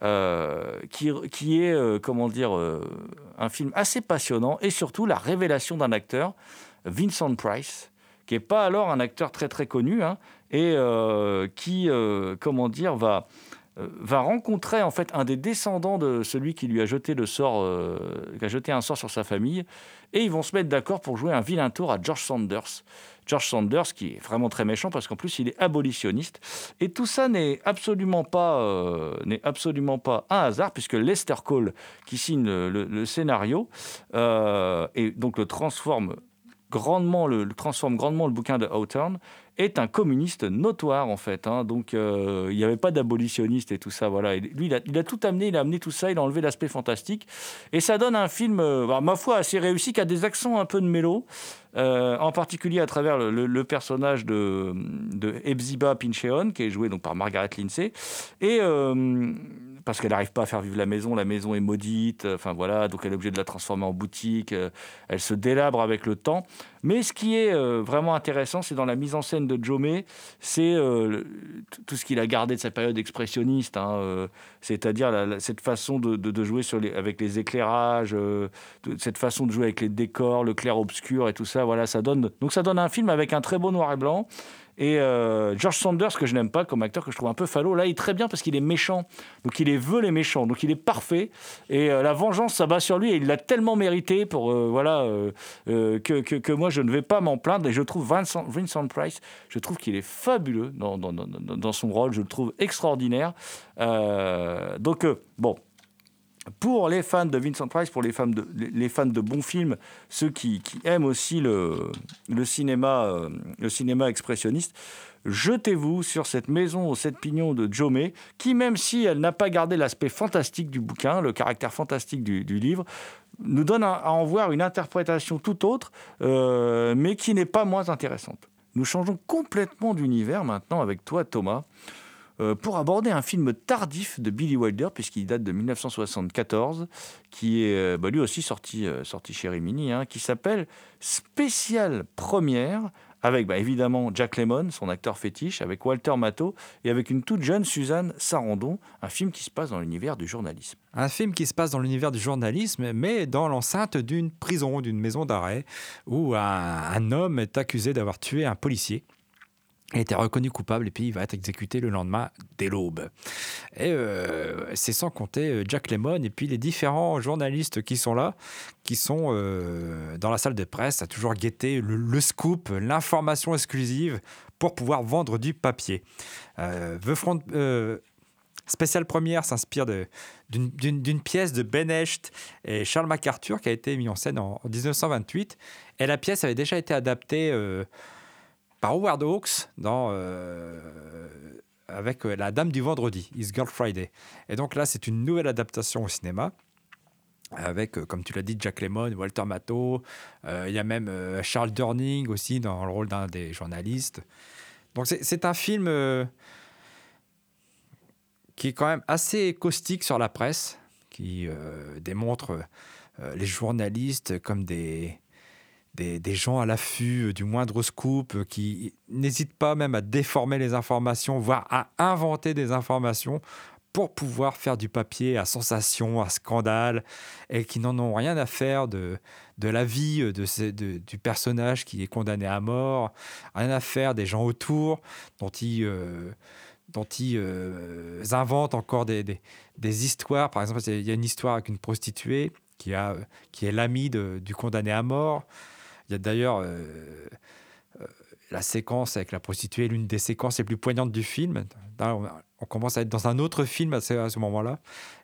euh, 0.04 0.80
qui, 0.92 1.10
est, 1.10 1.74
euh, 1.74 1.98
comment 2.00 2.30
dire, 2.30 2.52
un 3.38 3.50
film 3.50 3.72
assez 3.74 4.02
passionnant, 4.02 4.60
et 4.62 4.70
surtout 4.70 5.08
la 5.08 5.16
révélation 5.16 5.78
d'un 5.78 5.92
acteur, 5.92 6.34
Vincent 6.86 7.34
Price, 7.34 7.92
qui 8.28 8.36
n'est 8.36 8.40
pas 8.40 8.66
alors 8.66 8.92
un 8.92 9.00
acteur 9.00 9.32
très 9.32 9.48
très 9.48 9.66
connu, 9.66 10.04
hein, 10.04 10.18
et 10.52 10.76
qui, 11.56 11.90
comment 12.40 12.70
dire, 12.70 12.96
va 12.96 13.28
va 13.99 14.19
rencontrer 14.19 14.82
en 14.82 14.91
fait 14.91 15.09
un 15.13 15.23
des 15.23 15.38
descendants 15.38 15.97
de 15.97 16.23
celui 16.23 16.53
qui 16.53 16.67
lui 16.67 16.82
a 16.82 16.86
jeté 16.86 17.13
le 17.13 17.25
sort, 17.25 17.61
euh, 17.61 17.97
qui 18.39 18.45
a 18.45 18.47
jeté 18.47 18.71
un 18.71 18.82
sort 18.82 18.97
sur 18.97 19.11
sa 19.11 19.23
famille, 19.23 19.65
et 20.13 20.23
ils 20.23 20.32
vont 20.32 20.41
se 20.41 20.55
mettre 20.55 20.69
d'accord 20.69 21.01
pour 21.01 21.17
jouer 21.17 21.34
un 21.34 21.41
vilain 21.41 21.69
tour 21.69 21.91
à 21.91 21.97
George 22.01 22.23
Sanders. 22.23 22.84
George 23.25 23.47
Sanders 23.47 23.93
qui 23.93 24.13
est 24.13 24.23
vraiment 24.23 24.49
très 24.49 24.65
méchant 24.65 24.89
parce 24.89 25.07
qu'en 25.07 25.17
plus 25.17 25.39
il 25.39 25.49
est 25.49 25.59
abolitionniste. 25.59 26.39
Et 26.80 26.89
tout 26.89 27.05
ça 27.05 27.28
n'est 27.28 27.59
absolument 27.65 28.23
pas 28.23 28.59
euh, 28.61 29.15
absolument 29.43 29.99
pas 29.99 30.25
un 30.30 30.39
hasard 30.43 30.71
puisque 30.71 30.93
Lester 30.93 31.36
Cole 31.43 31.73
qui 32.05 32.17
signe 32.17 32.45
le, 32.45 33.05
scénario 33.05 33.69
euh, 34.15 34.88
et 34.95 35.11
donc 35.11 35.38
le 35.38 35.45
transforme 35.45 36.15
grandement 36.71 37.28
le, 37.28 37.43
le- 37.43 37.53
transforme 37.53 37.95
grandement 37.97 38.28
le 38.28 38.34
bouquin 38.34 38.57
de 38.57 38.65
Hawthorne, 38.65 39.19
est 39.58 39.80
un 39.80 39.88
communiste 39.88 40.43
notoire 40.43 41.08
en 41.10 41.18
fait. 41.18 41.47
hein. 41.47 41.64
donc 41.64 41.93
euh, 41.93 42.47
il 42.51 42.58
n'y 42.58 42.64
avait 42.64 42.78
pas 42.78 42.91
d'abolitionniste 42.91 43.72
et 43.72 43.80
tout 43.80 43.89
ça. 43.89 44.10
Voilà. 44.10 44.36
Et 44.36 44.39
lui, 44.39 44.68
il 44.68 44.97
a, 44.97 45.03
tout 45.03 45.20
amené, 45.24 45.47
il 45.47 45.58
a 45.58 45.62
amené 45.62 45.80
tout 45.80 45.91
ça, 45.91 46.12
il 46.12 46.18
a 46.18 46.22
enlevé 46.22 46.41
l'aspect 46.41 46.68
fantastique. 46.68 47.28
Et 47.74 47.80
ça 47.80 47.97
donne 47.97 48.16
un 48.16 48.28
film, 48.28 48.60
euh, 48.60 48.86
bah, 48.88 49.01
ma 49.01 49.16
foi, 49.16 49.38
assez 49.38 49.60
réussi, 49.60 49.93
qui 49.93 50.01
a 50.01 50.05
des 50.05 50.26
accents 50.26 50.60
un 50.60 50.66
peu 50.66 50.82
de 50.82 50.88
mélo, 50.88 51.26
euh, 51.78 52.17
en 52.17 52.32
particulier 52.32 52.80
à 52.80 52.88
travers 52.88 53.17
le, 53.17 53.63
personnage 53.63 54.25
de, 54.25 54.73
de 55.13 55.36
Hepzibah 55.43 55.95
Pincheon, 55.95 56.51
qui 56.51 56.63
est 56.63 56.69
joué 56.69 56.89
donc 56.89 57.01
par 57.01 57.13
Margaret 57.13 57.49
Lindsay. 57.57 57.93
Et 58.41 58.57
euh, 58.61 59.34
parce 59.86 60.01
qu'elle 60.01 60.09
n'arrive 60.11 60.32
pas 60.32 60.43
à 60.43 60.45
faire 60.45 60.61
vivre 60.61 60.75
la 60.75 60.86
maison, 60.86 61.15
la 61.15 61.23
maison 61.23 61.53
est 61.53 61.59
maudite, 61.59 62.25
euh, 62.25 62.36
enfin 62.36 62.53
voilà, 62.53 62.88
donc 62.88 63.01
elle 63.05 63.11
est 63.11 63.15
obligée 63.15 63.32
de 63.32 63.38
la 63.38 63.43
transformer 63.43 63.86
en 63.86 63.93
boutique, 63.93 64.53
elle 65.07 65.19
se 65.19 65.34
délabre 65.34 65.82
avec 65.82 66.05
le 66.05 66.15
temps. 66.15 66.45
Mais 66.84 67.03
ce 67.03 67.11
qui 67.11 67.36
est 67.36 67.53
vraiment 67.82 68.15
intéressant, 68.15 68.61
c'est 68.61 68.75
dans 68.75 68.86
la 68.86 68.95
mise 68.95 69.13
en 69.13 69.21
scène 69.21 69.47
de 69.47 69.61
Jomé, 69.63 70.05
c'est 70.39 70.75
tout- 71.86 71.95
ce 71.95 72.05
qu'il 72.05 72.19
a 72.19 72.28
gardé 72.28 72.55
de 72.55 72.59
sa 72.59 72.71
période 72.71 72.97
expressionniste, 72.97 73.75
hein, 73.78 74.28
c'est-à-dire 74.61 75.36
cette 75.39 75.59
façon 75.59 75.99
de, 75.99 76.43
jouer 76.43 76.63
sur 76.63 76.80
avec 76.95 77.19
les 77.19 77.39
éclairages, 77.39 78.15
cette 78.99 79.17
façon 79.17 79.47
de 79.47 79.51
jouer 79.51 79.65
avec 79.65 79.82
les 79.82 79.89
décors, 79.89 80.43
le 80.43 80.53
clair-obscur 80.53 81.28
et 81.28 81.34
tout 81.34 81.45
ça. 81.45 81.65
Voilà, 81.68 81.86
ça 81.86 82.01
donne, 82.01 82.32
donc 82.41 82.51
ça 82.53 82.63
donne 82.63 82.80
un 82.80 82.89
film 82.89 83.09
avec 83.09 83.34
un 83.34 83.41
très 83.41 83.57
beau 83.59 83.72
noir 83.72 83.91
et 83.93 83.97
blanc. 83.97 84.28
Et 84.80 84.99
euh, 84.99 85.57
George 85.57 85.76
Sanders, 85.78 86.15
que 86.15 86.28
je 86.28 86.36
n'aime 86.36 86.51
pas 86.51 86.63
comme 86.63 86.84
acteur, 86.84 87.03
que 87.03 87.11
je 87.11 87.18
trouve 87.18 87.30
un 87.30 87.34
peu 87.34 87.47
falot, 87.47 87.74
là, 87.74 87.88
il 87.88 87.91
est 87.91 87.97
très 87.97 88.13
bien 88.13 88.28
parce 88.28 88.43
qu'il 88.43 88.55
est 88.55 88.61
méchant. 88.61 89.05
Donc 89.43 89.59
il 89.59 89.65
les 89.65 89.78
veut 89.78 90.01
les 90.01 90.11
méchants. 90.11 90.45
Donc 90.45 90.61
il 90.61 90.70
est 90.70 90.76
parfait. 90.76 91.32
Et 91.70 91.89
euh, 91.89 92.03
la 92.03 92.13
vengeance 92.13 92.53
s'abat 92.53 92.80
sur 92.80 92.99
lui 92.99 93.11
et 93.11 93.15
il 93.15 93.26
l'a 93.26 93.38
tellement 93.38 93.76
mérité 93.76 94.28
pour 94.28 94.51
euh, 94.51 94.68
voilà 94.70 95.03
que, 95.65 95.97
que, 95.99 96.36
que 96.36 96.53
moi 96.53 96.70
je 96.70 96.82
ne 96.84 96.91
vais 96.91 97.01
pas 97.01 97.22
m'en 97.22 97.39
plaindre. 97.39 97.68
Et 97.68 97.74
je 97.74 97.82
trouve 97.82 98.07
Vincent, 98.07 98.43
Vincent 98.47 98.88
Price, 98.88 99.20
je 99.49 99.57
trouve 99.57 99.78
qu'il 99.78 99.95
est 99.95 100.05
fabuleux 100.05 100.70
dans, 100.76 100.97
dans, 100.99 101.11
dans, 101.11 101.26
dans- 101.28 101.72
son 101.72 101.89
rôle. 101.89 102.13
Je 102.13 102.22
le 102.22 102.28
trouve 102.28 102.53
extraordinaire. 102.59 103.34
Donc 103.78 105.05
bon. 105.39 105.55
Pour 106.60 106.89
les 106.89 107.04
fans 107.04 107.26
de 107.26 107.38
Vincent 107.38 107.68
Price, 107.68 107.89
pour 107.89 108.02
les 108.02 108.12
fans 108.12 108.28
de, 108.28 108.48
les- 108.56 108.89
fans 108.89 109.06
de 109.06 109.22
bons 109.22 109.41
films, 109.41 109.76
ceux 110.10 110.30
qui, 110.30 110.62
aiment 110.86 111.06
aussi 111.06 111.41
le, 111.41 111.91
cinéma, 112.45 113.06
euh, 113.06 113.30
le 113.60 113.70
cinéma 113.70 114.08
expressionniste, 114.10 114.76
jetez-vous 115.26 116.04
sur 116.04 116.26
cette 116.26 116.48
maison 116.48 116.88
aux 116.89 116.95
sept 116.95 117.20
pignons 117.20 117.54
de 117.54 117.72
Jomé, 117.72 118.14
qui, 118.38 118.54
même 118.54 118.78
si 118.78 119.04
elle 119.04 119.20
n'a 119.20 119.32
pas 119.32 119.50
gardé 119.50 119.76
l'aspect 119.78 120.10
fantastique 120.10 120.70
du 120.70 120.80
bouquin, 120.80 121.22
le 121.22 121.34
caractère 121.34 121.74
fantastique 121.74 122.24
du, 122.24 122.43
livre, 122.60 122.86
nous 123.39 123.64
donne 123.64 123.84
à, 123.84 123.93
à 123.93 124.10
en 124.12 124.24
voir 124.26 124.52
une 124.52 124.62
interprétation 124.62 125.39
tout 125.39 125.66
autre, 125.66 125.91
euh, 126.22 126.95
mais 126.95 127.16
qui 127.16 127.34
n'est 127.34 127.45
pas 127.45 127.66
moins 127.66 127.89
intéressante. 127.89 128.48
Nous 128.76 128.86
changeons 128.86 129.20
complètement 129.28 129.93
d'univers 129.93 130.43
maintenant 130.43 130.82
avec 130.82 131.04
toi, 131.04 131.26
Thomas 131.26 131.64
euh, 132.40 132.54
pour 132.54 132.78
aborder 132.78 133.10
un 133.10 133.24
film 133.24 133.54
tardif 133.54 134.20
de 134.20 134.30
Billy 134.30 134.56
Wilder, 134.56 134.90
puisqu'il 134.94 135.26
date 135.26 135.44
de 135.44 135.52
1974, 135.52 136.88
qui 137.32 137.64
est 137.64 137.76
euh, 137.76 137.98
bah, 137.98 138.12
lui 138.12 138.20
aussi 138.20 138.44
sorti, 138.44 138.86
euh, 138.86 139.04
sorti 139.04 139.34
chez 139.34 139.50
Rimini, 139.50 139.92
hein, 139.92 140.06
qui 140.06 140.20
s'appelle 140.20 140.68
Spécial 141.00 142.04
Première, 142.16 142.92
avec 143.24 143.48
bah, 143.48 143.58
évidemment 143.58 144.12
Jack 144.14 144.38
Lemmon, 144.38 144.70
son 144.70 144.88
acteur 144.88 145.18
fétiche, 145.18 145.64
avec 145.64 145.84
Walter 145.84 146.16
Matthau, 146.16 146.54
et 146.84 146.92
avec 146.92 147.10
une 147.10 147.24
toute 147.24 147.42
jeune 147.42 147.66
Suzanne 147.66 148.14
Sarandon, 148.20 148.78
un 149.02 149.10
film 149.10 149.32
qui 149.32 149.44
se 149.44 149.50
passe 149.50 149.72
dans 149.72 149.80
l'univers 149.80 150.16
du 150.16 150.28
journalisme. 150.28 150.78
Un 150.94 151.10
film 151.10 151.34
qui 151.34 151.48
se 151.48 151.56
passe 151.56 151.72
dans 151.72 151.80
l'univers 151.80 152.12
du 152.12 152.20
journalisme, 152.20 152.94
mais 152.94 153.26
dans 153.26 153.48
l'enceinte 153.48 153.98
d'une 153.98 154.30
prison, 154.30 154.82
d'une 154.82 155.00
maison 155.00 155.26
d'arrêt, 155.26 155.66
où 156.06 156.36
un 156.36 157.12
homme 157.12 157.40
est 157.40 157.58
accusé 157.58 157.94
d'avoir 157.94 158.20
tué 158.20 158.46
un 158.46 158.56
policier. 158.56 159.04
Il 159.94 160.02
été 160.02 160.16
reconnu 160.16 160.52
coupable 160.52 160.86
et 160.86 160.92
puis 160.92 161.08
il 161.08 161.14
va 161.14 161.24
être 161.24 161.34
exécuté 161.34 161.80
le 161.80 161.88
lendemain 161.88 162.30
dès 162.58 162.68
l'aube. 162.68 163.10
Et 163.78 163.90
euh, 163.90 164.76
c'est 164.76 164.92
sans 164.92 165.10
compter 165.10 165.50
euh, 165.50 165.64
Jack 165.66 165.90
Lemmon 165.92 166.22
et 166.24 166.30
puis 166.30 166.46
les 166.46 166.58
différents 166.58 167.22
journalistes 167.22 167.82
qui 167.82 167.96
sont 167.96 168.14
là, 168.14 168.36
qui 168.84 168.98
sont 168.98 169.28
euh, 169.30 170.18
dans 170.18 170.30
la 170.30 170.38
salle 170.38 170.56
de 170.56 170.66
presse 170.66 171.02
à 171.02 171.08
toujours 171.08 171.36
guetter 171.36 171.80
le, 171.80 172.20
scoop, 172.20 172.68
l'information 172.70 173.54
exclusive 173.54 174.20
pour 174.60 174.76
pouvoir 174.76 175.04
vendre 175.04 175.38
du 175.38 175.54
papier. 175.54 176.04
Euh, 176.60 177.00
The 177.00 177.16
Front, 177.16 177.40
Spécial 178.66 179.06
Première 179.06 179.46
s'inspire 179.46 179.86
d'une- 180.50 181.22
pièce 181.22 181.54
de 181.54 181.64
Ben 181.64 181.90
Hecht 181.90 182.34
et 182.66 182.84
Charles 182.84 183.08
MacArthur 183.08 183.62
qui 183.62 183.70
a 183.70 183.72
été 183.72 183.96
mise 183.96 184.10
en 184.10 184.16
scène 184.18 184.38
en, 184.38 184.60
en 184.62 184.68
1928. 184.70 185.58
Et 186.00 186.08
la 186.08 186.18
pièce 186.18 186.44
avait 186.44 186.56
déjà 186.56 186.78
été 186.78 186.94
adaptée 186.94 187.54
par 188.80 188.91
Howard 188.91 189.23
Hawks 189.23 189.69
euh, 189.84 190.80
avec 191.88 192.25
euh, 192.25 192.36
La 192.36 192.51
Dame 192.51 192.71
du 192.71 192.82
Vendredi, 192.82 193.30
His 193.36 193.51
Girl 193.53 193.67
Friday. 193.67 194.11
Et 194.49 194.55
donc 194.55 194.75
là, 194.75 194.86
c'est 194.86 195.07
une 195.07 195.25
nouvelle 195.25 195.47
adaptation 195.47 196.03
au 196.03 196.07
cinéma. 196.07 196.51
Avec, 197.51 197.97
euh, 197.97 198.05
comme 198.05 198.23
tu 198.23 198.34
l'as 198.34 198.41
dit, 198.41 198.57
Jack 198.59 198.82
Lemmon, 198.82 199.11
Walter 199.13 199.45
Matthau. 199.45 200.03
Il 200.45 200.71
y 200.71 200.80
a 200.80 200.84
même 200.84 201.09
Charles 201.43 201.71
Durning 201.71 202.28
aussi 202.28 202.59
dans 202.59 202.86
le 202.86 202.91
rôle 202.91 203.07
d'un 203.07 203.28
des 203.28 203.53
journalistes. 203.53 204.21
Donc 204.95 205.07
c'est 205.07 205.45
un 205.45 205.53
film 205.53 205.86
qui 208.55 208.69
est 208.69 208.73
quand 208.73 208.88
même 208.88 209.03
assez 209.07 209.53
caustique 209.53 210.03
sur 210.03 210.17
la 210.17 210.30
presse, 210.30 210.80
qui 211.09 211.47
démontre 212.01 212.59
les 213.36 213.45
journalistes 213.45 214.39
comme 214.39 214.63
des, 214.63 215.19
des, 215.98 216.36
gens 216.36 216.60
à 216.60 216.66
l'affût 216.66 217.34
du 217.34 217.43
moindre 217.43 217.82
scoop, 217.82 218.36
euh, 218.36 218.43
qui 218.43 218.93
n'hésitent 219.10 219.56
pas 219.56 219.76
même 219.76 219.95
à 219.95 220.02
déformer 220.02 220.60
les 220.60 220.74
informations, 220.74 221.39
voire 221.39 221.66
à 221.72 221.89
inventer 221.98 222.54
des 222.54 222.72
informations 222.72 223.41
pour 223.93 224.14
pouvoir 224.14 224.56
faire 224.58 224.78
du 224.78 224.89
papier 224.89 225.38
à 225.39 225.45
sensation, 225.45 226.22
à 226.22 226.30
scandale, 226.30 227.04
et 227.50 227.66
qui 227.66 227.80
n'en 227.80 227.98
ont 227.98 228.14
rien 228.14 228.38
à 228.38 228.45
faire 228.45 228.88
de, 228.88 229.18
de 229.58 229.70
la 229.70 229.84
vie 229.86 230.32
ces- 230.45 230.72
de- 230.72 231.00
du 231.00 231.18
personnage 231.18 231.84
qui 231.84 232.04
est 232.04 232.08
condamné 232.08 232.45
à 232.45 232.60
mort, 232.60 233.12
rien 233.56 233.72
à 233.72 233.80
faire 233.80 234.14
des 234.14 234.28
gens 234.28 234.43
autour 234.43 235.02
dont 235.39 235.50
ils, 235.50 235.84
euh, 235.84 236.32
dont 236.89 237.06
ils 237.06 237.38
euh, 237.38 238.24
inventent 238.32 238.76
encore 238.76 239.06
des, 239.08 239.24
des- 239.24 240.06
histoires. 240.06 240.52
Par 240.52 240.62
exemple, 240.62 240.82
il 240.86 241.02
y 241.02 241.10
a 241.10 241.16
une 241.16 241.26
histoire 241.26 241.56
avec 241.56 241.68
une 241.70 241.80
prostituée 241.80 242.52
qui, 242.78 242.93
a, 242.93 243.16
qui 243.52 243.66
est 243.66 243.72
l'amie 243.72 244.12
du 244.12 244.54
condamné 244.54 244.91
à 244.91 245.02
mort. 245.02 245.43
Il 246.10 246.14
y 246.14 246.16
a 246.16 246.20
d'ailleurs 246.20 246.58
euh, 246.58 246.86
euh, 248.01 248.05
la 248.51 248.62
séquence 248.62 249.18
avec 249.18 249.32
la 249.32 249.39
prostituée, 249.39 249.88
l'une 249.88 250.08
des 250.08 250.20
séquences 250.20 250.58
les 250.58 250.64
plus 250.64 250.78
poignantes 250.78 251.12
du 251.12 251.24
film. 251.24 251.66
On, 251.99 252.66
commence 252.66 252.97
à 252.97 253.01
être 253.01 253.10
dans 253.10 253.28
un 253.28 253.39
autre 253.39 253.66
film 253.66 253.93
à 253.93 254.01
ce, 254.01 254.39
moment-là. 254.39 254.80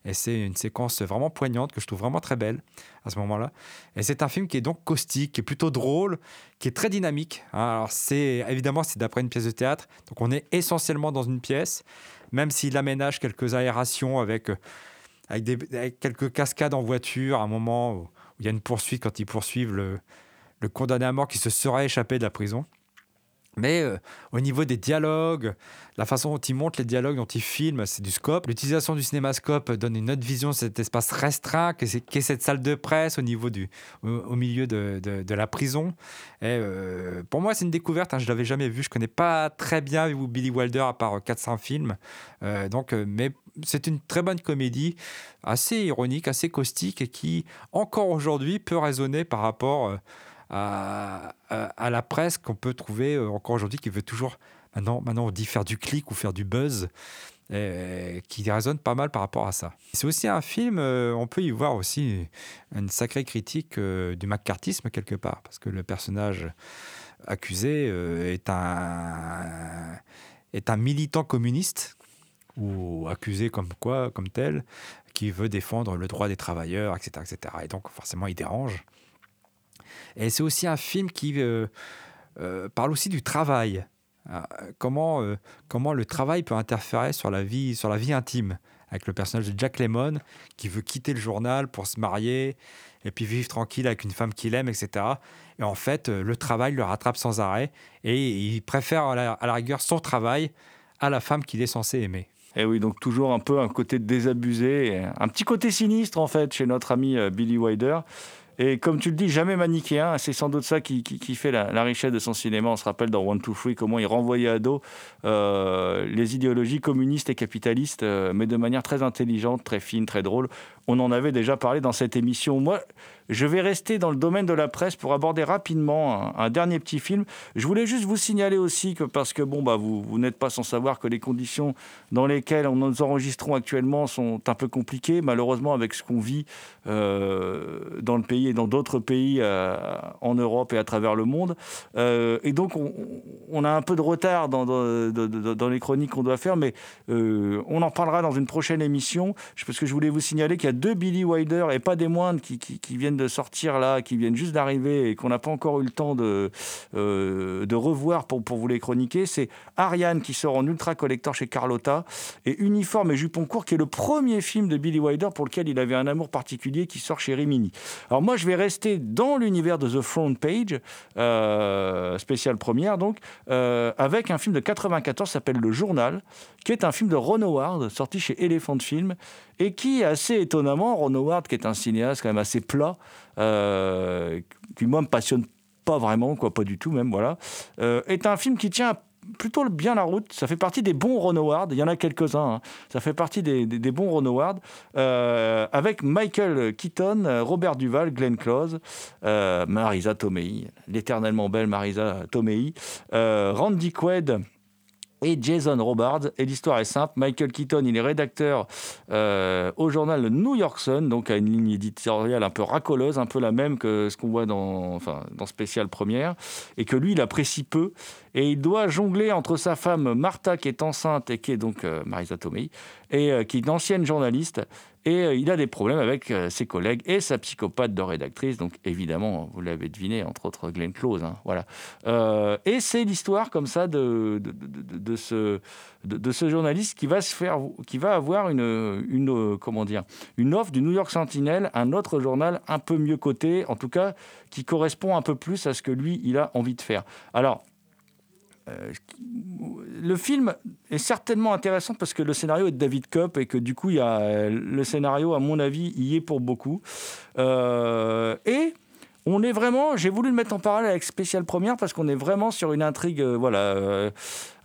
Et 0.05 0.13
c'est 0.13 0.39
une 0.39 0.55
séquence 0.55 1.01
vraiment 1.01 1.29
poignante 1.29 1.71
que 1.71 1.79
je 1.79 1.88
trouve 1.88 1.99
vraiment 1.99 2.19
très 2.19 2.36
belle 2.36 2.61
à 3.05 3.09
ce 3.09 3.19
moment-là. 3.19 3.51
Et 3.95 4.03
c'est 4.03 4.21
un 4.23 4.27
film 4.27 4.47
qui 4.47 4.57
est 4.57 4.61
donc 4.61 4.84
caustique, 4.84 5.34
qui 5.34 5.41
est 5.41 5.43
plutôt 5.43 5.71
drôle, 5.71 6.19
qui 6.59 6.67
est 6.67 6.71
très 6.71 6.89
dynamique. 6.89 7.43
hein. 7.53 7.59
Alors 7.59 7.91
c'est 7.91 8.45
évidemment 8.47 8.84
c'est 8.84 8.99
d'après 8.99 9.21
une 9.21 9.29
pièce 9.29 9.45
de 9.45 9.51
théâtre, 9.51 9.88
donc 10.09 10.21
on 10.21 10.31
est 10.31 10.45
essentiellement 10.51 11.11
dans 11.11 11.23
une 11.23 11.41
pièce, 11.41 11.84
même 12.31 12.51
s'il 12.51 12.75
aménage 12.77 13.19
quelques 13.19 13.53
aérations 13.53 14.19
avec 14.19 14.49
euh, 14.49 14.55
avec, 15.29 15.99
quelques 15.99 16.31
cascades 16.31 16.73
en 16.73 16.81
voiture, 16.81 17.39
à 17.39 17.43
un 17.43 17.47
moment 17.47 17.93
où 17.93 18.07
il 18.39 18.45
y 18.45 18.47
a 18.47 18.51
une 18.51 18.61
poursuite 18.61 19.03
quand 19.03 19.19
ils 19.19 19.25
poursuivent 19.25 19.73
le, 19.73 19.99
le 20.64 20.70
condamné 20.70 21.05
à 21.05 21.11
mort 21.11 21.28
qui 21.28 21.38
se 21.38 21.49
serait 21.51 21.86
échappé 21.86 22.18
de 22.18 22.24
la 22.24 22.32
prison. 22.32 22.66
Mais 23.55 23.82
euh, 23.84 23.97
au 24.32 24.39
niveau 24.39 24.66
des 24.66 24.78
dialogues, 24.78 25.53
la 25.97 26.05
façon 26.07 26.32
dont 26.32 26.39
il 26.39 26.55
montre 26.55 26.80
les 26.80 26.86
dialogues, 26.86 27.18
dont 27.18 27.26
il 27.26 27.41
filme, 27.41 27.86
c'est 27.86 28.01
du 28.01 28.09
scope. 28.09 28.47
L'utilisation 28.47 28.95
du 28.95 29.03
cinémascope 29.03 29.72
donne 29.74 29.95
une 29.95 30.09
autre 30.09 30.26
vision 30.26 30.49
de 30.49 30.55
cet 30.55 30.80
espace 30.80 31.11
restreint 31.11 31.74
qu'est 31.74 32.22
cette 32.22 32.41
salle 32.41 32.61
de 32.61 32.74
presse 32.74 33.20
au 33.20 33.22
niveau 33.22 33.51
du, 33.51 33.70
au, 34.01 34.36
milieu 34.36 34.66
de, 34.66 34.99
de- 35.03 35.36
la 35.36 35.45
prison. 35.45 35.93
Euh, 36.41 37.22
pour 37.30 37.41
moi, 37.41 37.53
c'est 37.53 37.66
une 37.66 37.70
découverte. 37.70 38.16
hein, 38.16 38.18
je 38.18 38.28
l'avais 38.28 38.43
jamais 38.43 38.70
vu. 38.70 38.82
Je 38.82 38.89
connais 38.89 39.05
pas 39.05 39.51
très 39.51 39.82
bien 39.82 40.11
Billy 40.11 40.49
Wilder 40.49 40.86
à 40.88 40.93
part 40.93 41.24
400 41.24 41.57
films. 41.59 41.95
Euh, 42.41 42.70
donc, 42.70 42.91
euh, 42.91 43.05
mais 43.07 43.34
c'est 43.64 43.86
une 43.86 43.99
très 43.99 44.24
bonne 44.24 44.39
comédie, 44.41 44.95
assez 45.43 45.78
ironique, 45.78 46.28
assez 46.28 46.49
caustique 46.49 47.03
et 47.03 47.07
qui 47.07 47.45
encore 47.72 48.09
aujourd'hui 48.09 48.57
peut 48.57 48.80
résonner 48.80 49.26
par 49.26 49.41
rapport 49.41 49.95
à, 50.53 51.89
la 51.89 52.01
presse 52.01 52.37
qu'on 52.37 52.55
peut 52.55 52.73
trouver 52.73 53.15
euh, 53.15 53.29
encore 53.29 53.55
aujourd'hui, 53.55 53.79
qui 53.79 53.89
veut 53.89 54.03
toujours, 54.03 54.37
maintenant, 54.75 55.25
on 55.25 55.31
dit 55.31 55.45
faire 55.45 55.65
du 55.65 55.77
clic 55.77 56.11
ou 56.11 56.13
faire 56.13 56.33
du 56.33 56.43
buzz, 56.43 56.89
qui 58.29 58.49
résonne 58.49 58.79
pas 58.79 58.95
mal 58.95 59.11
par 59.11 59.21
rapport 59.21 59.45
à 59.45 59.51
ça. 59.51 59.73
C'est 59.93 60.07
aussi 60.07 60.27
un 60.27 60.41
film, 60.41 60.79
euh, 60.79 61.13
on 61.13 61.27
peut 61.27 61.41
y 61.41 61.51
voir 61.51 61.75
aussi 61.75 62.27
une 62.73 62.89
sacrée 62.89 63.23
critique 63.25 63.77
euh, 63.77 64.15
du 64.15 64.25
macartisme 64.25 64.89
quelque 64.89 65.13
part, 65.13 65.41
parce 65.43 65.59
que 65.59 65.69
le 65.69 65.83
personnage 65.83 66.47
accusé 67.27 67.87
est, 68.33 68.49
un, 68.49 69.97
est 70.53 70.69
un 70.69 70.77
militant 70.77 71.23
communiste, 71.23 71.95
ou 72.57 73.07
accusé 73.07 73.49
comme 73.49 73.69
quoi, 73.79 74.11
comme 74.11 74.29
tel, 74.29 74.63
qui 75.13 75.31
veut 75.31 75.49
défendre 75.49 75.95
le 75.95 76.07
droit 76.07 76.27
des 76.27 76.35
travailleurs, 76.35 76.95
etc. 76.95 77.11
etc. 77.21 77.55
Et 77.63 77.67
donc 77.67 77.89
forcément 77.89 78.27
il 78.27 78.35
dérange. 78.35 78.83
Et 80.16 80.30
c'est 80.30 80.43
aussi 80.43 80.68
un 80.68 80.78
film 80.78 81.11
qui 81.11 81.34
euh, 81.41 81.68
euh, 82.39 82.70
parle 82.74 82.91
aussi 82.91 83.09
du 83.09 83.22
travail. 83.22 83.86
Euh, 84.30 84.39
comment, 84.78 85.22
euh, 85.22 85.38
comment 85.68 85.93
le 85.93 86.05
travail 86.05 86.43
peut 86.43 86.55
interférer 86.55 87.14
sur 87.14 87.30
la 87.30 87.43
vie, 87.43 87.76
sur 87.76 87.89
la 87.89 87.97
vie 87.97 88.14
intime. 88.14 88.57
Avec 88.89 89.07
le 89.07 89.14
personnage 89.14 89.51
de 89.51 89.57
Jack 89.57 89.80
Lemmon 89.80 90.20
qui 90.55 90.70
veut 90.70 90.82
quitter 90.82 91.14
le 91.14 91.20
journal 91.20 91.68
pour 91.68 91.88
se 91.88 91.99
marier 91.99 92.55
et 93.05 93.09
puis 93.09 93.26
vivre 93.26 93.47
tranquille 93.47 93.88
avec 93.88 94.03
une 94.03 94.11
femme 94.11 94.36
qu'il 94.36 94.53
aime, 94.53 94.70
etc. 94.70 95.05
Et 95.57 95.64
en 95.64 95.74
fait, 95.74 96.09
le 96.09 96.36
travail 96.36 96.74
le 96.74 96.84
rattrape 96.84 97.18
sans 97.18 97.41
arrêt 97.41 97.72
et 98.03 98.30
il 98.30 98.61
préfère 98.61 99.05
à 99.05 99.16
la, 99.16 99.34
à 99.34 99.47
la 99.47 99.53
rigueur 99.55 99.82
son 99.82 99.97
travail 99.97 100.51
à 100.99 101.09
la 101.09 101.22
femme 101.22 101.43
qu'il 101.43 101.64
est 101.64 101.68
censé 101.68 102.01
aimer. 102.01 102.30
Et 102.55 102.66
oui, 102.66 102.80
donc 102.80 102.99
toujours 102.99 103.34
un 103.34 103.39
peu 103.39 103.59
un 103.59 103.68
côté 103.68 103.97
désabusé, 103.97 105.03
un 105.20 105.28
petit 105.28 105.43
côté 105.43 105.72
sinistre 105.72 106.20
en 106.20 106.28
fait 106.28 106.53
chez 106.53 106.68
notre 106.68 106.91
ami 106.91 107.18
Billy 107.32 107.57
Wilder. 107.57 108.01
Et 108.59 108.77
comme 108.77 108.99
tu 108.99 109.09
le 109.09 109.15
dis, 109.15 109.29
jamais 109.29 109.55
manichéen, 109.55 110.17
c'est 110.17 110.33
sans 110.33 110.49
doute 110.49 110.63
ça 110.63 110.81
qui, 110.81 111.03
fait 111.35 111.51
la, 111.51 111.71
la 111.71 111.83
richesse 111.83 112.11
de 112.11 112.19
son 112.19 112.33
cinéma. 112.33 112.69
On 112.69 112.75
se 112.75 112.83
rappelle 112.83 113.09
dans 113.09 113.21
One, 113.21 113.41
Two, 113.41 113.53
Three 113.53 113.75
comment 113.75 113.99
il 113.99 114.05
renvoyait 114.05 114.49
à 114.49 114.59
dos 114.59 114.81
euh, 115.25 116.05
les 116.05 116.35
idéologies 116.35 116.79
communistes 116.79 117.29
et 117.29 117.35
capitalistes, 117.35 118.03
euh, 118.03 118.31
mais 118.33 118.45
de 118.45 118.57
manière 118.57 118.83
très 118.83 119.01
intelligente, 119.01 119.63
très 119.63 119.79
fine, 119.79 120.05
très 120.05 120.21
drôle. 120.21 120.49
On 120.88 120.99
en 120.99 121.11
avait 121.11 121.31
déjà 121.31 121.55
parlé 121.55 121.79
dans 121.81 121.93
cette 121.93 122.15
émission. 122.15 122.59
Moi, 122.59 122.81
je 123.29 123.45
vais 123.45 123.61
rester 123.61 123.99
dans 123.99 124.09
le 124.09 124.17
domaine 124.17 124.45
de 124.45 124.53
la 124.53 124.67
presse 124.67 124.95
pour 124.95 125.13
aborder 125.13 125.43
rapidement 125.43 126.38
un, 126.38 126.49
dernier 126.49 126.79
petit 126.79 126.99
film. 126.99 127.23
Je 127.55 127.65
voulais 127.65 127.86
juste 127.86 128.03
vous 128.03 128.17
signaler 128.17 128.57
aussi 128.57 128.95
que, 128.95 129.03
parce 129.03 129.34
que 129.34 129.41
bon, 129.41 129.63
bah, 129.63 129.77
vous, 129.77 130.19
n'êtes 130.19 130.38
pas 130.38 130.49
sans 130.49 130.63
savoir 130.63 130.99
que 130.99 131.07
les 131.07 131.19
conditions 131.19 131.73
dans 132.11 132.25
lesquelles 132.25 132.67
nous 132.67 133.01
enregistrons 133.01 133.55
actuellement 133.55 134.07
sont 134.07 134.41
un 134.47 134.55
peu 134.55 134.67
compliquées, 134.67 135.21
malheureusement, 135.21 135.73
avec 135.73 135.93
ce 135.93 136.03
qu'on 136.03 136.19
vit 136.19 136.45
euh, 136.88 137.79
dans 138.01 138.17
le 138.17 138.23
pays 138.23 138.49
et 138.49 138.53
dans 138.53 138.67
d'autres 138.67 138.99
pays 138.99 139.38
euh, 139.39 139.77
en 140.21 140.36
Europe 140.36 140.73
et 140.73 140.77
à 140.77 140.84
travers 140.84 141.15
le 141.15 141.25
monde. 141.25 141.55
Euh, 141.95 142.39
et 142.43 142.51
donc, 142.51 142.75
on, 142.75 142.93
on 143.49 143.63
a 143.63 143.69
un 143.69 143.81
peu 143.81 143.95
de 143.95 144.01
retard 144.01 144.49
dans, 144.49 144.65
les 145.69 145.79
chroniques 145.79 146.11
qu'on 146.11 146.23
doit 146.23 146.38
faire, 146.38 146.57
mais 146.57 146.73
on 147.07 147.81
en 147.81 147.91
parlera 147.91 148.21
dans 148.21 148.31
une 148.31 148.47
prochaine 148.47 148.81
émission. 148.81 149.34
Parce 149.65 149.79
que 149.79 149.86
je 149.86 149.93
voulais 149.93 150.09
vous 150.09 150.19
signaler 150.19 150.57
qu'il 150.57 150.67
y 150.67 150.69
a 150.69 150.72
deux 150.74 150.93
Billy 150.93 151.24
Wilder, 151.24 151.67
et 151.71 151.80
pas 151.80 151.95
des 151.95 152.07
moindres, 152.07 152.41
qui, 152.41 152.57
qui- 152.59 152.97
viennent 152.97 153.17
de 153.17 153.28
sortir 153.28 153.80
là, 153.80 154.01
qui 154.01 154.17
viennent 154.17 154.36
juste 154.36 154.51
d'arriver 154.53 155.09
et 155.09 155.15
qu'on 155.15 155.30
n'a 155.30 155.39
pas 155.39 155.49
encore 155.51 155.80
eu 155.82 155.84
le 155.84 155.89
temps 155.89 156.15
de, 156.15 156.51
euh, 156.95 157.65
de 157.65 157.76
revoir 157.76 158.26
pour, 158.26 158.43
pour 158.43 158.57
vous 158.57 158.67
les 158.67 158.80
chroniquer. 158.80 159.26
C'est 159.26 159.49
Ariane 159.78 160.21
qui 160.21 160.34
sort 160.34 160.55
en 160.57 160.65
ultra 160.67 160.95
collector 160.95 161.34
chez 161.36 161.47
Carlotta 161.47 162.05
et 162.45 162.61
Uniforme 162.61 163.11
et 163.11 163.15
Jupon 163.17 163.45
Court 163.45 163.65
qui 163.65 163.76
est 163.76 163.78
le 163.78 163.86
premier 163.86 164.41
film 164.41 164.67
de 164.67 164.78
Billy 164.78 164.99
Wilder 164.99 165.30
pour 165.34 165.45
lequel 165.45 165.67
il 165.69 165.80
avait 165.80 165.95
un 165.95 166.07
amour 166.07 166.30
particulier 166.30 166.88
qui 166.88 166.99
sort 166.99 167.19
chez 167.19 167.34
Rimini. 167.36 167.71
Alors 168.09 168.21
moi 168.21 168.38
je 168.38 168.45
vais 168.45 168.55
rester 168.55 168.97
dans 168.99 169.38
l'univers 169.38 169.78
de 169.80 169.88
The 169.89 170.01
Front 170.01 170.34
Page, 170.36 170.80
euh, 171.17 172.17
spéciale 172.17 172.57
première 172.57 172.97
donc, 172.97 173.17
euh, 173.49 173.91
avec 173.97 174.32
un 174.32 174.38
film 174.38 174.53
de 174.53 174.59
94 174.59 175.30
qui 175.30 175.34
s'appelle 175.34 175.57
Le 175.57 175.71
Journal, 175.71 176.21
qui 176.65 176.71
est 176.71 176.84
un 176.84 176.91
film 176.91 177.09
de 177.09 177.15
Ron 177.15 177.41
Howard 177.41 177.89
sorti 177.89 178.19
chez 178.19 178.43
Elephant 178.43 178.78
Film 178.80 179.15
et 179.59 179.73
qui 179.73 180.03
assez 180.03 180.39
étonnamment, 180.39 180.95
Ron 180.95 181.13
Howard 181.15 181.47
qui 181.47 181.55
est 181.55 181.65
un 181.65 181.73
cinéaste 181.73 182.21
quand 182.21 182.29
même 182.29 182.37
assez 182.37 182.61
plat, 182.61 182.97
euh, 183.37 184.41
qui 184.75 184.85
moi 184.85 185.01
me 185.01 185.07
passionne 185.07 185.45
pas 185.85 185.97
vraiment, 185.97 186.35
quoi, 186.35 186.53
pas 186.53 186.63
du 186.63 186.77
tout 186.77 186.91
même, 186.91 187.11
voilà, 187.11 187.37
euh, 187.79 188.01
est 188.07 188.25
un 188.25 188.37
film 188.37 188.57
qui 188.57 188.69
tient 188.69 188.95
plutôt 189.37 189.67
bien 189.69 189.95
la 189.95 190.03
route. 190.03 190.33
Ça 190.33 190.47
fait 190.47 190.57
partie 190.57 190.83
des 190.83 190.93
bons 190.93 191.17
Ron 191.17 191.37
Howard. 191.37 191.71
Il 191.71 191.77
y 191.77 191.83
en 191.83 191.87
a 191.87 191.95
quelques-uns. 191.95 192.55
hein. 192.55 192.61
Ça 192.89 192.99
fait 192.99 193.13
partie 193.13 193.41
des, 193.41 193.65
bons 193.91 194.09
Ron 194.09 194.25
Howard. 194.25 194.59
euh, 194.97 195.65
avec 195.71 196.03
Michael 196.03 196.75
Keaton, 196.75 197.23
Robert 197.41 197.77
Duval, 197.77 198.11
Glenn 198.11 198.35
Close, 198.35 198.79
Marisa 199.21 200.13
Tomei, 200.15 200.67
l'éternellement 200.89 201.47
belle 201.47 201.67
Marisa 201.67 202.25
Tomei, 202.31 202.73
Randy 203.13 203.93
Quaid 203.93 204.41
et 205.24 205.38
Jason 205.39 205.84
Robards. 205.84 206.32
Et 206.38 206.45
l'histoire 206.45 206.80
est 206.80 206.86
simple. 206.86 207.13
Michael 207.15 207.51
Keaton, 207.51 207.84
il 207.86 207.95
est 207.95 208.01
rédacteur 208.01 208.67
euh, 209.11 209.71
au 209.78 209.89
journal 209.89 210.28
New 210.30 210.55
York 210.55 210.80
Sun, 210.80 211.09
donc 211.09 211.30
à 211.30 211.38
une 211.38 211.45
ligne 211.45 211.71
éditoriale 211.71 212.43
un 212.43 212.49
peu 212.49 212.63
racoleuse, 212.63 213.19
un 213.19 213.26
peu 213.26 213.39
la 213.39 213.51
même 213.51 213.78
que 213.78 214.09
ce 214.09 214.17
qu'on 214.17 214.30
voit 214.30 214.45
dans, 214.45 214.93
enfin, 214.95 215.21
dans 215.32 215.45
Spécial 215.45 215.88
Première, 215.88 216.36
et 216.78 216.86
que 216.86 216.95
lui, 216.95 217.13
il 217.13 217.21
apprécie 217.21 217.63
peu. 217.63 217.93
Et 218.36 218.51
il 218.51 218.61
doit 218.61 218.88
jongler 218.88 219.32
entre 219.32 219.57
sa 219.57 219.76
femme 219.76 220.13
Martha, 220.13 220.57
qui 220.57 220.67
est 220.67 220.82
enceinte 220.82 221.30
et 221.30 221.38
qui 221.38 221.51
est 221.51 221.57
donc 221.57 221.84
euh, 221.84 222.01
Marisa 222.05 222.38
Tomei, 222.38 222.69
et 223.11 223.32
euh, 223.32 223.43
qui 223.43 223.57
est 223.57 223.59
une 223.61 223.69
ancienne 223.69 224.05
journaliste. 224.05 224.61
Et 225.05 225.23
euh, 225.23 225.35
il 225.35 225.51
a 225.51 225.57
des 225.57 225.67
problèmes 225.67 225.99
avec 225.99 226.31
euh, 226.31 226.49
ses 226.49 226.65
collègues 226.65 227.01
et 227.05 227.19
sa 227.19 227.37
psychopathe 227.37 227.93
de 227.93 228.01
rédactrice. 228.01 228.57
Donc 228.57 228.73
évidemment, 228.85 229.49
vous 229.53 229.61
l'avez 229.61 229.89
deviné, 229.89 230.23
entre 230.23 230.45
autres 230.45 230.71
Glenn 230.71 230.93
Close. 230.93 231.23
hein, 231.23 231.37
voilà. 231.43 231.65
Euh, 232.07 232.57
et 232.65 232.79
c'est 232.79 233.03
l'histoire 233.03 233.49
comme 233.49 233.67
ça 233.67 233.87
de, 233.87 234.41
ce, 235.15 235.59
journaliste 236.49 236.97
qui 236.97 237.07
va, 237.07 237.21
se 237.21 237.35
faire, 237.35 237.59
qui 237.85 237.97
va 237.97 238.15
avoir 238.15 238.49
une, 238.49 239.05
une 239.09 239.29
offre 240.53 240.71
du 240.71 240.81
New 240.81 240.91
York 240.91 241.11
Sentinel, 241.11 241.69
un 241.73 241.91
autre 241.91 242.19
journal 242.19 242.61
un 242.67 242.79
peu 242.79 242.97
mieux 242.97 243.17
coté, 243.17 243.65
en 243.67 243.75
tout 243.75 243.89
cas 243.89 244.13
qui 244.49 244.63
correspond 244.63 245.17
un 245.17 245.21
peu 245.21 245.35
plus 245.35 245.65
à 245.67 245.73
ce 245.73 245.81
que 245.81 245.91
lui, 245.91 246.21
il 246.23 246.37
a 246.37 246.51
envie 246.53 246.75
de 246.75 246.81
faire. 246.81 247.03
Alors, 247.33 247.63
euh, 248.70 248.93
le 250.01 250.16
film 250.16 250.53
est 250.89 250.97
certainement 250.97 251.53
intéressant 251.53 251.93
parce 251.93 252.14
que 252.14 252.24
le 252.24 252.34
scénario 252.34 252.68
est 252.68 252.72
de 252.72 252.78
David 252.78 253.07
Kopp 253.07 253.38
et 253.38 253.45
que 253.45 253.57
du 253.57 253.76
coup, 253.76 253.89
il 253.89 253.97
y 253.97 253.99
a, 253.99 254.20
euh, 254.20 254.49
le 254.49 254.84
scénario, 254.84 255.34
à 255.34 255.39
mon 255.39 255.59
avis, 255.59 255.93
y 255.95 256.16
est 256.16 256.22
pour 256.22 256.39
beaucoup. 256.39 256.82
Euh, 257.38 258.38
et 258.45 258.74
on 259.26 259.41
est 259.41 259.53
vraiment, 259.53 259.95
j'ai 259.95 260.09
voulu 260.09 260.30
le 260.30 260.36
mettre 260.36 260.53
en 260.53 260.59
parallèle 260.59 260.91
avec 260.91 261.03
Spécial 261.03 261.45
Première 261.45 261.78
parce 261.78 261.93
qu'on 261.93 262.07
est 262.07 262.15
vraiment 262.15 262.51
sur 262.51 262.74
une 262.74 262.82
intrigue, 262.82 263.21
euh, 263.21 263.38
voilà, 263.38 263.59
euh, 263.59 264.11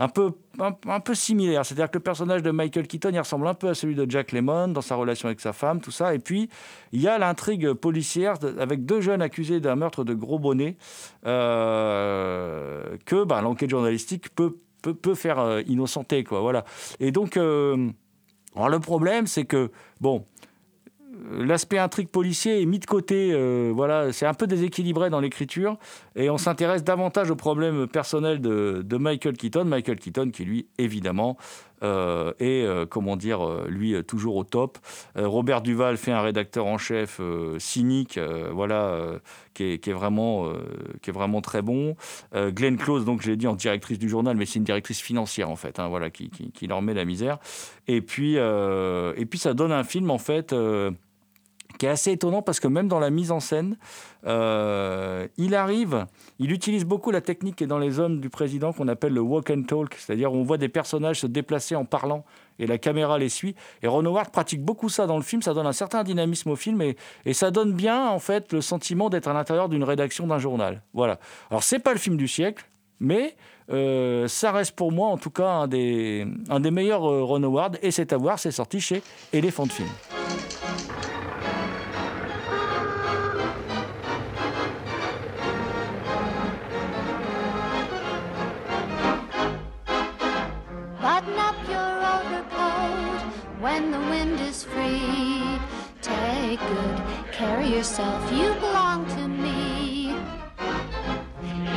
un 0.01 0.09
peu, 0.09 0.33
un, 0.59 1.01
peu 1.01 1.15
similaire. 1.15 1.65
C'est-à-dire 1.65 1.91
que 1.91 1.99
le 1.99 2.03
personnage 2.03 2.43
de 2.43 2.51
Michael 2.51 2.89
Keaton, 2.89 3.11
il 3.13 3.19
ressemble 3.19 3.47
un 3.47 3.55
peu 3.55 3.69
à 3.69 3.75
celui 3.75 3.95
de 3.95 4.11
Jack 4.11 4.33
Lemmon 4.33 4.69
dans 4.69 4.81
sa 4.81 4.97
relation 4.97 5.29
avec 5.29 5.41
sa 5.41 5.53
femme, 5.53 5.81
tout 5.81 5.93
ça. 5.93 6.13
Et 6.15 6.19
puis, 6.19 6.49
il 6.93 7.01
y 7.01 7.07
a 7.07 7.19
l'intrigue 7.19 7.73
policière 7.73 8.35
avec 8.59 8.85
deux 8.85 9.01
jeunes 9.01 9.23
accusés 9.23 9.61
d'un 9.61 9.77
meurtre 9.77 10.03
de 10.03 10.15
gros 10.15 10.41
bonnet 10.41 10.77
euh, 11.25 12.97
que 13.07 13.23
bah, 13.23 13.41
l'enquête 13.43 13.71
journalistique 13.71 14.35
peut, 14.35 14.59
peut, 14.83 15.15
faire 15.15 15.61
innocenter, 15.67 16.25
quoi. 16.25 16.41
Voilà. 16.41 16.65
Et 16.99 17.13
donc, 17.13 17.37
le 17.37 18.79
problème, 18.81 19.29
c'est 19.29 19.45
que, 19.45 19.71
bon, 20.01 20.25
l'aspect 21.31 21.79
intrigue 21.79 22.09
policier 22.09 22.63
est 22.63 22.67
mis 22.67 22.79
de 22.79 22.87
côté. 22.87 23.31
euh, 23.33 23.73
voilà, 23.75 24.13
c'est 24.13 24.27
un 24.27 24.35
peu 24.35 24.47
déséquilibré 24.47 25.11
dans 25.11 25.21
l'écriture 25.21 25.77
et 26.17 26.31
on 26.31 26.39
s'intéresse 26.39 26.85
davantage 26.85 27.31
aux 27.31 27.37
problèmes 27.37 27.87
personnels 27.87 28.41
de, 28.41 28.97
Michael 28.99 29.37
Keaton. 29.37 29.65
Michael 29.65 29.99
Keaton, 29.99 30.31
qui 30.31 30.45
lui, 30.45 30.67
évidemment, 30.79 31.37
euh, 31.83 32.33
est, 32.41 32.65
euh, 32.65 32.87
comment 32.87 33.17
dire, 33.17 33.41
lui, 33.69 33.95
toujours 34.05 34.37
au 34.37 34.45
top. 34.45 34.79
Robert 35.17 35.63
Duval 35.63 35.97
fait 35.97 36.13
un 36.13 36.21
rédacteur 36.21 36.67
en 36.67 36.79
chef 36.79 37.21
cynique, 37.59 38.19
voilà, 38.53 39.21
qui, 39.55 39.65
est, 39.65 39.79
qui 39.79 39.91
est 39.91 39.95
vraiment, 39.95 40.53
qui 41.03 41.11
est 41.11 41.13
vraiment 41.13 41.41
très 41.41 41.63
bon. 41.63 41.97
Glenn 42.35 42.77
Close, 42.77 43.05
donc 43.05 43.23
je 43.23 43.31
l'ai 43.31 43.37
dit 43.37 43.47
en 43.47 43.55
directrice 43.55 43.99
du 43.99 44.09
journal, 44.09 44.37
mais 44.37 44.47
c'est 44.47 44.59
une 44.59 44.65
directrice 44.65 45.01
financière 45.01 45.51
en 45.51 45.57
fait, 45.57 45.79
hein, 45.79 45.89
voilà, 45.89 46.11
qui, 46.11 46.31
qui, 46.31 46.51
qui 46.51 46.67
leur 46.67 46.83
met 46.83 46.95
la 46.95 47.05
misère. 47.05 47.39
Et 47.87 48.01
puis, 48.01 48.35
et 48.37 49.27
puis 49.27 49.39
ça 49.39 49.55
donne 49.55 49.73
un 49.73 49.85
film 49.85 50.11
en 50.11 50.19
fait. 50.19 50.55
Qui 51.77 51.87
est 51.87 51.91
assez 51.91 52.13
étonnant 52.13 52.43
parce 52.43 52.61
que 52.61 52.69
même 52.69 52.89
dans 52.89 52.99
la 52.99 53.11
mise 53.11 53.31
en 53.31 53.41
scène, 53.41 53.77
euh, 54.27 55.29
il 55.37 55.55
arrive, 55.55 56.07
il 56.39 56.51
utilise 56.51 56.85
beaucoup 56.85 57.11
la 57.11 57.21
technique 57.21 57.57
qui 57.57 57.65
est 57.65 57.69
dans 57.69 57.79
les 57.79 57.99
hommes 57.99 58.21
du 58.21 58.31
président 58.31 58.73
qu'on 58.73 58.89
appelle 58.89 59.13
le 59.13 59.21
walk 59.21 59.51
and 59.51 59.63
talk, 59.63 59.95
c'est-à-dire 59.95 60.33
on 60.33 60.43
voit 60.43 60.59
des 60.59 60.69
personnages 60.69 61.21
se 61.21 61.27
déplacer 61.27 61.77
en 61.77 61.85
parlant 61.85 62.25
et 62.59 62.67
la 62.67 62.79
caméra 62.79 63.19
les 63.19 63.29
suit. 63.29 63.55
Et 63.83 63.87
Ron 63.87 64.05
Howard 64.05 64.31
pratique 64.31 64.63
beaucoup 64.63 64.89
ça 64.89 65.07
dans 65.07 65.17
le 65.17 65.23
film, 65.23 65.43
ça 65.43 65.55
donne 65.55 65.67
un 65.67 65.73
certain 65.73 66.03
dynamisme 66.03 66.51
au 66.51 66.57
film 66.57 66.83
et, 66.83 66.97
ça 67.33 67.51
donne 67.51 67.73
bien 67.73 68.09
en 68.09 68.19
fait 68.19 68.53
le 68.53 68.61
sentiment 68.61 69.11
d'être 69.11 69.29
à 69.29 69.33
l'intérieur 69.33 69.69
d'une 69.69 69.85
rédaction 69.85 70.27
d'un 70.27 70.39
journal. 70.39 70.83
Voilà. 70.95 71.21
Alors 71.51 71.63
c'est 71.63 71.79
pas 71.79 71.93
le 71.93 71.99
film 71.99 72.17
du 72.17 72.27
siècle, 72.27 72.67
mais 72.99 73.37
euh, 73.71 74.27
ça 74.27 74.51
reste 74.51 74.75
pour 74.75 74.91
moi 74.91 75.09
en 75.09 75.19
tout 75.19 75.31
cas 75.31 75.49
un 75.49 75.69
des, 75.69 76.27
un 76.49 76.59
des 76.59 76.73
meilleurs 76.73 77.09
euh, 77.09 77.23
Ron 77.23 77.43
Howard 77.45 77.79
et 77.83 77.93
c'est 77.93 78.13
à 78.13 78.17
voir, 78.17 78.39
c'est 78.41 78.51
sorti 78.51 78.81
chez 78.81 79.03
Elephant 79.33 79.67
Film. 79.67 79.89
Button 91.09 91.39
up 91.39 91.57
your 91.67 91.95
overcoat 92.17 93.23
when 93.61 93.91
the 93.91 93.99
wind 94.11 94.39
is 94.41 94.63
free. 94.63 95.59
Take 96.03 96.61
good 96.61 97.01
care 97.33 97.61
of 97.61 97.67
yourself, 97.67 98.31
you 98.31 98.53
belong 98.61 99.07
to 99.17 99.27
me. 99.27 100.13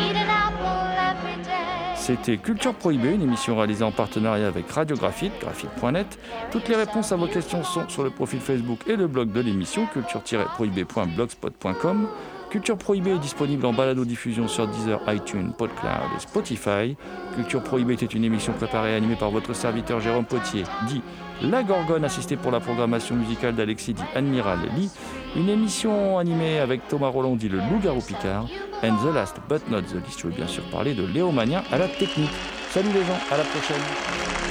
Eat 0.04 0.18
an 0.18 0.28
apple 0.28 0.92
every 1.00 1.38
day. 1.46 1.96
C'était 1.96 2.40
Culture 2.40 2.74
Prohibée, 2.74 3.14
une 3.14 3.22
émission 3.22 3.56
réalisée 3.56 3.86
en 3.86 3.94
partenariat 3.94 4.50
avec 4.50 4.70
Radiographite, 4.70 5.32
graphite.net. 5.40 6.20
Toutes 6.52 6.68
les 6.68 6.76
réponses 6.76 7.14
à 7.14 7.16
vos 7.16 7.28
questions 7.28 7.64
sont 7.64 7.88
sur 7.88 8.04
le 8.04 8.10
profil 8.10 8.42
Facebook 8.42 8.80
et 8.86 8.98
le 8.98 9.08
blog 9.08 9.32
de 9.32 9.40
l'émission, 9.40 9.86
culture-prohibée.blogspot.com. 9.94 12.10
Culture 12.52 12.78
Prohibée 12.78 13.12
est 13.12 13.20
disponible 13.20 13.66
en 13.66 13.72
balado-diffusion 13.72 14.50
sur 14.50 14.68
Deezer, 14.68 15.00
iTunes, 15.08 15.54
PodCloud 15.58 16.12
et 16.18 16.20
Spotify. 16.20 16.98
Culture 17.34 17.64
Prohibée 17.64 17.94
était 17.94 18.06
une 18.06 18.26
émission 18.26 18.52
préparée 18.52 18.92
et 18.92 18.96
animée 18.96 19.16
par 19.16 19.32
votre 19.32 19.54
serviteur 19.54 20.02
Jérôme 20.02 20.26
Potier, 20.26 20.64
dit 20.86 21.02
La 21.42 21.64
Gorgone, 21.64 22.04
assisté 22.04 22.36
pour 22.36 22.52
la 22.52 22.60
programmation 22.60 23.16
musicale 23.16 23.56
d'Alexis, 23.56 23.94
dit 23.94 24.04
Admiral 24.16 24.60
Lee. 24.76 24.90
Une 25.38 25.48
émission 25.48 26.20
animée 26.20 26.60
avec 26.60 26.86
Thomas 26.90 27.08
Roland, 27.08 27.38
dit 27.38 27.48
Le 27.48 27.60
Loup-garou 27.60 28.02
Picard. 28.02 28.48
And 28.84 28.98
the 28.98 29.16
last 29.16 29.38
but 29.48 29.66
not 29.70 29.84
the 29.84 30.06
least, 30.06 30.20
je 30.20 30.28
veux 30.28 30.34
bien 30.34 30.48
sûr 30.48 30.64
parler 30.72 30.94
de 30.94 31.06
Léo 31.06 31.32
Mania 31.32 31.64
à 31.72 31.78
la 31.78 31.88
technique. 31.88 32.32
Salut 32.72 32.90
les 32.94 33.06
gens, 33.06 33.20
à 33.32 33.38
la 33.38 33.46
prochaine. 33.46 34.51